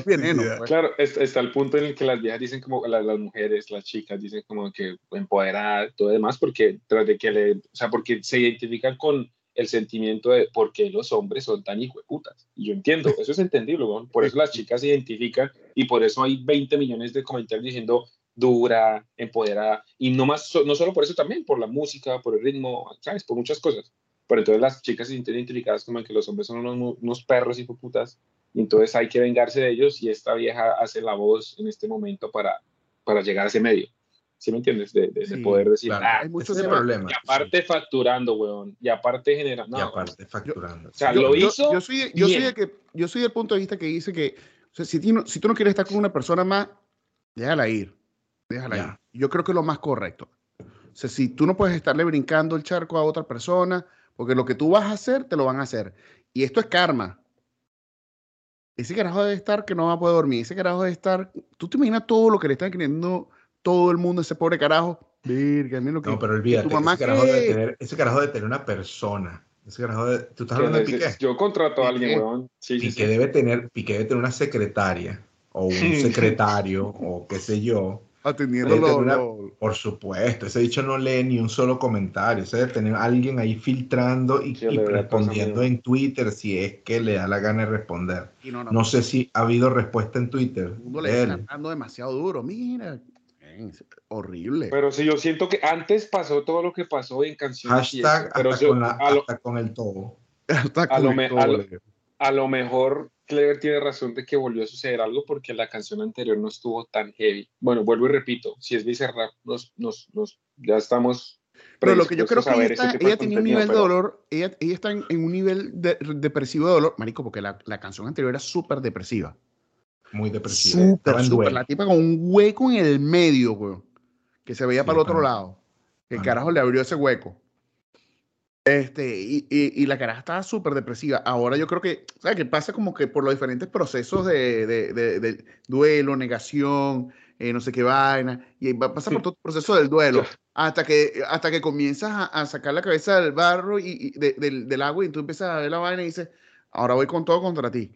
veneno. 0.05 0.43
pues. 0.59 0.67
Claro, 0.67 0.91
es- 0.99 1.17
está 1.17 1.39
el 1.39 1.51
punto 1.51 1.77
en 1.79 1.85
el 1.85 1.95
que 1.95 2.05
las 2.05 2.21
viejas 2.21 2.39
dicen 2.39 2.61
como, 2.61 2.85
las, 2.85 3.03
las 3.03 3.17
mujeres, 3.17 3.71
las 3.71 3.83
chicas 3.83 4.21
dicen 4.21 4.43
como 4.45 4.71
que 4.71 4.95
empoderar, 5.11 5.91
todo 5.95 6.09
demás, 6.09 6.37
porque 6.37 6.79
tras 6.85 7.07
de 7.07 7.17
que 7.17 7.31
le, 7.31 7.51
o 7.53 7.61
sea, 7.73 7.89
porque 7.89 8.19
se 8.21 8.39
identifican 8.39 8.95
con 8.97 9.31
el 9.57 9.67
sentimiento 9.67 10.29
de 10.29 10.47
por 10.53 10.71
qué 10.71 10.89
los 10.91 11.11
hombres 11.11 11.43
son 11.43 11.63
tan 11.63 11.81
hijueputas. 11.81 12.47
Y 12.55 12.67
yo 12.67 12.73
entiendo, 12.73 13.09
eso 13.17 13.31
es 13.31 13.39
entendible, 13.39 13.85
weón. 13.85 14.07
por 14.07 14.23
eso 14.23 14.37
las 14.37 14.51
chicas 14.51 14.81
se 14.81 14.87
identifican 14.87 15.51
y 15.73 15.85
por 15.85 16.03
eso 16.03 16.23
hay 16.23 16.37
20 16.43 16.77
millones 16.77 17.11
de 17.11 17.23
comentarios 17.23 17.65
diciendo 17.65 18.05
dura, 18.35 19.03
empoderada, 19.17 19.83
y 19.97 20.11
no, 20.11 20.27
más, 20.27 20.53
no 20.63 20.75
solo 20.75 20.93
por 20.93 21.03
eso 21.03 21.15
también, 21.15 21.43
por 21.43 21.57
la 21.57 21.65
música, 21.65 22.21
por 22.21 22.35
el 22.35 22.43
ritmo, 22.43 22.95
¿sabes? 23.01 23.23
Por 23.23 23.35
muchas 23.35 23.59
cosas. 23.59 23.91
Pero 24.27 24.41
entonces 24.41 24.61
las 24.61 24.81
chicas 24.83 25.07
se 25.07 25.13
sienten 25.13 25.33
identificadas 25.33 25.83
como 25.83 26.03
que 26.03 26.13
los 26.13 26.29
hombres 26.29 26.45
son 26.45 26.59
unos, 26.59 26.97
unos 27.01 27.23
perros 27.23 27.57
hijueputas, 27.57 28.19
y 28.53 28.59
entonces 28.59 28.95
hay 28.95 29.09
que 29.09 29.19
vengarse 29.19 29.59
de 29.59 29.71
ellos, 29.71 30.03
y 30.03 30.09
esta 30.09 30.35
vieja 30.35 30.73
hace 30.73 31.01
la 31.01 31.15
voz 31.15 31.57
en 31.57 31.67
este 31.67 31.87
momento 31.87 32.29
para, 32.29 32.61
para 33.03 33.23
llegar 33.23 33.45
a 33.45 33.47
ese 33.47 33.59
medio. 33.59 33.87
¿Sí 34.39 34.51
me 34.51 34.57
entiendes? 34.57 34.93
De, 34.93 35.07
de- 35.07 35.37
poder 35.39 35.69
decir, 35.69 35.89
Claro, 35.89 36.05
ah, 36.05 36.19
hay 36.21 36.29
mucho 36.29 36.43
ese 36.43 36.51
es 36.53 36.57
el 36.59 36.63
tema. 36.65 36.77
problema. 36.77 37.09
y 37.09 37.13
aparte 37.23 37.61
facturando, 37.63 38.35
weón, 38.35 38.77
y 38.79 38.87
aparte 38.89 39.35
generando. 39.35 39.77
y 39.77 39.81
aparte 39.81 40.25
facturando. 40.27 40.89
o 40.89 40.93
sea, 40.93 41.11
Yo- 41.13 41.21
lo 41.23 41.35
yo- 41.35 41.47
hizo. 41.47 41.73
Yo, 41.73 41.81
soy, 41.81 42.11
yo, 42.13 42.27
soy 42.27 42.53
que, 42.53 42.75
yo 42.93 43.07
soy 43.07 43.21
del 43.23 43.31
punto 43.31 43.55
de 43.55 43.59
vista 43.59 43.77
que 43.77 43.87
dice 43.87 44.13
que 44.13 44.35
o 44.71 44.75
sea, 44.77 44.85
si, 44.85 44.99
tú 44.99 45.11
no, 45.11 45.25
si 45.25 45.39
tú 45.39 45.47
no 45.47 45.55
quieres 45.55 45.71
estar 45.71 45.87
con 45.87 45.97
una 45.97 46.13
persona 46.13 46.43
más, 46.43 46.69
déjala 47.33 47.67
ir. 47.67 47.95
Déjala 48.47 48.75
Ya. 48.75 48.99
ir. 49.11 49.19
Yo 49.21 49.29
creo 49.29 49.43
que 49.43 49.51
es 49.51 49.55
lo 49.55 49.63
más 49.63 49.79
correcto. 49.79 50.29
O 50.59 50.65
sea, 50.99 51.09
si 51.09 51.29
tú 51.29 51.47
no 51.47 51.57
puedes 51.57 51.75
estarle 51.75 52.03
brincando 52.03 52.55
el 52.55 52.61
charco 52.63 52.97
a 52.97 53.03
otra 53.03 53.23
persona, 53.23 53.83
porque 54.15 54.35
lo 54.35 54.45
que 54.45 54.53
tú 54.55 54.69
vas 54.69 54.83
a 54.83 54.91
hacer, 54.91 55.23
te 55.23 55.35
lo 55.35 55.45
van 55.45 55.59
a 55.59 55.63
hacer. 55.63 55.95
Y 56.31 56.43
esto 56.43 56.59
es 56.59 56.67
karma. 56.67 57.19
Ese 58.75 58.93
carajo 58.95 59.23
debe 59.23 59.35
estar 59.35 59.65
que 59.65 59.73
no 59.73 59.87
va 59.87 59.93
a 59.93 59.99
poder 59.99 60.15
dormir. 60.15 60.41
Ese 60.43 60.55
carajo 60.55 60.83
debe 60.83 60.91
estar. 60.93 61.31
Tú 61.57 61.67
te 61.67 61.77
imaginas 61.77 62.05
todo 62.05 62.29
lo 62.29 62.37
que 62.39 62.47
le 62.47 62.53
está 62.53 62.65
escribiendo 62.67 63.29
todo 63.61 63.91
el 63.91 63.97
mundo 63.97 64.21
ese 64.21 64.35
pobre 64.35 64.57
carajo. 64.57 64.99
Virga, 65.23 65.79
mira 65.81 65.93
lo 65.93 66.01
que. 66.01 66.09
No, 66.09 66.19
pero 66.19 66.33
olvídate, 66.33 66.67
tu 66.69 66.73
mamá 66.73 66.93
ese, 66.93 67.05
carajo 67.05 67.25
debe 67.25 67.41
que- 67.47 67.53
tener, 67.53 67.77
ese 67.79 67.97
carajo 67.97 68.19
debe 68.21 68.31
tener 68.31 68.45
una 68.45 68.65
persona. 68.65 69.43
Ese 69.67 69.81
carajo 69.81 70.05
de, 70.05 70.19
¿Tú 70.19 70.43
estás 70.43 70.57
hablando 70.57 70.77
de 70.79 70.85
Piqué? 70.85 71.05
Yo 71.19 71.35
contrato 71.35 71.83
a 71.83 71.89
alguien, 71.89 72.19
weón. 72.21 72.49
Sí, 72.59 72.79
Piqué 72.79 73.03
sí. 73.03 73.05
debe 73.05 73.27
tener, 73.27 73.69
Piqué 73.69 73.93
debe 73.93 74.05
tener 74.05 74.19
una 74.23 74.31
secretaria 74.31 75.21
o 75.51 75.65
un 75.65 75.71
secretario 76.01 76.87
o 76.87 77.27
qué 77.27 77.39
sé 77.39 77.59
yo. 77.61 78.01
atendiendo 78.23 78.75
lo, 78.77 78.81
tener 78.87 78.97
una- 79.01 79.15
lo- 79.17 79.51
Por 79.59 79.73
supuesto, 79.75 80.45
ese 80.45 80.59
dicho 80.61 80.81
no 80.83 80.97
lee 80.97 81.23
ni 81.25 81.39
un 81.39 81.49
solo 81.49 81.77
comentario. 81.79 82.45
Ese 82.45 82.57
debe 82.57 82.71
tener 82.71 82.95
alguien 82.95 83.39
ahí 83.39 83.55
filtrando 83.55 84.41
y, 84.41 84.53
respondiendo 84.53 85.61
en 85.63 85.81
Twitter 85.81 86.31
si 86.31 86.57
es 86.59 86.75
que 86.85 87.01
le 87.01 87.13
da 87.15 87.27
la 87.27 87.39
gana 87.39 87.65
de 87.65 87.71
responder. 87.71 88.29
no, 88.45 88.63
no, 88.63 88.71
No 88.71 88.83
sé 88.85 89.03
si 89.03 89.29
ha 89.33 89.41
habido 89.41 89.69
respuesta 89.69 90.17
en 90.19 90.29
Twitter. 90.29 90.65
el 90.67 90.79
mundo 90.83 91.01
le 91.01 91.11
de 91.11 91.21
está 91.23 91.37
dando 91.49 91.69
demasiado 91.69 92.13
duro. 92.13 92.41
Mira, 92.43 92.99
horrible. 94.07 94.67
Pero 94.69 94.91
sí, 94.91 95.03
yo 95.05 95.17
siento 95.17 95.49
que 95.49 95.59
antes 95.63 96.05
pasó 96.07 96.43
todo 96.43 96.61
lo 96.63 96.73
que 96.73 96.85
pasó 96.85 97.23
en 97.23 97.35
canciones. 97.35 97.93
y 97.93 98.01
Hashtag 98.01 98.23
eso, 98.25 98.31
pero 98.35 98.49
hasta, 98.51 98.61
yo- 98.65 98.69
con 98.69 98.79
la- 98.81 98.91
a, 98.91 99.11
lo, 99.11 99.19
hasta 99.21 99.37
con 99.37 99.57
el 99.57 99.73
todo. 99.73 100.17
Está 100.47 100.83
a 100.83 100.99
lo 100.99 101.07
con 101.07 101.15
me- 101.15 101.29
todo, 101.29 101.39
a 101.39 101.47
lo- 101.47 101.65
a 102.19 102.31
lo 102.31 102.47
mejor 102.47 103.11
Clever 103.25 103.59
tiene 103.59 103.79
razón 103.81 104.13
de 104.13 104.25
que 104.25 104.37
volvió 104.37 104.63
a 104.63 104.67
suceder 104.67 105.01
algo 105.01 105.25
porque 105.25 105.53
la 105.53 105.69
canción 105.69 106.01
anterior 106.01 106.37
no 106.37 106.47
estuvo 106.47 106.85
tan 106.85 107.11
heavy. 107.13 107.49
Bueno, 107.59 107.83
vuelvo 107.83 108.05
y 108.05 108.09
repito, 108.09 108.55
si 108.59 108.75
es 108.75 108.85
Bizarrap, 108.85 109.31
nos, 109.43 109.73
nos, 109.75 110.07
nos, 110.13 110.39
ya 110.55 110.77
estamos. 110.77 111.41
Pero 111.79 111.95
lo 111.95 112.05
que 112.05 112.15
yo 112.15 112.25
creo 112.25 112.41
que 112.43 112.49
ella, 112.51 112.63
está- 112.65 112.93
de 112.93 112.97
ella 113.05 113.17
tenía 113.17 113.39
un 113.39 113.43
nivel 113.43 113.63
de 113.63 113.67
pero- 113.67 113.79
dolor, 113.79 114.25
ella, 114.29 114.51
ella 114.59 114.73
está 114.73 114.91
en, 114.91 115.03
en 115.09 115.23
un 115.25 115.31
nivel 115.31 115.71
de, 115.73 115.97
depresivo 116.15 116.67
de 116.67 116.73
dolor, 116.73 116.95
marico, 116.97 117.23
porque 117.23 117.41
la, 117.41 117.59
la 117.65 117.79
canción 117.79 118.07
anterior 118.07 118.29
era 118.29 118.39
súper 118.39 118.79
depresiva. 118.79 119.35
Muy 120.11 120.29
depresivo. 120.29 120.83
Súper, 120.91 121.23
súper. 121.23 121.51
La 121.51 121.63
tipa 121.65 121.85
con 121.85 121.97
un 121.97 122.17
hueco 122.21 122.71
en 122.71 122.77
el 122.85 122.99
medio, 122.99 123.53
güey. 123.53 123.77
Que 124.43 124.55
se 124.55 124.65
veía 124.65 124.81
Sí, 124.81 124.85
para 124.87 124.95
el 124.97 125.01
otro 125.01 125.21
lado. 125.21 125.59
Pana. 126.09 126.21
carajo 126.21 126.51
le 126.51 126.59
abrió 126.59 126.81
ese 126.81 126.95
hueco. 126.95 127.35
Este, 128.63 129.17
y, 129.21 129.47
y, 129.49 129.81
y 129.81 129.85
la 129.85 129.97
caraja 129.97 130.19
estaba 130.19 130.43
súper 130.43 130.73
depresiva. 130.73 131.17
Ahora 131.25 131.55
yo 131.55 131.67
creo 131.67 131.79
que, 131.79 132.05
¿sabes 132.19 132.35
qué 132.35 132.45
pasa? 132.45 132.73
Como 132.73 132.93
que 132.93 133.07
por 133.07 133.23
los 133.23 133.33
diferentes 133.33 133.69
procesos 133.69 134.25
de, 134.25 134.67
de, 134.67 134.91
de- 134.93 135.19
de 135.21 135.45
duelo, 135.69 136.17
negación, 136.17 137.13
eh, 137.39 137.53
no 137.53 137.61
sé 137.61 137.71
qué 137.71 137.83
vaina, 137.83 138.45
y 138.59 138.73
va 138.73 138.87
a 138.87 138.93
pasar 138.93 139.13
por 139.13 139.21
todo 139.21 139.33
el 139.35 139.39
proceso 139.41 139.75
del 139.75 139.87
duelo, 139.87 140.25
hasta 140.53 140.83
que, 140.83 141.21
hasta 141.29 141.49
que 141.49 141.61
comienzas 141.61 142.11
a, 142.11 142.25
a 142.25 142.45
sacar 142.45 142.73
la 142.73 142.81
cabeza 142.81 143.21
del 143.21 143.31
barro 143.31 143.79
y, 143.79 144.11
y 144.13 144.19
de- 144.19 144.33
del, 144.37 144.67
del 144.67 144.81
agua 144.81 145.05
y 145.05 145.09
tú 145.09 145.21
empiezas 145.21 145.49
a 145.49 145.59
ver 145.59 145.71
la 145.71 145.77
vaina 145.77 146.01
y 146.01 146.07
dices, 146.07 146.29
ahora 146.71 146.93
voy 146.95 147.05
con 147.07 147.23
todo 147.23 147.41
contra 147.41 147.71
ti. 147.71 147.93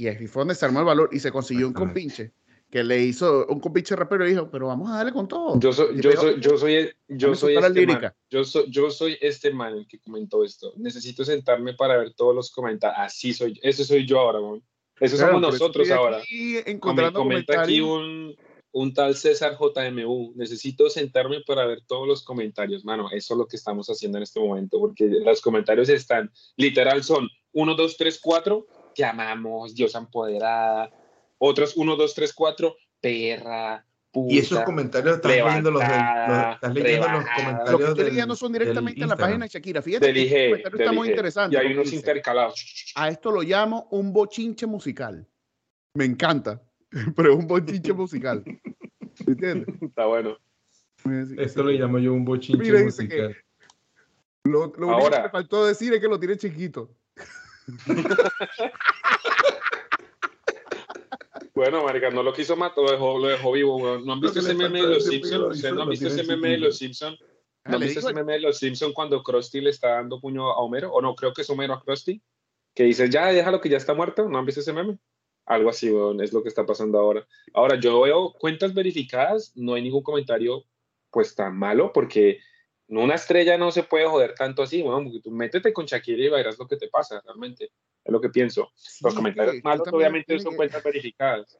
Y 0.00 0.08
ahí 0.08 0.26
fue 0.26 0.40
donde 0.40 0.54
se 0.54 0.64
armó 0.64 0.80
el 0.80 0.86
valor 0.86 1.10
y 1.12 1.20
se 1.20 1.30
consiguió 1.30 1.66
un 1.68 1.74
compinche 1.74 2.32
que 2.70 2.84
le 2.84 3.02
hizo 3.02 3.46
un 3.48 3.58
compinche 3.58 3.96
rapero 3.96 4.26
y 4.26 4.30
dijo, 4.30 4.48
pero 4.50 4.68
vamos 4.68 4.88
a 4.90 4.98
darle 4.98 5.12
con 5.12 5.26
todo. 5.26 5.58
Yo 5.58 5.72
soy, 5.72 6.00
yo 6.00 6.12
soy, 6.12 6.40
yo 6.40 6.56
soy, 6.56 6.90
yo 7.08 7.34
soy 7.34 7.56
este 7.56 7.86
man. 7.86 8.12
Yo 8.30 8.44
soy, 8.44 8.64
yo 8.70 8.90
soy 8.90 9.18
este 9.20 9.50
man 9.52 9.74
el 9.74 9.86
que 9.88 9.98
comentó 9.98 10.44
esto. 10.44 10.72
Necesito 10.76 11.24
sentarme 11.24 11.74
para 11.74 11.96
ver 11.96 12.14
todos 12.14 12.34
los 12.34 12.50
comentarios. 12.52 12.98
Así 12.98 13.34
soy, 13.34 13.58
ese 13.62 13.84
soy 13.84 14.06
yo 14.06 14.20
ahora, 14.20 14.40
man. 14.40 14.62
Eso 15.00 15.16
Claro, 15.16 15.32
somos 15.32 15.54
eso 15.54 15.64
nosotros 15.64 15.88
estoy 15.88 15.98
ahora. 15.98 16.18
aquí 16.18 16.58
encontrando 16.64 17.18
comenta 17.18 17.62
aquí 17.62 17.80
un, 17.80 18.36
un 18.70 18.94
tal 18.94 19.16
César 19.16 19.56
JMU. 19.58 20.32
Necesito 20.36 20.88
sentarme 20.90 21.40
para 21.44 21.66
ver 21.66 21.80
todos 21.86 22.06
los 22.06 22.22
comentarios, 22.22 22.84
mano. 22.84 23.08
Eso 23.10 23.34
es 23.34 23.38
lo 23.38 23.46
que 23.48 23.56
estamos 23.56 23.88
haciendo 23.88 24.18
en 24.18 24.22
este 24.22 24.38
momento, 24.38 24.78
porque 24.78 25.06
los 25.06 25.40
comentarios 25.40 25.88
están, 25.88 26.30
literal, 26.56 27.02
son 27.02 27.28
1, 27.52 27.74
2, 27.74 27.96
3, 27.96 28.20
4, 28.22 28.66
te 28.94 29.04
amamos, 29.04 29.74
Dios 29.74 29.94
empoderada. 29.94 30.90
Otros 31.38 31.76
1, 31.76 31.96
2, 31.96 32.14
3, 32.14 32.32
4, 32.32 32.76
perra, 33.00 33.84
puta. 34.10 34.34
Y 34.34 34.38
esos 34.38 34.60
comentarios 34.62 35.16
estás 35.16 35.30
leyendo 35.32 35.70
los, 35.70 35.80
del- 35.80 35.90
los- 35.90 36.54
estás 36.54 36.74
leyendo 36.74 37.08
los 37.08 37.24
comentarios 37.24 37.70
Lo 37.70 37.78
que 37.78 37.84
estoy 37.84 38.04
leyendo 38.04 38.36
son 38.36 38.52
directamente 38.52 39.00
en 39.02 39.08
la 39.08 39.16
página 39.16 39.44
de 39.46 39.48
Shakira. 39.48 39.80
Fíjate 39.82 40.06
del 40.06 40.14
que 40.14 40.22
este 40.22 40.36
IG, 40.44 40.48
comentario 40.50 40.78
del 40.78 40.86
está 40.86 40.92
muy 40.92 41.06
IG. 41.08 41.12
interesante. 41.12 41.56
Y 41.56 41.58
hay 41.60 41.72
unos 41.72 41.84
dice, 41.84 41.96
intercalados. 41.96 42.92
A 42.96 43.08
esto 43.08 43.30
lo 43.30 43.42
llamo 43.42 43.88
un 43.90 44.12
bochinche 44.12 44.66
musical. 44.66 45.26
Me 45.94 46.04
encanta, 46.04 46.60
pero 47.16 47.32
es 47.32 47.38
un 47.38 47.46
bochinche 47.46 47.92
musical. 47.92 48.44
¿Me 48.44 49.32
entiendes? 49.32 49.74
Está 49.82 50.06
bueno. 50.06 50.36
Esto 51.38 51.62
le 51.64 51.78
llamo 51.78 51.98
yo 51.98 52.12
un 52.12 52.24
bochinche 52.26 52.62
Mira, 52.62 52.82
musical. 52.84 53.34
Lo, 54.44 54.66
lo 54.76 54.86
único 54.88 54.92
Ahora. 54.92 55.16
que 55.18 55.22
me 55.24 55.30
faltó 55.30 55.64
decir 55.66 55.92
es 55.94 56.00
que 56.00 56.08
lo 56.08 56.18
tiene 56.20 56.36
chiquito. 56.36 56.94
Bueno, 61.60 61.84
marica, 61.84 62.10
no 62.10 62.22
lo 62.22 62.32
quiso 62.32 62.56
matar, 62.56 62.84
lo 62.84 62.90
dejó, 62.90 63.18
lo 63.18 63.28
dejó 63.28 63.52
vivo, 63.52 63.76
weón. 63.76 64.06
¿No 64.06 64.14
han 64.14 64.20
visto 64.20 64.38
ese 64.40 64.54
meme 64.54 64.80
de 64.80 64.88
los 64.88 65.04
Simpsons? 65.04 65.40
lo 65.40 65.48
¿Ustedes 65.48 65.64
hizo, 65.64 65.74
no 65.74 65.82
han 65.82 65.88
visto 65.90 66.06
ese 66.08 66.24
meme 66.24 66.48
de 66.48 66.58
los 66.58 66.78
Simpsons? 66.78 67.18
Ah, 67.64 67.70
¿No 67.70 67.76
han 67.76 67.82
visto 67.82 68.00
ese 68.00 68.14
meme 68.14 68.32
de 68.32 68.40
los 68.40 68.58
Simpsons 68.58 68.94
cuando 68.94 69.22
Krusty 69.22 69.60
le 69.60 69.68
está 69.68 69.90
dando 69.96 70.20
puño 70.20 70.50
a 70.50 70.56
Homero? 70.56 70.90
O 70.90 71.02
no, 71.02 71.14
creo 71.14 71.34
que 71.34 71.42
es 71.42 71.50
Homero 71.50 71.74
a 71.74 71.82
Krusty. 71.82 72.22
Que 72.74 72.84
dice, 72.84 73.10
ya, 73.10 73.26
déjalo 73.26 73.60
que 73.60 73.68
ya 73.68 73.76
está 73.76 73.92
muerto. 73.92 74.26
¿No 74.26 74.38
han 74.38 74.46
visto 74.46 74.62
ese 74.62 74.72
meme? 74.72 74.96
Algo 75.44 75.68
así, 75.68 75.90
weón, 75.90 76.22
es 76.22 76.32
lo 76.32 76.42
que 76.42 76.48
está 76.48 76.64
pasando 76.64 76.98
ahora. 76.98 77.26
Ahora, 77.52 77.78
yo 77.78 78.00
veo 78.00 78.32
cuentas 78.32 78.72
verificadas, 78.72 79.52
no 79.54 79.74
hay 79.74 79.82
ningún 79.82 80.02
comentario, 80.02 80.64
pues, 81.10 81.34
tan 81.34 81.58
malo, 81.58 81.92
porque 81.92 82.40
una 82.98 83.14
estrella 83.14 83.56
no 83.56 83.70
se 83.70 83.84
puede 83.84 84.06
joder 84.06 84.34
tanto 84.34 84.62
así, 84.62 84.82
porque 84.82 85.20
tú 85.22 85.30
métete 85.30 85.72
con 85.72 85.86
Shakira 85.86 86.24
y 86.24 86.28
verás 86.28 86.58
lo 86.58 86.66
que 86.66 86.76
te 86.76 86.88
pasa, 86.88 87.22
realmente. 87.24 87.70
Es 88.04 88.12
lo 88.12 88.20
que 88.20 88.30
pienso. 88.30 88.70
Sí, 88.74 89.04
Los 89.04 89.14
comentarios 89.14 89.56
que 89.56 89.62
malos, 89.62 89.86
obviamente, 89.92 90.38
son 90.40 90.52
que- 90.52 90.56
cuentas 90.56 90.82
verificadas. 90.82 91.58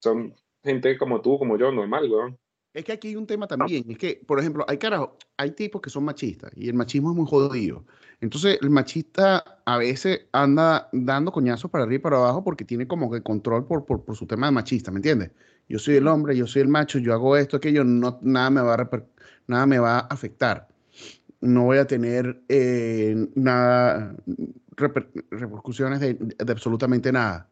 Son 0.00 0.34
gente 0.64 0.98
como 0.98 1.20
tú, 1.20 1.38
como 1.38 1.56
yo, 1.56 1.70
normal, 1.70 2.10
weón. 2.10 2.38
Es 2.74 2.84
que 2.84 2.92
aquí 2.92 3.08
hay 3.08 3.16
un 3.16 3.26
tema 3.26 3.46
también, 3.46 3.84
es 3.90 3.98
que, 3.98 4.22
por 4.26 4.40
ejemplo, 4.40 4.64
hay 4.66 4.78
carajo, 4.78 5.18
hay 5.36 5.50
tipos 5.50 5.82
que 5.82 5.90
son 5.90 6.04
machistas 6.04 6.50
y 6.56 6.70
el 6.70 6.74
machismo 6.74 7.10
es 7.10 7.16
muy 7.16 7.26
jodido. 7.26 7.84
Entonces, 8.20 8.58
el 8.62 8.70
machista 8.70 9.60
a 9.66 9.76
veces 9.76 10.26
anda 10.32 10.88
dando 10.92 11.32
coñazos 11.32 11.70
para 11.70 11.84
arriba 11.84 11.96
y 11.96 12.02
para 12.02 12.16
abajo 12.16 12.42
porque 12.42 12.64
tiene 12.64 12.88
como 12.88 13.10
que 13.10 13.22
control 13.22 13.66
por, 13.66 13.84
por, 13.84 14.04
por 14.04 14.16
su 14.16 14.26
tema 14.26 14.46
de 14.46 14.52
machista, 14.52 14.90
¿me 14.90 14.98
entiendes? 14.98 15.32
Yo 15.68 15.78
soy 15.78 15.96
el 15.96 16.08
hombre, 16.08 16.34
yo 16.34 16.46
soy 16.46 16.62
el 16.62 16.68
macho, 16.68 16.98
yo 16.98 17.12
hago 17.12 17.36
esto, 17.36 17.58
aquello, 17.58 17.84
no, 17.84 18.18
nada, 18.22 18.48
me 18.48 18.62
va 18.62 18.74
a 18.74 19.06
nada 19.46 19.66
me 19.66 19.78
va 19.78 19.98
a 19.98 20.06
afectar. 20.06 20.71
No 21.42 21.64
voy 21.64 21.78
a 21.78 21.86
tener 21.86 22.40
eh, 22.48 23.28
nada, 23.34 24.14
reper- 24.76 25.10
repercusiones 25.30 26.00
de, 26.00 26.16
absolutamente 26.48 27.12
nada. 27.12 27.50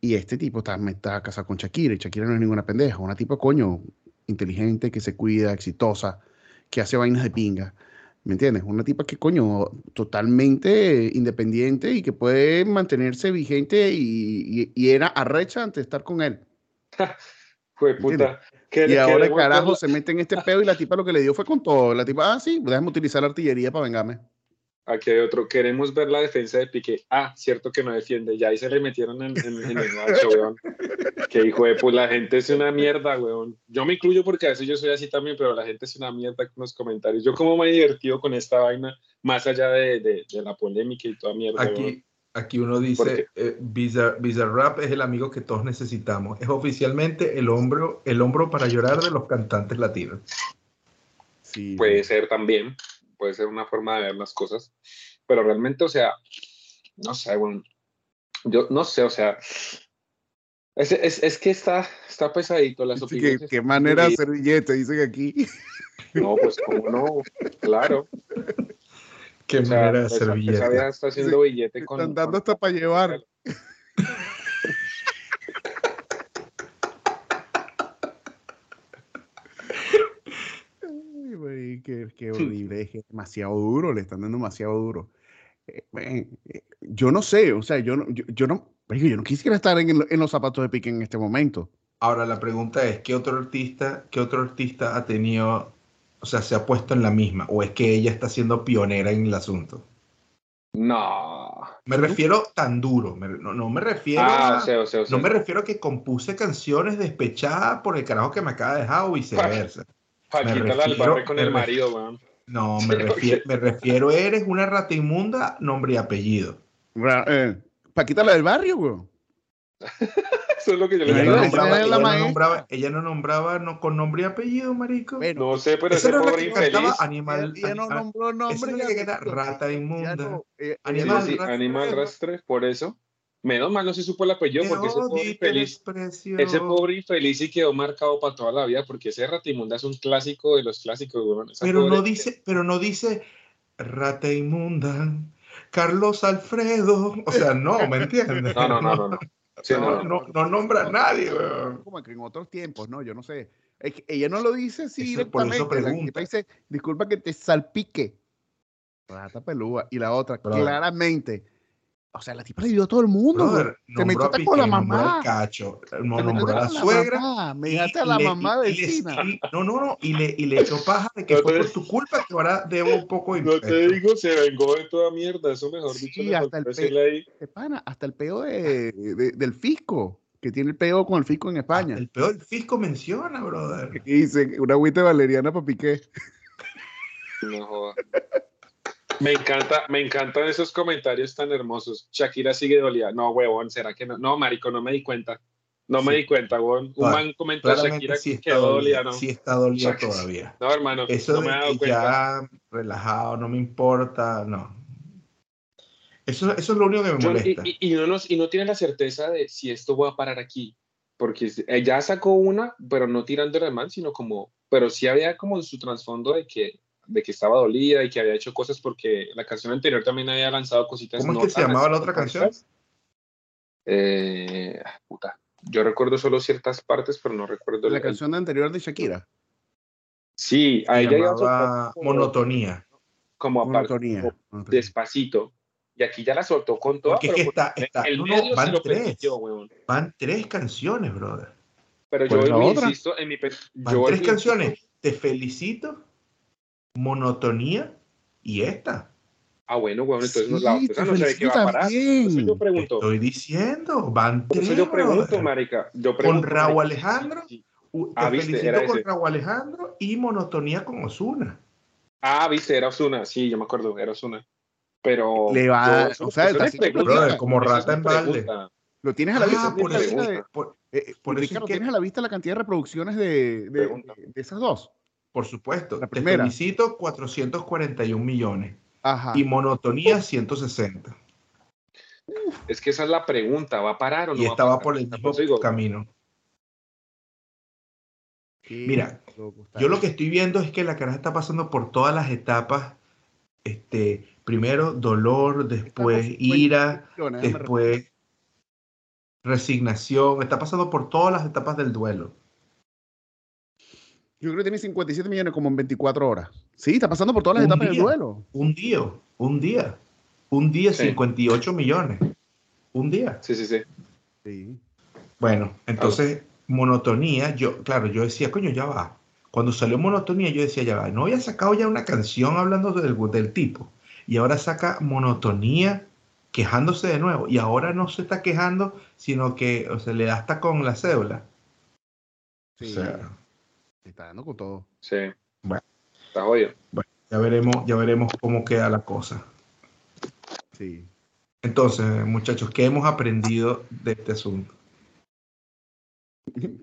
Y 0.00 0.14
este 0.14 0.38
tipo 0.38 0.58
está, 0.58 0.76
está 0.88 1.22
casado 1.22 1.46
con 1.46 1.56
Shakira 1.56 1.94
y 1.94 1.98
Shakira 1.98 2.26
no 2.26 2.34
es 2.34 2.40
ninguna 2.40 2.64
pendeja, 2.64 2.98
una 2.98 3.16
tipo 3.16 3.38
coño 3.38 3.82
inteligente, 4.26 4.90
que 4.90 5.00
se 5.00 5.16
cuida, 5.16 5.52
exitosa, 5.52 6.20
que 6.70 6.80
hace 6.82 6.96
vainas 6.96 7.24
de 7.24 7.30
pinga. 7.30 7.74
¿Me 8.24 8.34
entiendes? 8.34 8.62
Una 8.66 8.84
tipa 8.84 9.04
que, 9.04 9.16
coño, 9.16 9.70
totalmente 9.94 11.10
independiente 11.14 11.92
y 11.92 12.02
que 12.02 12.12
puede 12.12 12.64
mantenerse 12.66 13.30
vigente 13.30 13.90
y- 13.92 14.70
y 14.74 14.90
era 14.90 15.06
arrecha 15.08 15.62
antes 15.62 15.76
de 15.76 15.82
estar 15.82 16.04
con 16.04 16.20
él. 16.20 16.40
Fue 17.78 17.94
puta. 17.94 18.40
Que- 18.70 18.84
Y 18.84 18.88
que 18.88 18.98
ahora, 19.00 19.28
carajo, 19.34 19.70
la- 19.70 19.76
se 19.76 19.88
mete 19.88 20.12
en 20.12 20.20
este 20.20 20.36
peo 20.38 20.60
y 20.60 20.64
la 20.64 20.76
tipa 20.76 20.96
lo 20.96 21.04
que 21.04 21.12
le 21.12 21.20
dio 21.20 21.32
fue 21.32 21.44
con 21.44 21.62
todo. 21.62 21.94
La 21.94 22.04
tipa, 22.04 22.34
ah, 22.34 22.40
sí, 22.40 22.60
déjame 22.62 22.88
utilizar 22.88 23.22
la 23.22 23.28
artillería 23.28 23.70
para 23.70 23.84
vengarme. 23.84 24.18
Aquí 24.86 25.10
hay 25.10 25.18
otro. 25.18 25.46
Queremos 25.46 25.92
ver 25.92 26.08
la 26.08 26.20
defensa 26.22 26.58
de 26.58 26.66
Piqué. 26.66 27.02
Ah, 27.10 27.34
cierto 27.36 27.70
que 27.70 27.82
no 27.82 27.92
defiende. 27.92 28.38
Ya 28.38 28.48
ahí 28.48 28.56
se 28.56 28.70
le 28.70 28.80
metieron 28.80 29.22
en, 29.22 29.34
en- 29.38 29.70
en 29.70 29.78
el 29.78 29.92
macho, 29.92 30.28
weón. 30.30 30.56
Que 31.28 31.46
hijo 31.46 31.66
de 31.66 31.74
pues 31.74 31.94
la 31.94 32.08
gente 32.08 32.38
es 32.38 32.48
una 32.48 32.72
mierda, 32.72 33.18
weón. 33.18 33.54
Yo 33.66 33.84
me 33.84 33.92
incluyo 33.94 34.24
porque 34.24 34.46
a 34.46 34.50
veces 34.50 34.66
yo 34.66 34.76
soy 34.78 34.88
así 34.90 35.10
también, 35.10 35.36
pero 35.36 35.54
la 35.54 35.66
gente 35.66 35.84
es 35.84 35.94
una 35.96 36.10
mierda 36.10 36.48
con 36.48 36.62
los 36.62 36.72
comentarios. 36.74 37.22
Yo 37.22 37.34
como 37.34 37.56
me 37.58 37.68
he 37.68 37.72
divertido 37.72 38.18
con 38.18 38.32
esta 38.32 38.60
vaina, 38.60 38.96
más 39.22 39.46
allá 39.46 39.68
de, 39.70 40.00
de- 40.00 40.24
de 40.32 40.42
la 40.42 40.54
polémica 40.56 41.06
y 41.06 41.18
toda 41.18 41.34
mierda, 41.34 41.62
weón. 41.78 42.04
Aquí, 42.38 42.58
uno 42.58 42.74
¿Por 42.74 42.82
dice, 42.82 43.28
eh, 43.34 43.56
Bizar- 43.60 44.16
Bizarrap 44.20 44.78
es 44.80 44.90
el 44.90 45.00
amigo 45.02 45.30
que 45.30 45.40
todos 45.40 45.64
necesitamos. 45.64 46.40
Es 46.40 46.48
oficialmente 46.48 47.38
el 47.38 47.48
hombro, 47.48 48.02
el 48.04 48.20
hombro 48.22 48.48
para 48.50 48.68
llorar 48.68 49.00
de 49.00 49.10
los 49.10 49.26
cantantes 49.26 49.78
latinos. 49.78 50.20
Sí. 51.42 51.76
Puede 51.76 52.04
ser 52.04 52.28
también, 52.28 52.76
puede 53.16 53.34
ser 53.34 53.46
una 53.46 53.66
forma 53.66 53.96
de 53.96 54.02
ver 54.04 54.14
las 54.14 54.32
cosas, 54.32 54.72
pero 55.26 55.42
realmente, 55.42 55.84
o 55.84 55.88
sea, 55.88 56.12
no 56.96 57.14
sé, 57.14 57.36
bueno, 57.36 57.62
yo 58.44 58.66
no 58.70 58.84
sé, 58.84 59.02
o 59.02 59.10
sea, 59.10 59.38
es, 60.76 60.92
es, 60.92 61.22
es 61.22 61.38
que 61.38 61.50
está, 61.50 61.88
está 62.08 62.32
pesadito 62.32 62.84
las 62.84 63.02
opiniones. 63.02 63.38
qué 63.50 63.56
están 63.56 63.66
manera 63.66 64.06
de 64.06 64.14
hacer 64.14 64.30
billete, 64.30 64.74
dicen 64.74 65.00
aquí. 65.00 65.46
No, 66.14 66.36
pues 66.36 66.56
como 66.64 66.88
no, 66.88 67.22
claro. 67.60 68.08
Qué 69.48 69.60
O 69.60 69.64
sea, 69.64 69.78
manera 69.80 70.00
de 70.00 70.06
hacer 70.06 70.30
billete. 70.34 70.88
está 70.88 71.08
haciendo 71.08 71.40
billete 71.40 71.84
con... 71.86 71.98
Están 72.00 72.14
dando 72.14 72.32
con- 72.32 72.38
hasta 72.38 72.56
para 72.56 72.72
llevar. 72.74 73.18
Ay, 80.82 81.34
güey, 81.34 81.82
qué, 81.82 82.08
qué 82.16 82.30
horrible, 82.32 82.82
es 82.82 82.90
que 82.90 82.98
es 82.98 83.04
demasiado 83.08 83.54
duro, 83.58 83.92
le 83.92 84.02
están 84.02 84.20
dando 84.20 84.38
demasiado 84.38 84.74
duro. 84.78 85.10
Eh, 85.66 85.82
eh, 85.98 86.62
yo 86.80 87.10
no 87.10 87.22
sé, 87.22 87.52
o 87.52 87.62
sea, 87.62 87.78
yo 87.78 87.96
no, 87.96 88.06
yo, 88.10 88.24
yo 88.28 88.46
no, 88.46 88.68
yo 88.88 89.16
no 89.16 89.22
quisiera 89.22 89.56
estar 89.56 89.78
en, 89.78 89.90
el- 89.90 90.06
en 90.08 90.20
los 90.20 90.30
zapatos 90.30 90.62
de 90.62 90.68
Piqué 90.68 90.90
en 90.90 91.02
este 91.02 91.18
momento. 91.18 91.70
Ahora 92.00 92.24
la 92.26 92.38
pregunta 92.38 92.84
es, 92.86 93.00
¿qué 93.00 93.14
otro 93.14 93.36
artista, 93.36 94.06
qué 94.10 94.20
otro 94.20 94.40
artista 94.40 94.96
ha 94.96 95.04
tenido 95.04 95.74
O 96.20 96.26
sea, 96.26 96.42
se 96.42 96.54
ha 96.54 96.66
puesto 96.66 96.94
en 96.94 97.02
la 97.02 97.10
misma. 97.10 97.46
¿O 97.48 97.62
es 97.62 97.70
que 97.70 97.94
ella 97.94 98.10
está 98.10 98.28
siendo 98.28 98.64
pionera 98.64 99.10
en 99.10 99.26
el 99.26 99.34
asunto? 99.34 99.84
No. 100.74 101.60
Me 101.86 101.96
refiero 101.96 102.44
tan 102.54 102.80
duro. 102.80 103.16
me- 103.16 103.28
no, 103.28 103.54
no 103.54 103.70
me 103.70 103.80
refiero 103.80 104.22
Ah, 104.22 104.58
a, 104.58 104.60
sea, 104.60 104.80
o 104.80 104.86
sea. 104.86 105.04
no 105.08 105.18
me 105.18 105.28
refiero 105.28 105.60
a 105.60 105.64
que 105.64 105.80
compuse 105.80 106.36
canciones 106.36 106.98
despechadas 106.98 107.80
por 107.80 107.96
el 107.96 108.04
carajo 108.04 108.30
que 108.30 108.42
me 108.42 108.50
acaba 108.50 108.74
de 108.74 108.80
dejar 108.82 109.04
o 109.06 109.12
viceversa. 109.12 109.84
Paquita 110.30 110.54
me 110.54 110.60
refiero- 110.74 110.98
barrio 110.98 111.24
con 111.24 111.36
me 111.36 111.42
el 111.42 111.50
marido, 111.50 111.94
weón. 111.94 112.20
No, 112.46 112.78
me 112.82 112.94
Sí, 112.96 113.02
refiero, 113.02 113.42
me 113.46 113.56
refiero, 113.56 114.10
eres 114.10 114.44
una 114.46 114.66
rata 114.66 114.94
inmunda, 114.94 115.56
nombre 115.60 115.94
y 115.94 115.96
apellido. 115.96 116.58
Eh, 117.26 117.56
Paquita 117.94 118.22
la 118.24 118.32
del 118.34 118.42
barrio, 118.42 118.76
güey. 118.76 118.94
Eso 120.68 120.74
es 120.74 120.80
lo 120.80 120.88
que 120.90 120.98
yo 120.98 121.06
le 121.06 121.12
Ella 121.12 121.24
no, 121.24 121.36
nombraba, 121.40 121.80
ella 121.80 121.86
no 121.96 122.00
maestra. 122.02 122.24
nombraba, 122.26 122.66
ella 122.68 122.90
no 122.90 123.00
nombraba 123.00 123.58
no, 123.58 123.80
con 123.80 123.96
nombre 123.96 124.20
y 124.20 124.24
apellido, 124.26 124.74
marico. 124.74 125.16
Bueno, 125.16 125.52
No 125.52 125.56
sé, 125.56 125.78
pero 125.78 125.94
ese 125.94 126.12
pobre 126.12 126.44
infeliz. 126.44 126.90
Animal. 126.98 127.54
ella, 127.56 127.74
no 127.74 127.88
nombró 127.88 128.34
nombre. 128.34 128.54
esa 128.54 128.70
es 128.70 128.76
la 128.76 128.92
y 128.92 128.94
que 129.06 129.30
rata 129.30 129.72
inmunda. 129.72 130.14
no- 130.14 130.44
ella 130.58 130.74
Sí, 130.74 130.80
Animal 130.84 131.22
sí, 131.22 131.36
rastre. 131.36 131.54
Animal 131.54 131.92
rastre, 131.96 132.40
por 132.46 132.66
eso. 132.66 132.98
Menos 133.42 133.72
mal 133.72 133.86
no 133.86 133.94
se 133.94 134.02
supo 134.02 134.24
el 134.24 134.32
apellido 134.32 134.64
porque 134.68 134.88
ese 134.88 134.98
pobre 134.98 135.30
infeliz, 135.30 135.82
ese 136.36 136.58
pobre 136.58 136.96
infeliz 136.96 137.38
sí 137.38 137.50
quedó 137.50 137.72
marcado 137.72 138.20
para 138.20 138.34
toda 138.34 138.52
la 138.52 138.66
vida 138.66 138.84
porque 138.84 139.08
ese 139.08 139.26
Ratimunda 139.26 139.76
es 139.76 139.84
un 139.84 139.94
clásico 139.94 140.58
de 140.58 140.64
los 140.64 140.80
clásicos, 140.82 141.24
Pero 141.60 141.88
no 141.88 142.02
dice, 142.02 142.42
pero 142.44 142.62
no 142.62 142.78
dice 142.78 143.22
rata 143.78 144.30
inmunda, 144.30 145.16
Carlos 145.70 146.24
Alfredo. 146.24 147.14
O 147.24 147.32
sea, 147.32 147.54
no, 147.54 147.88
¿me 147.88 147.96
entiendes? 147.98 148.54
No, 148.54 148.68
no, 148.68 148.82
no, 148.82 148.96
no. 148.96 149.08
no. 149.08 149.18
Sí, 149.62 149.74
no, 149.74 149.80
no, 149.80 150.02
no. 150.02 150.20
no, 150.20 150.32
no 150.32 150.46
nombra 150.48 150.86
a 150.86 150.90
nadie, 150.90 151.32
weón. 151.32 151.82
Como 151.82 152.02
que 152.02 152.12
en 152.12 152.20
otros 152.20 152.48
tiempos, 152.50 152.88
¿no? 152.88 153.02
Yo 153.02 153.14
no 153.14 153.22
sé. 153.22 153.50
Es 153.78 153.94
que 153.94 154.04
ella 154.08 154.28
no 154.28 154.40
lo 154.40 154.52
dice 154.52 154.84
así 154.84 155.14
Eso- 155.14 155.30
por 155.30 155.42
eso 155.46 155.66
directamente. 155.68 156.12
La 156.14 156.20
dice, 156.20 156.46
disculpa 156.68 157.08
que 157.08 157.16
te 157.18 157.32
salpique. 157.32 158.16
Rata 159.08 159.40
pelúa. 159.40 159.86
Y 159.90 159.98
la 159.98 160.12
otra, 160.12 160.38
claramente. 160.38 161.44
O 162.12 162.20
sea, 162.22 162.34
la 162.34 162.42
tipa 162.42 162.62
le 162.62 162.68
dio 162.68 162.82
a 162.84 162.86
todo 162.86 163.00
el 163.02 163.06
mundo. 163.06 163.44
Brother, 163.44 163.76
Te 163.94 164.04
metiste 164.04 164.44
con 164.44 164.58
la 164.58 164.66
mamá. 164.66 165.20
cacho, 165.22 165.80
no 166.02 166.16
Te 166.16 166.22
nombró 166.24 166.46
metiste 166.46 166.52
a 166.52 166.60
la 166.62 166.68
suegra. 166.80 167.20
mamá, 167.20 167.54
Me 167.54 167.68
dejaste 167.70 167.98
a 168.00 168.04
la 168.06 168.16
le- 168.18 168.24
mamá 168.24 168.56
le- 168.56 168.62
vecina. 168.70 169.16
no, 169.52 169.62
no, 169.62 169.80
no, 169.80 169.98
y 170.00 170.14
le, 170.14 170.34
y 170.38 170.46
le 170.46 170.60
echó 170.60 170.82
paja 170.84 171.08
de 171.14 171.26
que 171.26 171.34
No 171.34 171.40
fue 171.42 171.52
te- 171.52 171.58
por 171.58 171.70
tu 171.70 171.86
culpa 171.86 172.24
que 172.26 172.34
ahora 172.34 172.64
debo 172.68 172.94
un 172.96 173.06
poco 173.06 173.34
de 173.34 173.42
No 173.42 173.60
te 173.60 173.88
digo, 173.88 174.16
se 174.16 174.34
vengó 174.34 174.74
de 174.74 174.84
toda 174.84 175.10
mierda. 175.10 175.52
Eso 175.52 175.70
mejor 175.70 175.92
dicho, 175.96 176.22
Sí, 176.22 176.24
le 176.24 176.36
hasta 176.36 176.58
el 176.58 176.64
pe-. 176.64 177.24
De 177.38 177.46
pana, 177.48 177.82
hasta 177.84 178.06
el 178.06 178.14
peo 178.14 178.40
de, 178.40 178.90
de- 178.92 179.32
del 179.32 179.52
fisco, 179.54 180.20
que 180.40 180.50
tiene 180.50 180.70
el 180.70 180.76
peo 180.76 181.04
con 181.04 181.18
el 181.18 181.24
fisco 181.24 181.50
en 181.50 181.58
España. 181.58 181.94
El 181.96 182.08
peor 182.08 182.30
el 182.32 182.40
fisco 182.40 182.78
menciona, 182.78 183.44
brother. 183.44 183.90
Y 184.06 184.12
dice, 184.22 184.58
una 184.58 184.74
agüita 184.74 185.02
valeriana 185.02 185.52
para 185.52 185.64
Piqué. 185.66 186.00
No 187.42 187.66
joda. 187.66 187.94
Me 189.20 189.32
encanta, 189.32 189.84
me 189.88 190.00
encantan 190.00 190.44
esos 190.48 190.70
comentarios 190.72 191.34
tan 191.34 191.50
hermosos. 191.50 192.08
Shakira 192.12 192.54
sigue 192.54 192.80
dolida. 192.80 193.10
No, 193.12 193.30
huevón, 193.30 193.70
¿será 193.70 193.94
que 193.94 194.06
no? 194.06 194.16
No, 194.18 194.38
marico, 194.38 194.70
no 194.70 194.80
me 194.80 194.92
di 194.92 195.02
cuenta. 195.02 195.40
No 195.88 196.02
me 196.02 196.12
Sí. 196.12 196.18
di 196.18 196.26
cuenta, 196.26 196.60
huevón. 196.60 196.92
Un 196.96 197.10
man 197.10 197.32
comentó 197.36 197.70
a 197.70 197.74
Shakira 197.74 198.16
sí 198.16 198.36
que 198.36 198.50
quedó 198.50 198.72
dolida, 198.74 199.02
¿no? 199.02 199.12
sí 199.12 199.30
está 199.30 199.54
dolida 199.54 199.90
Shakira- 199.92 200.10
todavía. 200.12 200.56
No, 200.60 200.70
hermano, 200.72 201.04
Eso 201.08 201.32
no 201.32 201.40
de 201.40 201.46
me 201.48 201.52
he 201.52 201.58
dado 201.58 201.78
cuenta. 201.78 201.86
ya 202.42 202.50
relajado, 202.70 203.36
no 203.38 203.48
me 203.48 203.56
importa, 203.56 204.44
no. 204.46 204.76
Eso, 206.26 206.54
eso 206.56 206.72
es 206.74 206.78
lo 206.78 206.86
único 206.86 207.02
que 207.04 207.12
me 207.14 207.18
Yo- 207.18 207.30
y, 207.30 207.32
molesta. 207.32 207.62
y- 207.64 207.76
y 207.80 207.90
no 207.94 208.06
nos, 208.06 208.30
y 208.30 208.36
no 208.36 208.48
tiene 208.50 208.66
la 208.66 208.74
certeza 208.74 209.30
de 209.30 209.48
si 209.48 209.70
esto 209.70 209.96
va 209.96 210.10
a 210.10 210.16
parar 210.16 210.38
aquí. 210.38 210.76
Porque 211.16 211.50
ella 211.66 212.00
sacó 212.02 212.34
una, 212.34 212.76
pero 212.88 213.08
no 213.08 213.24
tirándole 213.24 213.66
al 213.66 213.72
man, 213.72 213.90
sino 213.90 214.12
como, 214.12 214.52
pero 214.68 214.88
sí 214.90 215.08
había 215.08 215.36
como 215.36 215.60
su 215.62 215.78
trasfondo 215.78 216.34
de 216.34 216.46
que, 216.46 216.78
de 217.08 217.22
que 217.22 217.32
estaba 217.32 217.56
dolida 217.56 218.04
y 218.04 218.10
que 218.10 218.20
había 218.20 218.34
hecho 218.34 218.52
cosas 218.54 218.80
porque 218.80 219.28
la 219.34 219.44
canción 219.44 219.72
anterior 219.72 220.04
también 220.04 220.28
había 220.28 220.50
lanzado 220.50 220.86
cositas. 220.86 221.20
¿Cómo 221.20 221.32
es 221.32 221.38
no 221.38 221.44
que 221.44 221.50
se 221.50 221.60
llamaba 221.62 221.88
la 221.88 221.98
otra 221.98 222.12
canción? 222.12 222.50
Eh, 223.84 224.80
ah, 224.84 225.00
puta. 225.08 225.38
Yo 225.62 225.82
recuerdo 225.82 226.18
solo 226.18 226.40
ciertas 226.40 226.80
partes, 226.82 227.18
pero 227.22 227.34
no 227.34 227.46
recuerdo 227.46 227.88
La 227.88 227.96
el- 227.96 228.02
canción 228.02 228.34
anterior 228.34 228.70
de 228.70 228.78
Shakira. 228.78 229.26
Sí, 230.34 230.84
a 230.86 230.94
Se 230.96 231.00
ella 231.02 231.18
llamaba 231.18 231.92
como- 231.94 232.12
Monotonía. 232.12 232.86
como 233.36 233.60
aparte, 233.62 233.88
Monotonía. 233.94 234.20
como 234.22 234.34
monotonía. 234.50 234.78
despacito. 234.80 235.52
Y 235.96 236.02
aquí 236.04 236.22
ya 236.22 236.34
la 236.34 236.44
soltó 236.44 236.78
con 236.78 237.00
todo. 237.00 237.14
Porque 237.14 237.28
es 237.28 237.34
que 237.34 237.42
está, 237.42 237.72
está, 237.74 238.02
el 238.02 238.18
no, 238.18 238.24
medio 238.26 238.50
se 238.50 238.54
van 238.54 238.72
lo 238.72 238.80
tres. 238.82 238.98
permitió. 238.98 239.40
Van 239.88 240.14
tres 240.16 240.46
canciones, 240.46 241.12
brother. 241.12 241.52
Pero 242.10 242.24
yo 242.26 242.28
¿Cuál 242.28 242.42
es 242.44 242.48
la 242.50 242.54
vuelvo 242.56 242.68
e 242.68 242.72
otra? 242.76 242.88
insisto 242.88 243.18
en 243.18 243.28
mi 243.28 243.36
Van 243.74 243.94
yo 243.94 244.04
tres 244.04 244.20
canciones. 244.22 244.88
Te 245.00 245.12
felicito, 245.12 246.04
Monotonía 246.98 247.96
y 248.42 248.62
esta. 248.62 249.12
Ah, 249.66 249.76
bueno, 249.76 250.02
weón, 250.02 250.22
entonces 250.24 250.50
no, 250.50 250.58
la 250.58 250.74
otra 250.76 251.04
no 251.04 251.16
se 251.16 251.24
ve 251.24 251.36
que 251.36 251.46
va 251.46 251.52
a 251.62 251.64
parar. 251.64 251.92
eso 251.92 252.40
yo 252.40 252.56
pregunto. 252.58 252.96
Estoy 252.96 253.18
diciendo, 253.18 254.10
van 254.10 254.48
Por 254.48 254.56
tres. 254.58 254.70
eso 254.70 254.78
yo 254.78 254.90
pregunto, 254.90 255.40
marica. 255.42 255.90
Yo 255.94 256.16
pregunto, 256.16 256.48
Raúl 256.48 256.84
Alejandro. 256.86 257.42
sí, 257.48 257.64
Te 257.92 257.98
Ah, 258.16 258.30
viste, 258.30 258.46
felicito 258.46 258.68
era 258.68 258.84
con. 258.86 259.02
Raúl 259.04 259.28
Alejandro 259.28 259.96
y 260.00 260.16
Monotonía 260.16 260.84
con 260.84 261.04
Osuna. 261.04 261.60
Ah, 262.20 262.48
viste, 262.48 262.76
era 262.76 262.88
Osuna. 262.88 263.24
Sí, 263.24 263.48
yo 263.48 263.58
me 263.58 263.64
acuerdo, 263.64 263.96
era 263.98 264.12
Osuna. 264.12 264.44
Pero. 265.02 265.52
Le 265.52 265.68
va- 265.68 266.10
yo- 266.12 266.26
o 266.26 266.30
sea, 266.30 266.48
está 266.50 266.66
pregunta, 266.66 267.36
como 267.36 267.60
rata 267.60 267.92
en 267.92 268.02
balde. 268.02 268.46
Lo 269.02 269.14
tienes 269.14 269.36
a 269.36 269.40
la 269.40 269.46
vista. 269.46 269.68
Ah, 269.68 269.76
por 269.78 269.92
la 269.92 269.98
de- 270.00 270.42
por, 270.50 270.76
eh, 270.90 271.04
eh, 271.08 271.14
por 271.22 271.40
es 271.40 271.48
que- 271.50 271.60
¿tienes 271.60 271.88
a 271.88 271.92
la 271.92 272.00
vista 272.00 272.20
la 272.20 272.28
cantidad 272.28 272.54
de 272.56 272.58
reproducciones 272.60 273.14
de, 273.16 273.70
de- 273.70 274.02
de 274.34 274.40
esas 274.40 274.58
dos? 274.58 274.90
Por 275.38 275.46
supuesto. 275.46 275.98
La 275.98 276.08
Te 276.08 276.08
primera. 276.08 276.42
felicito 276.42 276.96
441 276.96 278.24
millones 278.24 278.74
Ajá. 279.02 279.34
y 279.36 279.44
Monotonía 279.44 280.20
160. 280.20 281.16
Es 282.66 282.80
que 282.80 282.90
esa 282.90 283.04
es 283.04 283.08
la 283.08 283.24
pregunta. 283.24 283.80
¿Va 283.80 283.92
a 283.92 283.98
parar 283.98 284.30
o 284.30 284.34
no? 284.34 284.40
Y 284.42 284.46
va 284.46 284.50
a 284.50 284.54
estaba 284.54 284.70
parar? 284.70 284.82
por 284.82 284.98
el 284.98 285.08
mismo 285.08 285.32
digo, 285.34 285.60
camino. 285.60 286.08
Qué 288.62 288.84
Mira, 288.88 289.22
Yo 289.78 289.88
lo 289.88 290.00
que 290.00 290.08
estoy 290.08 290.28
viendo 290.28 290.58
es 290.58 290.72
que 290.72 290.82
la 290.82 290.96
cara 290.96 291.12
está 291.14 291.32
pasando 291.32 291.70
por 291.70 291.92
todas 291.92 292.12
las 292.12 292.32
etapas. 292.32 292.96
Este, 293.62 294.26
primero 294.42 294.92
dolor, 294.92 295.68
después 295.68 296.34
ira, 296.40 297.08
déjame 297.16 297.40
después 297.42 298.10
resignación. 299.44 300.42
Está 300.42 300.58
pasando 300.58 300.90
por 300.90 301.08
todas 301.08 301.32
las 301.32 301.46
etapas 301.46 301.76
del 301.76 301.92
duelo. 301.92 302.34
Yo 304.40 304.50
creo 304.50 304.58
que 304.58 304.64
tiene 304.64 304.78
57 304.78 305.28
millones 305.28 305.52
como 305.52 305.68
en 305.68 305.76
24 305.76 306.28
horas. 306.28 306.48
Sí, 306.76 306.94
está 306.94 307.08
pasando 307.08 307.34
por 307.34 307.42
todas 307.42 307.56
las 307.56 307.66
Un 307.66 307.72
etapas 307.72 307.88
del 307.88 307.98
duelo. 307.98 308.42
Un 308.52 308.74
día, 308.74 309.00
un 309.36 309.60
día, 309.60 309.96
un 310.50 310.70
día 310.70 310.92
Sí. 310.92 311.06
58 311.08 311.72
millones. 311.72 312.20
Un 312.92 313.10
día. 313.10 313.38
Sí, 313.42 313.54
sí, 313.54 313.66
sí. 313.66 313.82
Sí. 314.44 314.78
Bueno, 315.40 315.72
entonces, 315.86 316.42
monotonía, 316.68 317.54
yo, 317.54 317.82
claro, 317.82 318.06
yo 318.06 318.22
decía, 318.22 318.50
coño, 318.50 318.70
ya 318.70 318.84
va. 318.84 319.16
Cuando 319.50 319.72
salió 319.72 319.98
monotonía, 319.98 320.50
yo 320.50 320.62
decía, 320.62 320.84
ya 320.84 320.96
va. 320.96 321.08
No 321.08 321.24
había 321.24 321.40
sacado 321.40 321.74
ya 321.74 321.88
una 321.88 322.04
canción 322.04 322.56
hablando 322.56 322.92
del, 322.92 323.16
del 323.30 323.52
tipo. 323.52 323.88
Y 324.26 324.36
ahora 324.36 324.58
saca 324.58 324.98
monotonía 325.00 326.06
quejándose 326.52 327.08
de 327.08 327.18
nuevo. 327.18 327.48
Y 327.48 327.58
ahora 327.58 327.92
no 327.92 328.08
se 328.08 328.22
está 328.22 328.42
quejando, 328.42 328.98
sino 329.16 329.56
que 329.56 329.88
o 329.90 329.98
sea, 329.98 330.12
le 330.12 330.26
da 330.26 330.34
hasta 330.34 330.60
con 330.60 330.84
la 330.84 330.94
cédula. 330.94 331.44
Sí. 332.78 332.92
O 332.92 332.94
sea, 332.94 333.18
Se 333.18 333.22
está 334.10 334.26
dando 334.26 334.44
con 334.44 334.56
todo. 334.56 334.86
Sí. 335.00 335.16
Bueno. 335.62 335.82
Está 336.28 336.42
jodido. 336.42 336.70
ya 337.30 337.38
veremos, 337.38 337.74
ya 337.86 337.96
veremos 337.96 338.32
cómo 338.40 338.64
queda 338.64 338.88
la 338.90 339.00
cosa. 339.04 339.44
Sí. 340.72 341.06
Entonces, 341.62 342.06
muchachos, 342.26 342.70
¿qué 342.70 342.84
hemos 342.84 343.04
aprendido 343.06 343.84
de 343.90 344.12
este 344.12 344.32
asunto? 344.32 344.72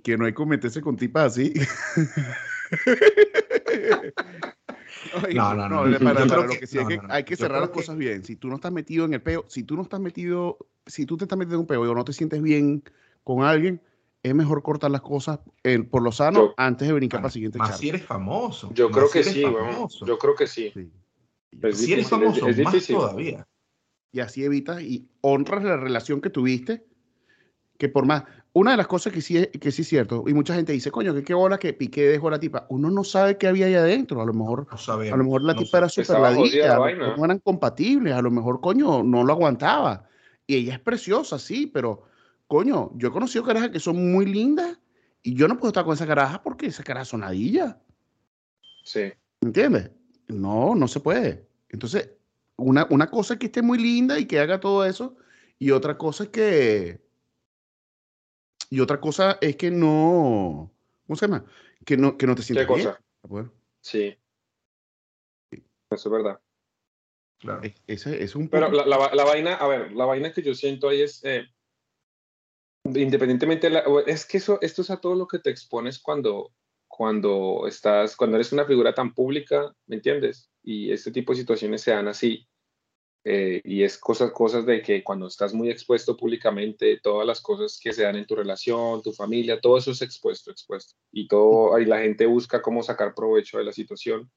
Que 0.03 0.17
no 0.17 0.26
hay 0.26 0.34
que 0.34 0.45
meterse 0.45 0.82
con 0.82 0.95
tipas 0.97 1.34
así. 1.34 1.53
No, 5.34 5.53
no, 5.53 5.69
no. 5.69 5.78
para- 5.84 5.91
Yo 5.91 5.99
para 5.99 6.26
creo 6.26 6.43
lo 6.43 6.49
que- 6.49 6.59
que 6.59 6.67
sí 6.67 6.78
es 6.78 6.84
no, 6.84 6.89
que 6.89 6.97
no, 6.97 7.03
no. 7.03 7.13
hay 7.13 7.23
que 7.23 7.36
Yo 7.36 7.45
cerrar 7.45 7.61
las 7.61 7.69
que- 7.69 7.76
cosas 7.76 7.97
bien. 7.97 8.23
Si 8.23 8.36
tú 8.36 8.47
no 8.49 8.55
estás 8.55 8.71
metido 8.71 9.05
en 9.05 9.13
el 9.13 9.21
peo, 9.21 9.45
si 9.47 9.63
tú 9.63 9.76
no 9.76 9.84
estás 9.84 9.99
metido, 9.99 10.57
si 10.86 11.05
tú 11.05 11.17
te 11.17 11.26
estás 11.26 11.38
metiendo 11.38 11.55
en 11.55 11.61
un 11.61 11.67
peo 11.67 11.82
o 11.82 11.95
no 11.95 12.03
te 12.05 12.13
sientes 12.13 12.41
bien 12.41 12.84
con 13.23 13.43
alguien, 13.43 13.82
es 14.26 14.34
mejor 14.36 14.63
cortar 14.63 14.89
las 14.91 15.01
cosas 15.01 15.39
eh, 15.63 15.80
por 15.84 16.01
lo 16.01 16.11
sano 16.11 16.47
Yo- 16.47 16.53
antes 16.57 16.88
de 16.88 16.93
brincar 16.93 17.19
Bueno, 17.19 17.23
para 17.23 17.30
el 17.30 17.34
siguiente 17.34 17.57
más 17.59 17.78
si 17.78 17.89
eres 17.89 18.03
famoso. 18.03 18.71
Yo 18.73 18.89
creo 18.89 19.09
que 19.09 19.23
sí, 19.23 19.43
famoso. 19.43 20.05
Yo 20.05 20.17
creo 20.17 20.36
que 20.36 20.47
sí. 20.47 20.71
Sí. 20.73 20.89
Es 21.51 21.51
si 21.51 21.57
eres 21.59 21.80
difícil, 21.80 21.99
es- 21.99 22.09
famoso, 22.09 22.47
es 22.47 22.59
más 22.63 22.88
todavía. 22.88 23.47
y 24.11 24.19
así 24.21 24.43
evitas 24.43 24.82
y 24.82 25.07
honras 25.21 25.63
la 25.63 25.78
relación 25.78 26.21
que 26.21 26.30
tuviste. 26.30 26.86
Que 27.78 27.89
por 27.89 28.05
más, 28.05 28.23
una 28.53 28.71
de 28.71 28.78
las 28.78 28.88
cosas 28.88 29.11
que 29.11 29.19
sí 29.21 29.38
es, 29.38 29.49
que 29.49 29.69
sí 29.69 29.82
es 29.82 29.89
cierto, 29.89 30.23
y 30.28 30.34
mucha 30.34 30.55
gente 30.55 30.71
dice, 30.71 30.89
coño, 30.91 31.13
que 31.13 31.23
qué 31.26 31.34
bola 31.34 31.57
que 31.57 31.73
Piqué 31.73 32.03
dejó 32.07 32.30
a 32.30 32.32
la 32.32 32.39
tipa. 32.39 32.65
Uno 32.69 32.89
no 32.89 33.03
sabe 33.03 33.38
qué 33.38 33.47
había 33.47 33.65
ahí 33.65 33.76
adentro. 33.76 34.21
A 34.21 34.26
lo 34.26 34.34
mejor, 34.34 34.65
No 34.71 34.78
sabemos. 34.78 35.13
a 35.13 35.17
lo 35.17 35.23
mejor 35.26 35.41
la 35.43 35.53
no 35.53 35.59
tipa 35.59 35.78
era 35.80 35.89
súper 35.89 36.19
la 36.19 36.32
ladilla, 36.32 36.78
no 37.17 37.26
eran 37.26 37.39
compatibles, 37.39 38.13
a 38.13 38.21
lo 38.21 38.32
mejor, 38.32 38.61
coño, 38.61 39.03
no 39.03 39.23
lo 39.26 39.34
aguantaba. 39.34 40.07
Y 40.47 40.55
ella 40.55 40.76
es 40.76 40.80
preciosa, 40.80 41.38
sí, 41.38 41.67
pero, 41.67 42.03
coño, 42.48 42.91
yo 42.96 43.08
he 43.08 43.12
conocido 43.12 43.43
carajas 43.43 43.70
que 43.70 43.80
son 43.80 44.12
muy 44.12 44.26
lindas 44.26 44.80
y 45.22 45.36
yo 45.36 45.48
no 45.48 45.58
puedo 45.58 45.70
estar 45.70 45.84
con 45.86 45.93
esa 45.93 46.06
caraja 46.08 46.41
porque 46.43 46.68
esa 46.68 46.84
caraja 46.84 47.06
son. 47.06 47.24
Sí. 48.84 49.12
¿Entiendes? 49.41 49.91
No, 50.28 50.76
no 50.76 50.88
se 50.88 51.00
puede. 51.00 51.48
Entonces, 51.70 52.12
una, 52.58 52.88
una 52.89 53.10
cosa 53.10 53.34
es 53.34 53.39
que 53.39 53.48
esté 53.48 53.62
muy 53.62 53.78
linda 53.80 54.20
y 54.20 54.26
que 54.26 54.39
haga 54.39 54.60
todo 54.60 54.86
eso, 54.86 55.18
y 55.60 55.72
otra 55.72 55.98
cosa 55.98 56.26
es 56.26 56.30
que. 56.30 57.06
Y 58.70 58.80
otra 58.80 59.00
cosa 59.00 59.38
es 59.41 59.56
que 59.56 59.72
no. 59.72 60.72
¿Cómo 61.06 61.16
se 61.18 61.28
llama? 61.28 61.46
Que 61.86 61.98
no, 61.98 62.18
que 62.18 62.26
no 62.28 62.36
te 62.36 62.41
¿Qué 62.41 62.46
sientas 62.48 62.68
cosa? 62.68 63.02
Bueno, 63.24 63.52
Sí. 63.82 64.16
Eso 65.52 66.10
es 66.10 66.10
verdad. 66.10 66.39
Claro. 67.38 67.62
es- 67.64 67.76
ese 67.86 68.24
es 68.24 68.36
un 68.36 68.48
Pero 68.50 68.72
la- 68.72 68.86
la 69.14 69.24
vaina, 69.24 69.56
a 69.56 69.68
ver, 69.68 69.91
la 69.91 70.06
vaina 70.06 70.32
que 70.32 70.41
yo 70.41 70.56
siento 70.56 70.89
ahí 70.89 71.02
es, 71.02 71.24
eh, 71.24 71.46
independientemente, 72.86 73.67
de 73.67 73.73
la- 73.73 73.83
es 74.05 74.25
que 74.25 74.38
eso, 74.38 74.59
esto 74.61 74.81
es 74.81 74.89
a 74.89 74.99
todo 75.01 75.15
lo 75.15 75.27
que 75.27 75.39
te 75.39 75.49
expones 75.49 75.99
cuando, 75.99 76.53
cuando 76.88 77.65
estás, 77.67 78.15
cuando 78.15 78.38
eres 78.38 78.51
una 78.53 78.65
figura 78.65 78.93
tan 78.93 79.13
pública, 79.13 79.73
¿me 79.88 79.95
entiendes? 79.97 80.49
Y 80.63 80.91
este 80.91 81.11
tipo 81.11 81.33
de 81.33 81.39
situaciones 81.39 81.81
se 81.81 81.91
dan 81.91 82.07
así. 82.07 82.47
eh, 83.25 83.61
y 83.65 83.83
es 83.83 83.97
cosas, 83.97 84.31
cosas 84.31 84.65
de 84.65 84.81
que 84.81 85.03
cuando 85.03 85.27
estás 85.27 85.53
muy 85.53 85.69
expuesto 85.69 86.15
públicamente, 86.17 86.99
todas 87.01 87.27
las 87.27 87.41
cosas 87.41 87.79
que 87.81 87.93
se 87.93 88.03
dan 88.03 88.15
en 88.17 88.25
tu 88.27 88.36
relación, 88.36 89.01
tu 89.01 89.13
familia, 89.13 89.59
todo 89.61 89.77
eso 89.77 89.91
es 89.91 90.01
expuesto, 90.03 90.51
expuesto. 90.51 90.95
Y 91.11 91.27
todo, 91.27 91.75
ahí 91.75 91.86
la 91.86 91.99
gente 92.01 92.25
busca 92.27 92.61
cómo 92.61 92.83
sacar 92.83 93.15
provecho 93.15 93.57
de 93.59 93.65
la 93.65 93.73
situación. 93.73 94.31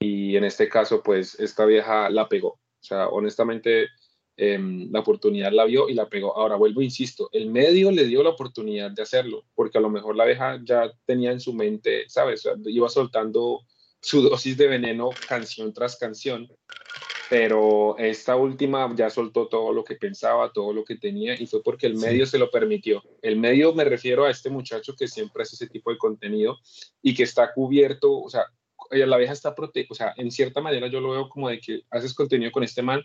Y 0.00 0.36
en 0.36 0.44
este 0.44 0.68
caso, 0.68 1.02
pues 1.02 1.38
esta 1.40 1.64
vieja 1.66 2.10
la 2.10 2.28
pegó. 2.28 2.50
O 2.50 2.60
sea, 2.82 3.08
honestamente, 3.08 3.88
em, 4.36 4.90
la 4.90 5.00
oportunidad 5.00 5.52
la 5.52 5.64
vio 5.64 5.88
y 5.88 5.94
la 5.94 6.08
pegó. 6.08 6.36
Ahora 6.36 6.56
vuelvo, 6.56 6.82
insisto, 6.82 7.28
el 7.32 7.50
medio 7.50 7.90
le 7.90 8.04
dio 8.06 8.22
la 8.22 8.30
oportunidad 8.30 8.90
de 8.90 9.02
hacerlo, 9.02 9.44
porque 9.54 9.78
a 9.78 9.80
lo 9.80 9.90
mejor 9.90 10.16
la 10.16 10.24
vieja 10.24 10.60
ya 10.64 10.92
tenía 11.06 11.30
en 11.32 11.40
su 11.40 11.52
mente, 11.52 12.04
¿sabes? 12.08 12.48
Iba 12.66 12.88
soltando 12.88 13.62
su 14.00 14.22
dosis 14.22 14.56
de 14.56 14.66
veneno 14.68 15.10
canción 15.28 15.72
tras 15.72 15.96
canción, 15.96 16.48
pero 17.30 17.96
esta 17.98 18.36
última 18.36 18.92
ya 18.94 19.08
soltó 19.08 19.48
todo 19.48 19.72
lo 19.72 19.82
que 19.82 19.94
pensaba, 19.94 20.52
todo 20.52 20.72
lo 20.72 20.84
que 20.84 20.96
tenía, 20.96 21.40
y 21.40 21.46
fue 21.46 21.62
porque 21.62 21.86
el 21.86 21.96
Sí. 21.96 22.04
medio 22.06 22.26
se 22.26 22.38
lo 22.38 22.50
permitió. 22.50 23.02
El 23.22 23.36
medio 23.36 23.72
me 23.72 23.84
refiero 23.84 24.24
a 24.24 24.30
este 24.30 24.50
muchacho 24.50 24.94
que 24.94 25.08
siempre 25.08 25.42
hace 25.42 25.56
ese 25.56 25.68
tipo 25.68 25.90
de 25.90 25.96
contenido 25.98 26.58
y 27.02 27.14
que 27.14 27.22
está 27.22 27.52
cubierto, 27.52 28.20
o 28.20 28.28
sea, 28.28 28.44
ella- 28.90 29.06
la 29.06 29.16
vieja 29.16 29.32
está 29.32 29.54
protegida, 29.54 29.88
o 29.90 29.94
sea, 29.94 30.14
en 30.16 30.30
cierta 30.30 30.60
manera 30.60 30.86
yo 30.88 31.00
lo 31.00 31.12
veo 31.12 31.28
como 31.28 31.48
de 31.48 31.58
que 31.58 31.82
haces 31.90 32.12
contenido 32.12 32.52
con 32.52 32.62
este 32.62 32.82
man 32.82 33.02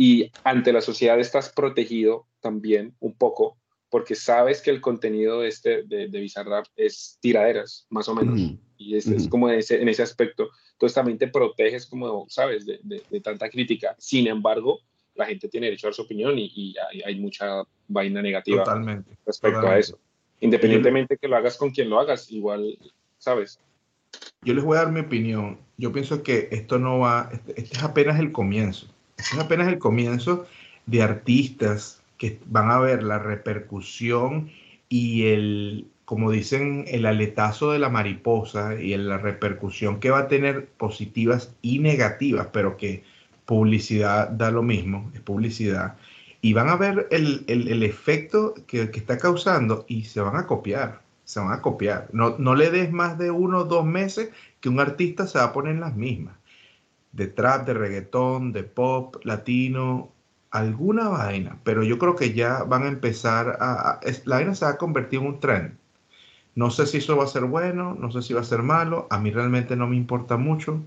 y 0.00 0.30
ante 0.44 0.72
la 0.72 0.80
sociedad 0.80 1.18
estás 1.20 1.50
protegido 1.52 2.26
también 2.40 2.94
un 3.00 3.12
poco 3.14 3.58
porque 3.90 4.14
sabes 4.14 4.60
que 4.62 4.70
el 4.70 4.80
contenido 4.80 5.40
de 5.40 5.48
este 5.48 5.82
de, 5.82 6.08
de 6.08 6.20
Bizarrap 6.20 6.66
es 6.76 7.18
tiraderas, 7.20 7.86
más 7.90 8.06
o 8.08 8.14
menos, 8.14 8.38
Ujú. 8.40 8.58
y 8.76 8.96
es, 8.96 9.06
es 9.08 9.26
como 9.28 9.48
en 9.50 9.58
ese, 9.58 9.80
en 9.80 9.88
ese 9.88 10.02
aspecto. 10.02 10.50
Entonces 10.72 10.94
también 10.94 11.16
te 11.18 11.26
proteges 11.28 11.86
como, 11.86 12.26
sabes, 12.28 12.64
de, 12.66 12.78
de- 12.82 13.02
de 13.08 13.20
tanta 13.20 13.48
crítica. 13.48 13.96
Sin 13.98 14.26
embargo, 14.26 14.78
la 15.14 15.24
gente 15.24 15.48
tiene 15.48 15.66
derecho 15.68 15.86
a 15.86 15.88
dar 15.88 15.94
su 15.94 16.02
opinión 16.02 16.38
y, 16.38 16.52
y 16.54 16.74
hay, 16.78 17.00
hay 17.06 17.18
mucha 17.18 17.62
vaina 17.88 18.20
negativa 18.22 18.62
Totalmente. 18.62 19.10
respecto 19.26 19.58
a 19.58 19.62
totalmente. 19.62 19.80
eso. 19.80 19.98
Independientemente 20.40 21.16
que 21.16 21.26
lo 21.26 21.36
hagas 21.36 21.56
con 21.56 21.70
quien 21.70 21.88
lo 21.90 21.98
hagas, 21.98 22.30
igual, 22.30 22.78
¿sabes? 23.18 23.58
Yo 24.42 24.52
les 24.54 24.62
voy 24.62 24.76
a 24.76 24.82
dar 24.82 24.92
mi 24.92 25.00
opinión. 25.00 25.58
Yo 25.78 25.92
pienso 25.92 26.22
que 26.22 26.48
esto 26.52 26.78
no 26.78 26.98
va, 27.00 27.30
este, 27.32 27.58
este 27.60 27.76
es 27.78 27.82
apenas 27.82 28.20
el 28.20 28.32
comienzo. 28.32 28.86
Es 29.18 29.34
apenas 29.38 29.68
el 29.68 29.78
comienzo 29.78 30.46
de 30.86 31.02
artistas 31.02 32.02
que 32.16 32.40
van 32.46 32.70
a 32.70 32.78
ver 32.80 33.02
la 33.02 33.18
repercusión 33.18 34.50
y 34.88 35.26
el, 35.26 35.88
como 36.04 36.30
dicen, 36.30 36.84
el 36.88 37.04
aletazo 37.06 37.72
de 37.72 37.78
la 37.78 37.88
mariposa 37.90 38.80
y 38.80 38.96
la 38.96 39.18
repercusión 39.18 40.00
que 40.00 40.10
va 40.10 40.20
a 40.20 40.28
tener 40.28 40.68
positivas 40.68 41.54
y 41.62 41.78
negativas, 41.80 42.48
pero 42.52 42.76
que 42.76 43.04
publicidad 43.46 44.28
da 44.30 44.50
lo 44.50 44.62
mismo, 44.62 45.10
es 45.14 45.20
publicidad. 45.20 45.96
Y 46.40 46.52
van 46.54 46.68
a 46.68 46.76
ver 46.76 47.08
el, 47.10 47.44
el- 47.48 47.68
el 47.68 47.82
efecto 47.82 48.54
que, 48.66 48.90
que 48.90 48.98
está 49.00 49.18
causando 49.18 49.84
y 49.88 50.04
se 50.04 50.20
van 50.20 50.36
a 50.36 50.46
copiar, 50.46 51.02
se 51.24 51.40
van 51.40 51.52
a 51.52 51.62
copiar. 51.62 52.08
No, 52.12 52.36
no 52.38 52.54
le 52.54 52.70
des 52.70 52.90
más 52.92 53.18
de 53.18 53.30
uno 53.30 53.58
o 53.60 53.64
dos 53.64 53.84
meses 53.84 54.30
que 54.60 54.68
un 54.68 54.80
artista 54.80 55.26
se 55.26 55.38
va 55.38 55.44
a 55.46 55.52
poner 55.52 55.74
en 55.74 55.80
las 55.80 55.96
mismas. 55.96 56.37
De 57.12 57.26
trap, 57.26 57.66
de 57.66 57.74
reggaetón, 57.74 58.52
de 58.52 58.64
pop, 58.64 59.16
latino, 59.24 60.12
alguna 60.50 61.08
vaina. 61.08 61.58
Pero 61.64 61.82
yo 61.82 61.98
creo 61.98 62.16
que 62.16 62.32
ya 62.34 62.62
van 62.64 62.84
a 62.84 62.88
empezar 62.88 63.56
a... 63.60 63.92
a- 63.92 64.00
es- 64.02 64.26
la 64.26 64.36
vaina 64.36 64.54
se 64.54 64.64
va 64.64 64.72
a 64.72 64.76
convertir 64.78 65.20
en 65.20 65.26
un 65.26 65.40
trend. 65.40 65.76
No 66.54 66.70
sé 66.70 66.86
si 66.86 66.98
eso 66.98 67.16
va 67.16 67.24
a 67.24 67.28
ser 67.28 67.44
bueno, 67.44 67.94
no 67.94 68.10
sé 68.10 68.22
si 68.22 68.34
va 68.34 68.40
a 68.40 68.44
ser 68.44 68.62
malo. 68.62 69.06
A 69.10 69.18
mí 69.18 69.30
realmente 69.30 69.76
no 69.76 69.86
me 69.86 69.96
importa 69.96 70.36
mucho. 70.36 70.82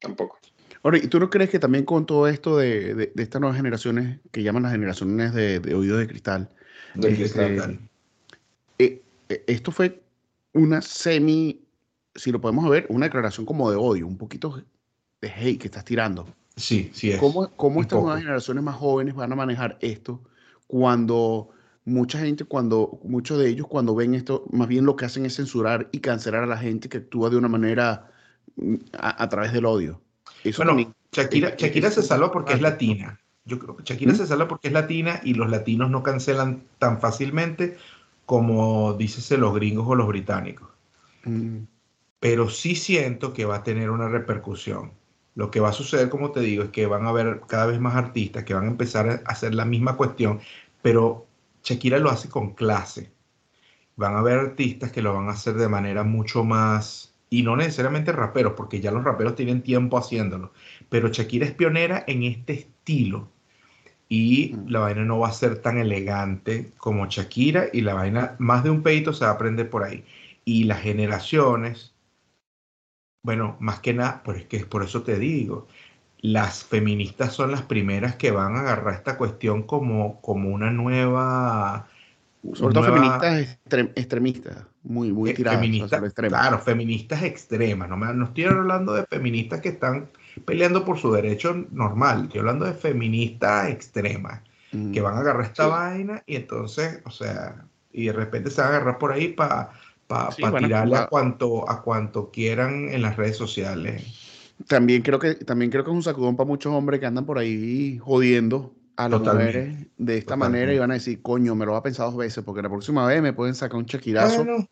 Tampoco. 0.00 0.38
Ahora, 0.82 0.98
¿y 0.98 1.08
tú 1.08 1.18
no 1.18 1.30
crees 1.30 1.50
que 1.50 1.58
también 1.58 1.84
con 1.84 2.06
todo 2.06 2.28
esto 2.28 2.56
de, 2.56 2.94
de- 2.94 3.12
de 3.14 3.22
estas 3.22 3.40
nuevas 3.40 3.56
generaciones, 3.56 4.20
que 4.30 4.42
llaman 4.42 4.62
las 4.62 4.72
generaciones 4.72 5.34
de, 5.34 5.60
de 5.60 5.74
oído 5.74 5.96
de 5.98 6.06
cristal, 6.06 6.48
De 6.94 7.08
este, 7.08 7.16
cristal. 7.16 7.80
eh, 8.78 9.02
eh, 9.28 9.44
esto 9.46 9.72
fue 9.72 10.02
una 10.52 10.80
semi, 10.80 11.60
si 12.14 12.30
lo 12.32 12.40
podemos 12.40 12.68
ver, 12.70 12.86
una 12.88 13.06
declaración 13.06 13.46
como 13.46 13.70
de 13.70 13.76
odio, 13.76 14.06
un 14.06 14.16
poquito 14.16 14.62
de 15.20 15.28
hate 15.28 15.58
que 15.58 15.66
estás 15.68 15.84
tirando. 15.84 16.26
Sí, 16.56 16.90
sí 16.94 17.10
es. 17.10 17.18
¿Cómo, 17.20 17.50
cómo 17.56 17.80
estas 17.80 18.00
nuevas 18.00 18.20
generaciones 18.20 18.62
más 18.64 18.76
jóvenes 18.76 19.14
van 19.14 19.32
a 19.32 19.36
manejar 19.36 19.78
esto 19.80 20.22
cuando 20.66 21.50
mucha 21.84 22.18
gente, 22.18 22.44
cuando 22.44 22.98
muchos 23.04 23.38
de 23.38 23.48
ellos 23.48 23.66
cuando 23.68 23.94
ven 23.94 24.14
esto, 24.14 24.44
más 24.50 24.68
bien 24.68 24.84
lo 24.84 24.96
que 24.96 25.04
hacen 25.04 25.26
es 25.26 25.36
censurar 25.36 25.88
y 25.92 26.00
cancelar 26.00 26.42
a 26.42 26.46
la 26.46 26.58
gente 26.58 26.88
que 26.88 26.98
actúa 26.98 27.30
de 27.30 27.36
una 27.36 27.48
manera 27.48 28.10
mm, 28.56 28.74
a, 28.98 29.22
a 29.22 29.28
través 29.28 29.52
del 29.52 29.66
odio? 29.66 30.00
Eso 30.44 30.58
Bueno, 30.58 30.70
también- 30.72 30.94
Shakira, 31.12 31.48
es- 31.50 31.56
Shakira 31.56 31.88
es 31.88 31.94
se 31.94 32.02
salva 32.02 32.30
porque 32.32 32.54
es 32.54 32.60
latina. 32.60 33.18
Yo 33.44 33.58
creo 33.58 33.76
que 33.76 33.84
Shakira 33.84 34.12
¿Mm? 34.12 34.16
se 34.16 34.26
salva 34.26 34.48
porque 34.48 34.68
es 34.68 34.74
latina 34.74 35.20
y 35.22 35.34
los 35.34 35.48
latinos 35.48 35.88
no 35.90 36.02
cancelan 36.02 36.62
tan 36.78 37.00
fácilmente 37.00 37.76
como 38.26 38.94
dícese 38.94 39.38
los 39.38 39.54
gringos 39.54 39.86
o 39.88 39.94
los 39.94 40.08
británicos. 40.08 40.68
Mm, 41.24 41.58
Pero 42.18 42.48
sí 42.50 42.74
siento 42.74 43.32
que 43.32 43.44
va 43.44 43.56
a 43.56 43.62
tener 43.62 43.90
una 43.90 44.08
repercusión. 44.08 44.90
Lo 45.36 45.50
que 45.50 45.60
va 45.60 45.68
a 45.68 45.72
suceder, 45.72 46.08
como 46.08 46.32
te 46.32 46.40
digo, 46.40 46.64
es 46.64 46.70
que 46.70 46.86
van 46.86 47.06
a 47.06 47.10
haber 47.10 47.42
cada 47.46 47.66
vez 47.66 47.78
más 47.78 47.94
artistas 47.94 48.42
que 48.42 48.54
van 48.54 48.64
a 48.64 48.68
empezar 48.68 49.08
a 49.08 49.30
hacer 49.30 49.54
la 49.54 49.64
misma 49.64 49.96
cuestión, 49.96 50.40
pero 50.82 51.26
Shakira 51.62 51.98
lo 51.98 52.10
hace 52.10 52.28
con 52.28 52.54
clase. 52.54 53.12
Van 53.96 54.14
a 54.14 54.18
haber 54.20 54.38
artistas 54.38 54.90
que 54.90 55.02
lo 55.02 55.14
van 55.14 55.28
a 55.28 55.32
hacer 55.32 55.54
de 55.54 55.68
manera 55.68 56.02
mucho 56.04 56.42
más, 56.42 57.14
y 57.28 57.42
no 57.42 57.56
necesariamente 57.56 58.12
raperos, 58.12 58.54
porque 58.56 58.80
ya 58.80 58.90
los 58.90 59.04
raperos 59.04 59.34
tienen 59.34 59.62
tiempo 59.62 59.98
haciéndolo, 59.98 60.52
pero 60.88 61.08
Shakira 61.08 61.44
es 61.44 61.52
pionera 61.52 62.04
en 62.06 62.22
este 62.22 62.52
estilo. 62.54 63.28
Y 64.08 64.54
Mm. 64.54 64.68
la 64.68 64.80
vaina 64.80 65.04
no 65.04 65.18
va 65.18 65.28
a 65.28 65.32
ser 65.32 65.58
tan 65.58 65.78
elegante 65.78 66.72
como 66.78 67.06
Shakira, 67.06 67.66
y 67.72 67.80
la 67.82 67.94
vaina, 67.94 68.36
más 68.38 68.62
de 68.64 68.70
un 68.70 68.82
peito 68.82 69.12
se 69.12 69.24
va 69.24 69.32
a 69.32 69.34
aprender 69.34 69.68
por 69.68 69.82
ahí. 69.82 70.04
Y 70.44 70.64
las 70.64 70.80
generaciones, 70.80 71.95
bueno, 73.26 73.56
más 73.58 73.80
que 73.80 73.92
nada, 73.92 74.22
pero 74.24 74.38
es 74.38 74.44
que 74.46 74.64
por 74.64 74.84
eso 74.84 75.02
te 75.02 75.18
digo, 75.18 75.66
las 76.20 76.62
feministas 76.64 77.32
son 77.34 77.50
las 77.50 77.62
primeras 77.62 78.14
que 78.14 78.30
van 78.30 78.54
a 78.56 78.60
agarrar 78.60 78.94
esta 78.94 79.18
cuestión 79.18 79.64
como, 79.64 80.20
como 80.20 80.48
una 80.50 80.70
nueva... 80.70 81.88
Sobre 82.54 82.72
todo 82.74 82.88
nueva- 82.88 83.18
feministas 83.20 83.58
extrem- 83.68 83.92
extremistas, 83.96 84.56
muy, 84.84 85.10
muy 85.12 85.30
eh, 85.30 85.34
tiradas 85.34 85.58
feministas, 85.60 86.14
claro, 86.14 86.58
feministas 86.60 87.22
extremas. 87.24 87.88
No, 87.88 87.96
me- 87.96 88.14
no 88.14 88.26
estoy 88.26 88.44
hablando 88.44 88.94
de 88.94 89.04
feministas 89.06 89.60
que 89.60 89.70
están 89.70 90.06
peleando 90.44 90.84
por 90.84 90.96
su 90.98 91.10
derecho 91.12 91.66
normal. 91.72 92.24
Estoy 92.26 92.40
hablando 92.40 92.64
de 92.64 92.74
feministas 92.74 93.68
extremas 93.70 94.40
Mm. 94.72 94.92
que 94.92 95.00
van 95.00 95.14
a 95.16 95.20
agarrar 95.20 95.44
esta 95.44 95.64
Sí. 95.64 95.70
vaina 95.70 96.22
y 96.26 96.36
entonces, 96.36 97.00
o 97.04 97.10
sea, 97.10 97.64
y 97.92 98.06
de 98.06 98.12
repente 98.12 98.50
se 98.50 98.60
van 98.60 98.72
a 98.72 98.76
agarrar 98.76 98.98
por 98.98 99.12
ahí 99.12 99.28
para 99.28 99.70
Sí, 100.34 100.42
van 100.42 100.56
a- 100.56 100.58
tirarle 100.58 100.96
a 100.96 101.06
cuanto, 101.08 101.68
a 101.68 101.82
cuanto 101.82 102.30
quieran 102.30 102.88
en 102.88 103.02
las 103.02 103.16
redes 103.16 103.36
sociales. 103.36 104.04
También 104.68 105.02
creo 105.02 105.18
que 105.18 105.34
también 105.34 105.70
creo 105.70 105.84
que 105.84 105.90
es 105.90 105.96
un 105.96 106.02
sacudón 106.02 106.36
para 106.36 106.46
muchos 106.46 106.72
hombres 106.72 107.00
que 107.00 107.06
andan 107.06 107.26
por 107.26 107.38
ahí 107.38 107.98
jodiendo 107.98 108.72
a 108.98 109.08
las 109.08 109.18
Totalmente. 109.20 109.58
mujeres 109.58 109.86
de 109.98 110.16
esta 110.18 110.34
Totalmente. 110.34 110.58
manera 110.60 110.72
y 110.74 110.78
van 110.78 110.90
a 110.90 110.94
decir, 110.94 111.20
coño, 111.22 111.54
me 111.54 111.66
lo 111.66 111.72
va 111.72 111.78
a 111.78 111.82
pensar 111.82 112.06
dos 112.06 112.16
veces 112.16 112.42
porque 112.44 112.62
la 112.62 112.68
próxima 112.70 113.06
vez 113.06 113.20
me 113.20 113.32
pueden 113.34 113.54
sacar 113.54 113.76
un 113.76 113.86
chequirazo 113.86 114.44
Bueno, 114.44 114.68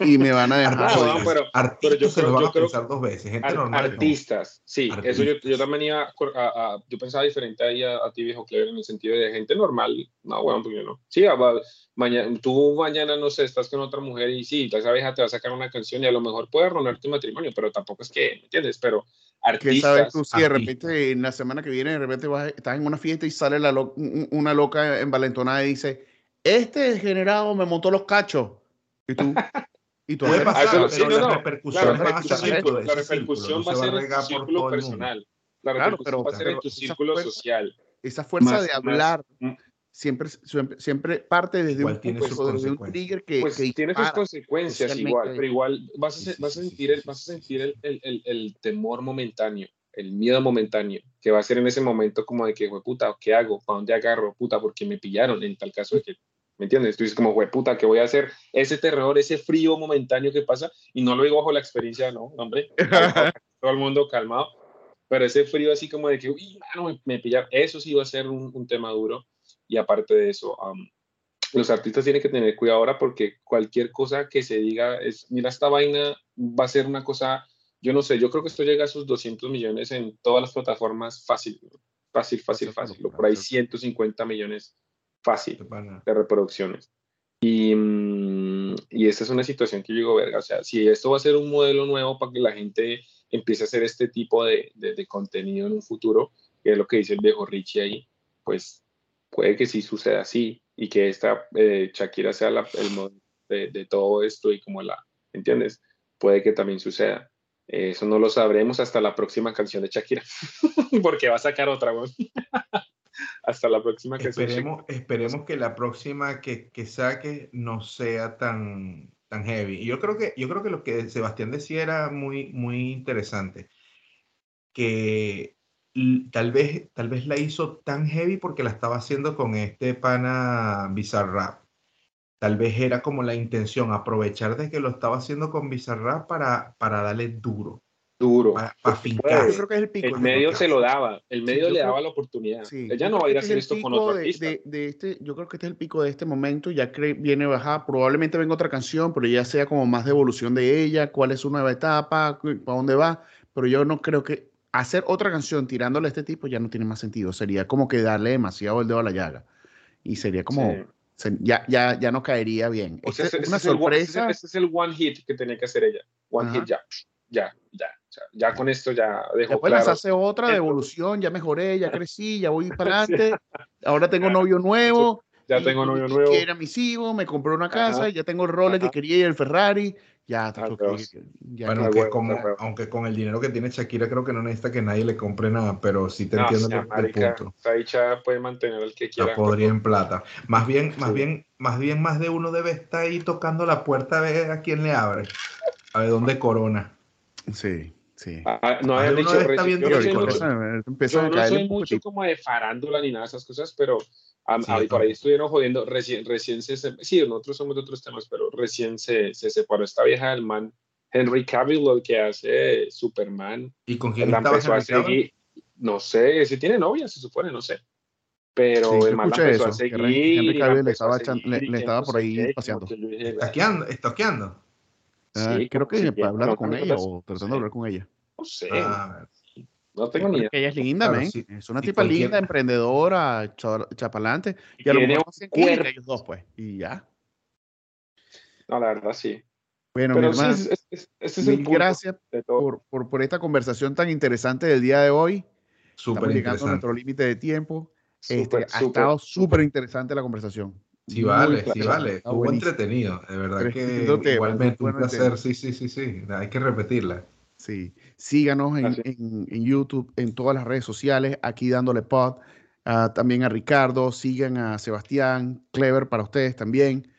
y 0.00 0.18
me 0.18 0.32
van 0.32 0.52
a 0.52 0.58
dejar 0.58 0.82
Ah, 0.82 0.88
jodido. 0.90 1.18
no, 1.18 1.24
pero- 1.24 1.44
artistas 1.52 1.78
pero 1.82 1.94
yo 2.00 2.08
se 2.08 2.14
creo- 2.20 2.26
lo 2.28 2.34
van 2.34 2.42
yo 2.42 2.48
a 2.48 2.52
creo- 2.52 2.64
pensar 2.64 2.88
dos 2.88 3.00
veces, 3.00 3.30
gente 3.32 3.46
Ar- 3.46 3.54
normal. 3.54 3.82
no. 3.86 3.92
artistas, 3.92 4.62
sí, 4.64 4.90
eso 5.02 5.22
yo, 5.22 5.24
yo 5.24 5.34
Artistas. 5.36 5.58
también 5.58 5.82
iba 5.82 6.02
a, 6.02 6.12
a- 6.36 6.74
a- 6.74 6.82
yo 6.88 6.98
pensaba 6.98 7.24
diferente 7.24 7.62
ahí 7.64 7.82
a, 7.82 7.96
a 7.98 8.12
ti, 8.12 8.24
viejo 8.24 8.44
Clever, 8.46 8.68
en 8.68 8.76
el 8.78 8.84
sentido 8.84 9.16
de 9.16 9.30
gente 9.32 9.54
normal, 9.54 10.08
no, 10.22 10.42
bueno, 10.42 10.62
porque 10.62 10.82
no. 10.82 11.00
Sí, 11.08 11.22
va- 11.22 11.60
mañana, 11.96 12.38
tú 12.42 12.74
mañana, 12.76 13.16
no 13.16 13.30
sé, 13.30 13.44
estás 13.44 13.68
con 13.68 13.80
otra 13.80 14.00
mujer 14.00 14.30
y 14.30 14.44
sí, 14.44 14.68
esa 14.72 14.90
vieja 14.92 15.14
te 15.14 15.22
va 15.22 15.26
a 15.26 15.28
sacar 15.28 15.52
una 15.52 15.70
canción 15.70 16.02
y 16.02 16.06
a 16.06 16.12
lo 16.12 16.20
mejor 16.20 16.48
puede 16.50 16.66
arruinar 16.66 16.98
tu 16.98 17.08
matrimonio, 17.08 17.52
pero 17.54 17.70
tampoco 17.70 18.02
es 18.02 18.10
que, 18.10 18.36
¿me 18.36 18.44
entiendes? 18.44 18.78
Pero 18.78 19.04
¿Qué 19.60 19.80
sabes 19.80 19.84
artistas, 20.04 20.12
tú 20.12 20.24
si 20.24 20.38
de 20.38 20.46
artistas. 20.46 20.74
repente 20.82 21.10
en 21.10 21.22
la 21.22 21.32
semana 21.32 21.62
que 21.62 21.70
viene 21.70 21.90
de 21.92 21.98
repente 21.98 22.26
vas, 22.26 22.48
estás 22.56 22.76
en 22.78 22.86
una 22.86 22.96
fiesta 22.96 23.26
y 23.26 23.30
sale 23.30 23.58
la 23.58 23.72
lo- 23.72 23.92
un- 23.96 24.26
una 24.30 24.54
loca 24.54 25.00
envalentonada 25.00 25.62
y 25.64 25.68
dice, 25.68 26.06
este 26.42 26.80
degenerado 26.92 27.54
me 27.54 27.66
montó 27.66 27.90
los 27.90 28.04
cachos? 28.04 28.52
Y 29.06 29.14
tú, 29.14 29.34
Y 30.06 30.16
tú 30.16 30.26
Puede 30.26 30.44
pasar, 30.44 30.68
pero 30.70 30.88
sí, 30.90 31.00
no, 31.02 31.08
La 31.08 31.16
van 31.16 31.24
a 31.24 31.28
ser 31.30 31.36
repercusión, 31.38 31.86
la 31.86 32.94
repercusión 32.94 33.64
va 33.66 33.72
a 33.72 33.76
ser 33.76 33.94
en 33.94 34.08
tu 34.10 34.22
círculo 34.22 34.68
personal. 34.70 35.26
La 35.62 35.72
Claro, 35.72 35.90
repercusión 35.92 36.04
pero- 36.04 36.24
va 36.24 36.30
a 36.30 36.36
ser 36.38 36.48
en 36.48 36.60
tu 36.60 36.68
esa 36.68 36.76
círculo 36.76 37.12
fuerza- 37.14 37.30
social. 37.30 37.76
esa 38.02 38.24
fuerza 38.24 38.50
Más- 38.50 38.62
de 38.62 38.68
más- 38.68 38.76
hablar 38.76 39.24
mm. 39.40 39.52
Siempre, 39.94 40.28
siempre, 40.28 40.80
siempre 40.80 41.18
parte 41.20 41.62
desde 41.62 41.78
Igual 41.78 41.94
un, 41.94 42.00
tiene 42.00 42.18
punto, 42.18 42.52
desde 42.52 42.70
un 42.72 42.78
trigger 42.78 43.22
que, 43.22 43.40
Pues 43.40 43.56
que 43.56 43.72
tiene 43.72 43.94
sus 43.94 44.10
consecuencias 44.10 44.98
igual, 44.98 45.30
pero 45.34 45.46
igual 45.46 45.88
vas 45.96 46.16
a, 46.16 46.18
Sí, 46.18 46.32
sí, 46.32 46.42
vas 46.42 46.56
a 46.56 46.60
sentir, 46.62 46.90
el, 46.90 47.02
vas 47.06 47.20
a 47.20 47.32
sentir 47.32 47.60
el, 47.60 47.76
el, 47.82 48.00
el, 48.02 48.22
el 48.24 48.56
temor 48.60 49.02
momentáneo, 49.02 49.68
el 49.92 50.10
miedo 50.10 50.40
momentáneo, 50.40 51.00
que 51.22 51.30
va 51.30 51.38
a 51.38 51.44
ser 51.44 51.58
en 51.58 51.68
ese 51.68 51.80
momento 51.80 52.26
como 52.26 52.44
de 52.44 52.54
que, 52.54 52.68
"Jue 52.68 52.82
puta, 52.82 53.16
¿qué 53.20 53.34
hago? 53.34 53.60
¿Para 53.64 53.76
dónde 53.76 53.94
agarro? 53.94 54.34
Puta, 54.36 54.60
porque 54.60 54.84
me 54.84 54.98
pillaron 54.98 55.40
en 55.44 55.56
tal 55.56 55.70
caso 55.70 55.94
de 55.94 56.02
que, 56.02 56.14
¿me 56.58 56.64
entiendes? 56.64 56.96
Tú 56.96 57.04
dices 57.04 57.14
como, 57.14 57.32
"Jue 57.32 57.46
puta, 57.46 57.78
¿qué 57.78 57.86
voy 57.86 58.00
a 58.00 58.04
hacer? 58.04 58.32
Ese 58.52 58.78
terror, 58.78 59.16
ese 59.16 59.38
frío 59.38 59.78
momentáneo 59.78 60.32
que 60.32 60.42
pasa, 60.42 60.72
y 60.92 61.04
no 61.04 61.14
lo 61.14 61.22
digo 61.22 61.36
bajo 61.36 61.52
la 61.52 61.60
experiencia, 61.60 62.10
no, 62.10 62.32
hombre, 62.36 62.68
todo 63.60 63.70
el 63.70 63.78
mundo 63.78 64.08
calmado, 64.08 64.48
pero 65.06 65.24
ese 65.24 65.44
frío 65.44 65.72
así 65.72 65.88
como 65.88 66.08
de 66.08 66.18
que, 66.18 66.30
uy, 66.30 66.58
mano, 66.74 66.88
me, 66.88 67.00
me 67.04 67.20
pillaron, 67.20 67.48
eso 67.52 67.78
sí 67.78 67.94
va 67.94 68.02
a 68.02 68.06
ser 68.06 68.26
un, 68.26 68.50
un 68.52 68.66
tema 68.66 68.90
duro, 68.90 69.24
y 69.74 69.76
aparte 69.76 70.14
de 70.14 70.30
eso, 70.30 70.56
los 71.52 71.70
artistas 71.70 72.04
tienen 72.04 72.22
que 72.22 72.28
tener 72.28 72.56
cuidado 72.56 72.78
ahora 72.78 72.98
porque 72.98 73.34
cualquier 73.44 73.90
cosa 73.92 74.28
que 74.28 74.42
se 74.42 74.58
diga 74.58 74.96
es, 74.98 75.26
mira, 75.30 75.48
esta 75.48 75.68
vaina 75.68 76.16
va 76.36 76.64
a 76.64 76.68
ser 76.68 76.86
una 76.86 77.04
cosa, 77.04 77.44
yo 77.80 77.92
no 77.92 78.02
sé, 78.02 78.18
yo 78.18 78.30
creo 78.30 78.42
que 78.42 78.48
esto 78.48 78.62
llega 78.64 78.84
a 78.84 78.88
sus 78.88 79.06
200 79.06 79.50
millones 79.50 79.90
en 79.92 80.16
todas 80.22 80.40
las 80.42 80.52
plataformas 80.52 81.24
fácil, 81.26 81.60
fácil, 82.12 82.40
fácil, 82.40 82.72
fácil, 82.72 83.04
o 83.06 83.10
por 83.10 83.26
ahí 83.26 83.36
150 83.36 84.24
millones 84.24 84.76
fácil 85.22 85.58
de 86.04 86.14
reproducciones. 86.14 86.90
Y, 87.40 87.74
mm, 87.74 88.74
y 88.90 89.06
esta 89.08 89.24
es 89.24 89.30
una 89.30 89.44
situación 89.44 89.82
que 89.82 89.92
yo 89.92 89.98
digo, 89.98 90.14
verga, 90.14 90.38
o 90.38 90.42
sea, 90.42 90.62
si 90.64 90.86
esto 90.88 91.10
va 91.10 91.16
a 91.18 91.20
ser 91.20 91.36
un 91.36 91.50
modelo 91.50 91.84
nuevo 91.86 92.18
para 92.18 92.32
que 92.32 92.40
la 92.40 92.52
gente 92.52 93.02
empiece 93.30 93.64
a 93.64 93.66
hacer 93.66 93.82
este 93.82 94.08
tipo 94.08 94.44
de, 94.44 94.70
de- 94.74 94.94
de 94.94 95.06
contenido 95.06 95.66
en 95.66 95.72
un 95.74 95.82
futuro, 95.82 96.32
que 96.62 96.72
es 96.72 96.78
lo 96.78 96.86
que 96.86 96.98
dice 96.98 97.14
el 97.14 97.20
viejo 97.20 97.44
Richie 97.44 97.82
ahí, 97.82 98.08
pues 98.44 98.83
puede 99.34 99.56
que 99.56 99.66
sí 99.66 99.82
suceda 99.82 100.20
así 100.20 100.62
y 100.76 100.88
que 100.88 101.08
esta 101.08 101.48
eh, 101.56 101.90
Shakira 101.92 102.32
sea 102.32 102.50
la- 102.50 102.68
el 102.78 102.90
modelo 102.90 103.20
de, 103.48 103.70
de 103.72 103.84
todo 103.86 104.22
esto 104.22 104.52
y 104.52 104.60
como 104.60 104.80
la, 104.80 104.96
¿entiendes? 105.32 105.82
Puede 106.18 106.42
que 106.42 106.52
también 106.52 106.78
suceda. 106.78 107.28
Eh, 107.66 107.90
Eso 107.90 108.06
no 108.06 108.18
lo 108.20 108.28
sabremos 108.30 108.78
hasta 108.78 109.00
la 109.00 109.14
próxima 109.14 109.52
canción 109.52 109.82
de 109.82 109.88
Shakira, 109.90 110.22
porque 111.02 111.28
va 111.28 111.36
a 111.36 111.38
sacar 111.38 111.68
otra, 111.68 111.92
weón. 111.92 112.08
hasta 113.42 113.68
la 113.68 113.82
próxima 113.82 114.18
canción. 114.18 114.48
Esperemos, 114.48 114.84
esperemos 114.88 115.44
que 115.44 115.56
la 115.56 115.74
próxima 115.74 116.40
que, 116.40 116.70
que 116.70 116.86
saque 116.86 117.50
no 117.52 117.80
sea 117.80 118.36
tan, 118.36 119.12
tan 119.28 119.44
heavy. 119.44 119.78
Y 119.82 119.86
yo 119.86 119.98
creo 119.98 120.16
que, 120.16 120.32
yo 120.36 120.48
creo 120.48 120.62
que 120.62 120.70
lo 120.70 120.84
que 120.84 121.08
Sebastián 121.10 121.50
decía 121.50 121.82
era 121.82 122.10
muy, 122.10 122.52
muy 122.52 122.92
interesante. 122.92 123.68
Que 124.72 125.56
tal 126.32 126.52
vez, 126.52 126.88
tal 126.92 127.08
vez 127.08 127.26
la 127.26 127.38
hizo 127.38 127.76
tan 127.84 128.06
heavy 128.06 128.36
porque 128.36 128.62
la 128.62 128.70
estaba 128.70 128.96
haciendo 128.96 129.36
con 129.36 129.54
este 129.54 129.94
pana 129.94 130.88
Bizarrap. 130.92 131.62
Tal 132.38 132.56
vez 132.56 132.78
era 132.78 133.00
como 133.00 133.22
la 133.22 133.34
intención, 133.34 133.92
aprovechar 133.92 134.56
de 134.56 134.70
que 134.70 134.80
lo 134.80 134.88
estaba 134.90 135.16
haciendo 135.18 135.50
con 135.50 135.70
Bizarrap 135.70 136.26
para, 136.28 136.74
para 136.78 137.00
darle 137.00 137.28
duro, 137.28 137.80
Duro. 138.18 138.52
para, 138.54 138.76
para 138.82 138.96
fincar. 138.96 139.48
Yo 139.48 139.54
creo 139.54 139.68
que 139.68 139.74
es 139.76 139.80
el 139.82 139.88
pico. 139.88 140.06
El 140.08 140.18
medio 140.20 140.52
se 140.54 140.68
lo 140.68 140.80
daba, 140.80 141.22
el 141.30 141.42
medio 141.42 141.68
le 141.70 141.76
creo- 141.76 141.86
daba 141.86 142.00
la 142.02 142.08
oportunidad. 142.08 142.64
Sí, 142.64 142.88
Ella 142.90 143.08
no 143.08 143.20
va 143.20 143.28
a 143.28 143.30
ir 143.30 143.36
a 143.36 143.40
hacer 143.40 143.56
es 143.56 143.64
esto 143.64 143.80
con 143.80 143.94
otro 143.94 144.14
de- 144.14 144.20
artista. 144.22 144.46
de- 144.46 144.62
de 144.64 144.88
este, 144.88 145.18
yo 145.22 145.34
creo 145.36 145.48
que 145.48 145.56
este 145.56 145.66
es 145.68 145.70
el 145.70 145.76
pico 145.78 146.02
de 146.02 146.10
este 146.10 146.26
momento, 146.26 146.70
ya 146.70 146.92
que 146.92 147.14
viene 147.14 147.46
bajada, 147.46 147.86
probablemente 147.86 148.36
venga 148.36 148.52
otra 148.52 148.68
canción, 148.68 149.14
pero 149.14 149.26
ya 149.26 149.44
sea 149.44 149.64
como 149.64 149.86
más 149.86 150.04
de 150.04 150.10
evolución 150.10 150.54
de 150.54 150.82
ella, 150.82 151.12
cuál 151.12 151.30
es 151.30 151.40
su 151.40 151.50
nueva 151.50 151.70
etapa, 151.72 152.38
para 152.42 152.76
dónde 152.76 152.94
va, 152.96 153.24
pero 153.54 153.66
yo 153.68 153.84
no 153.86 154.02
creo 154.02 154.22
que 154.22 154.52
hacer 154.80 155.04
otra 155.06 155.30
canción 155.30 155.66
tirándole 155.68 156.06
a 156.06 156.10
este 156.10 156.24
tipo 156.24 156.46
ya 156.48 156.58
no 156.58 156.68
tiene 156.68 156.84
más 156.84 156.98
sentido, 156.98 157.32
sería 157.32 157.66
como 157.68 157.86
que 157.86 158.02
darle 158.02 158.30
demasiado 158.30 158.80
el 158.80 158.88
dedo 158.88 158.98
a 158.98 159.02
la 159.04 159.12
llaga 159.12 159.44
y 160.02 160.16
sería 160.16 160.42
como, 160.42 160.72
Sí. 160.72 160.84
se- 161.16 161.36
ya, 161.40 161.64
ya, 161.68 161.98
ya 161.98 162.10
no 162.10 162.22
caería 162.24 162.68
bien. 162.68 163.00
O 163.04 163.12
sea, 163.12 163.26
Este 163.26 163.36
ese, 163.38 163.42
es 163.44 163.48
una 163.48 163.56
ese 163.58 163.68
es 163.68 163.74
el 163.74 163.78
ese 163.78 164.02
es 164.02 164.08
el- 164.08 164.12
sorpresa, 164.14 164.30
ese 164.30 164.46
es 164.48 164.54
el 164.56 164.70
one 164.72 164.94
hit 164.94 165.24
que 165.24 165.34
tenía 165.34 165.56
que 165.56 165.64
hacer 165.66 165.84
ella. 165.84 166.00
One 166.30 166.48
Ajá. 166.50 166.58
hit 166.58 166.68
ya, 166.68 166.80
ya, 167.30 167.54
ya. 167.70 167.88
ya 168.32 168.54
con 168.54 168.68
esto 168.68 168.90
ya 168.90 169.22
dejó 169.36 169.52
Después 169.52 169.70
claro. 169.70 169.84
lanzarse 169.86 170.10
otra 170.10 170.48
de 170.48 170.56
evolución, 170.56 171.20
ya 171.20 171.30
mejoré, 171.30 171.78
ya 171.78 171.90
crecí, 171.92 172.40
ya 172.40 172.50
voy 172.50 172.68
para 172.76 173.02
adelante, 173.02 173.36
ahora 173.84 174.10
tengo 174.10 174.28
novio 174.28 174.58
nuevo, 174.58 175.22
Ya 175.48 175.58
y- 175.58 175.64
tengo 175.64 175.86
novio 175.86 176.08
nuevo. 176.08 176.30
Quiero 176.32 176.52
a 176.52 176.56
mis 176.56 176.76
hijos, 176.78 177.14
me 177.14 177.26
compré 177.26 177.54
una 177.54 177.68
casa, 177.68 178.00
Ajá. 178.02 178.08
ya 178.08 178.24
tengo 178.24 178.44
el 178.44 178.50
Rolex 178.50 178.82
que 178.84 178.90
quería 178.90 179.18
y 179.18 179.22
el 179.22 179.34
Ferrari. 179.34 179.94
Ya, 180.26 180.46
Ah, 180.56 180.68
Dios. 180.78 181.10
que- 181.10 181.22
ya 181.54 181.66
Bueno, 181.66 181.84
aunque, 181.84 182.08
con, 182.08 182.30
aunque 182.58 182.88
con 182.88 183.06
el 183.06 183.14
dinero 183.14 183.40
que 183.40 183.50
tiene 183.50 183.68
Shakira 183.68 184.08
creo 184.08 184.24
que 184.24 184.32
no 184.32 184.42
necesita 184.42 184.72
que 184.72 184.80
nadie 184.80 185.04
le 185.04 185.16
compre 185.16 185.50
nada, 185.50 185.80
pero 185.80 186.08
sí 186.08 186.26
te 186.26 186.36
No, 186.36 186.42
entiendo 186.42 186.68
sea, 186.68 186.78
el- 186.78 186.82
el 186.84 186.88
marica, 186.88 187.34
punto. 187.36 187.54
esa 187.58 187.72
dicha 187.72 188.22
puede 188.24 188.40
mantener 188.40 188.82
el 188.82 188.94
que 188.94 189.06
La 189.08 189.10
quiera. 189.10 189.34
podría 189.36 189.68
en 189.68 189.82
plata. 189.82 190.24
Más 190.48 190.66
bien, 190.66 190.94
más 190.96 191.10
Sí. 191.10 191.14
bien, 191.16 191.46
más 191.58 191.78
bien, 191.78 192.00
más 192.00 192.18
de 192.20 192.30
uno 192.30 192.52
debe 192.52 192.70
estar 192.70 193.02
ahí 193.02 193.20
tocando 193.20 193.66
la 193.66 193.84
puerta 193.84 194.18
a 194.18 194.20
ver 194.22 194.50
a 194.50 194.62
quién 194.62 194.82
le 194.82 194.92
abre. 194.92 195.24
A 195.92 196.00
ver 196.00 196.08
dónde 196.10 196.38
corona. 196.38 196.96
Sí, 197.52 197.94
sí. 198.16 198.42
Ah, 198.46 198.78
no 198.82 198.96
habían 198.96 199.16
dicho 199.16 199.38
está 199.38 199.62
reci- 199.62 199.66
viendo 199.66 199.90
yo 199.90 199.98
el 199.98 200.04
Yo 200.08 201.28
no 201.28 201.44
soy 201.46 201.68
mucho 201.68 202.00
como 202.00 202.22
de 202.22 202.36
farándula 202.38 203.02
ni 203.02 203.12
nada 203.12 203.24
de 203.24 203.28
esas 203.28 203.44
cosas, 203.44 203.74
pero 203.76 203.98
Sí, 204.46 204.72
ahí 204.72 204.82
yo 204.82 204.88
por 204.88 205.00
ahí 205.02 205.12
estuvieron 205.12 205.48
jodiendo, 205.48 205.84
recién, 205.86 206.24
recién 206.24 206.60
se, 206.62 206.76
sí, 206.76 207.20
nosotros 207.26 207.56
somos 207.56 207.74
de 207.76 207.82
otros 207.82 208.02
temas, 208.02 208.26
pero 208.28 208.50
recién 208.50 208.98
se, 208.98 209.32
se 209.32 209.48
separó 209.50 209.84
esta 209.84 210.04
vieja 210.04 210.30
del 210.30 210.42
man, 210.42 210.72
Henry 211.10 211.44
Cavill, 211.46 211.86
el 211.88 212.02
que 212.02 212.20
hace 212.20 212.90
Superman, 212.90 213.72
¿Y 213.86 213.96
con 213.96 214.12
quién 214.12 214.30
la 214.30 214.38
empezó 214.38 214.74
a 214.74 214.80
seguir, 214.80 215.32
no 215.76 215.98
sé, 216.00 216.44
si 216.44 216.58
tiene 216.58 216.78
novia, 216.78 217.08
se 217.08 217.20
supone, 217.20 217.50
no 217.52 217.62
sé, 217.62 217.78
pero 218.52 218.90
Sí, 218.90 219.08
el 219.08 219.16
man 219.16 219.30
la 219.30 219.36
empezó 219.36 219.64
a 219.64 219.68
eso, 219.68 219.78
que 219.78 219.88
seguir, 219.90 220.38
Henry 220.38 220.58
Cavill 220.58 220.74
le 220.74 220.80
empezó 220.80 221.04
a 221.04 221.16
estaba 221.16 221.18
seguir, 221.18 221.46
le- 221.48 221.60
le 221.70 221.78
estaba 221.78 222.00
no 222.00 222.06
por 222.06 222.16
ahí 222.16 222.34
qué, 222.34 222.52
paseando. 222.54 222.86
Estoqueando, 222.90 223.86
estoqueando. 223.86 224.62
Ah, 225.36 225.56
sí, 225.58 225.68
creo 225.68 225.88
que 225.88 226.02
ya- 226.02 226.08
hablando 226.26 226.46
no, 226.46 226.56
con 226.56 226.70
no, 226.70 226.76
ella 226.76 226.94
o 226.98 227.22
tratando 227.26 227.54
de 227.54 227.56
hablar 227.56 227.70
con 227.70 227.86
ella. 227.88 228.08
no 228.38 228.44
sé, 228.44 228.68
Ah, 228.72 229.26
no 229.94 230.10
tengo 230.10 230.28
ni 230.28 230.38
idea. 230.38 230.48
Ella 230.52 230.68
es 230.68 230.76
linda, 230.76 231.08
Claro, 231.10 231.26
sí. 231.30 231.46
Es 231.48 231.70
una 231.70 231.80
Y 231.80 231.82
tipa 231.82 231.94
cualquier- 232.02 232.20
linda, 232.22 232.38
emprendedora, 232.38 233.54
cha- 233.56 233.88
chapalante. 233.94 234.56
Y 234.78 234.88
a 234.88 234.94
lo 234.94 235.00
mejor 235.00 235.24
cuerpo. 235.50 235.84
ellos 235.86 236.04
dos, 236.06 236.22
pues. 236.22 236.44
Y 236.56 236.78
ya. 236.78 237.08
No, 238.68 238.80
la 238.80 238.88
verdad 238.88 239.12
sí. 239.12 239.42
Bueno, 239.94 240.14
mi 240.14 240.20
Pero 240.22 240.32
sí, 240.32 240.40
hermano, 240.40 240.54
es- 240.54 240.66
es- 240.66 240.86
es- 240.90 241.10
ese 241.20 241.40
es 241.40 241.46
el 241.48 241.56
mil 241.56 241.64
punto 241.64 241.78
gracias 241.78 242.16
por, 242.46 242.82
por, 242.90 243.08
por 243.08 243.22
esta 243.22 243.38
conversación 243.38 243.94
tan 243.94 244.10
interesante 244.10 244.66
del 244.66 244.80
día 244.80 245.00
de 245.00 245.10
hoy. 245.10 245.44
súper 245.94 246.22
Estamos 246.22 246.34
llegando 246.34 246.64
a 246.64 246.68
nuestro 246.70 246.92
límite 246.92 247.22
de 247.24 247.36
tiempo. 247.36 247.92
Este, 248.20 248.42
Súper, 248.42 248.64
ha 248.64 248.68
súper, 248.68 248.86
estado 249.02 249.18
súper 249.18 249.60
interesante 249.60 250.14
la 250.14 250.22
conversación. 250.22 250.74
Sí, 251.06 251.16
Muy 251.20 251.24
vale, 251.24 251.58
sí, 251.58 251.62
placentera. 251.64 251.90
vale. 251.98 252.16
Estuvo 252.16 252.50
entretenido, 252.50 253.20
de 253.28 253.36
verdad 253.36 253.58
Tremendo 253.60 254.20
que 254.20 254.32
igualmente 254.32 254.82
un 254.82 254.96
placer. 254.96 255.38
Sí, 255.38 255.54
sí, 255.54 255.72
sí, 255.74 255.88
sí. 255.88 256.22
Hay 256.30 256.48
que 256.48 256.58
repetirla. 256.58 257.24
Sí, 257.58 257.94
síganos 258.16 258.78
en, 258.78 258.86
Así. 258.86 259.02
en- 259.04 259.46
en 259.50 259.64
YouTube, 259.64 260.12
en 260.16 260.34
todas 260.34 260.54
las 260.54 260.64
redes 260.64 260.84
sociales, 260.84 261.38
aquí 261.42 261.68
dándole 261.70 262.02
pod. 262.02 262.36
ah, 262.86 263.12
también 263.14 263.42
a 263.44 263.48
Ricardo, 263.48 264.12
sigan 264.12 264.58
a 264.58 264.78
Sebastián, 264.78 265.64
Clever 265.72 266.08
para 266.08 266.22
ustedes 266.22 266.54
también. 266.54 267.10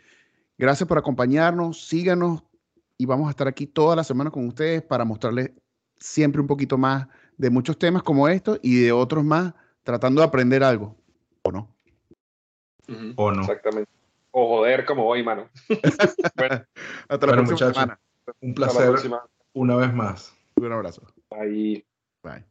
Gracias 0.58 0.88
por 0.88 0.98
acompañarnos, 1.00 1.88
síganos 1.88 2.44
y 2.98 3.06
vamos 3.08 3.28
a 3.28 3.32
estar 3.32 3.48
aquí 3.48 3.66
toda 3.66 3.96
la 3.96 4.04
semana 4.04 4.30
con 4.30 4.48
ustedes 4.48 4.84
para 4.84 5.04
mostrarles 5.06 5.52
siempre 5.98 6.40
un 6.40 6.48
poquito 6.48 6.78
más 6.78 7.08
de 7.38 7.50
muchos 7.50 7.78
temas 7.80 8.04
como 8.04 8.28
estos 8.28 8.60
y 8.62 8.80
de 8.84 8.92
otros 8.92 9.24
más, 9.24 9.54
tratando 9.84 10.22
de 10.22 10.28
aprender 10.28 10.64
algo, 10.64 10.96
¿o 11.42 11.52
no? 11.52 11.76
O 13.16 13.32
no. 13.32 13.42
Exactamente. 13.42 13.90
O 14.32 14.48
joder 14.58 14.86
como 14.86 15.06
hoy, 15.08 15.24
mano. 15.24 15.50
bueno, 16.38 16.64
Hasta 17.10 17.26
la 17.26 17.34
Bueno, 17.34 17.44
próxima 17.48 17.52
muchachos. 17.54 17.74
semana. 17.74 18.00
Un 18.42 18.50
hasta 18.52 18.62
la 18.62 18.68
placer 18.68 18.88
próxima. 18.92 19.22
una 19.54 19.76
vez 19.78 19.94
más. 19.94 20.35
Un 20.58 20.72
abrazo. 20.72 21.06
Ahí. 21.32 21.86
Bye. 22.24 22.46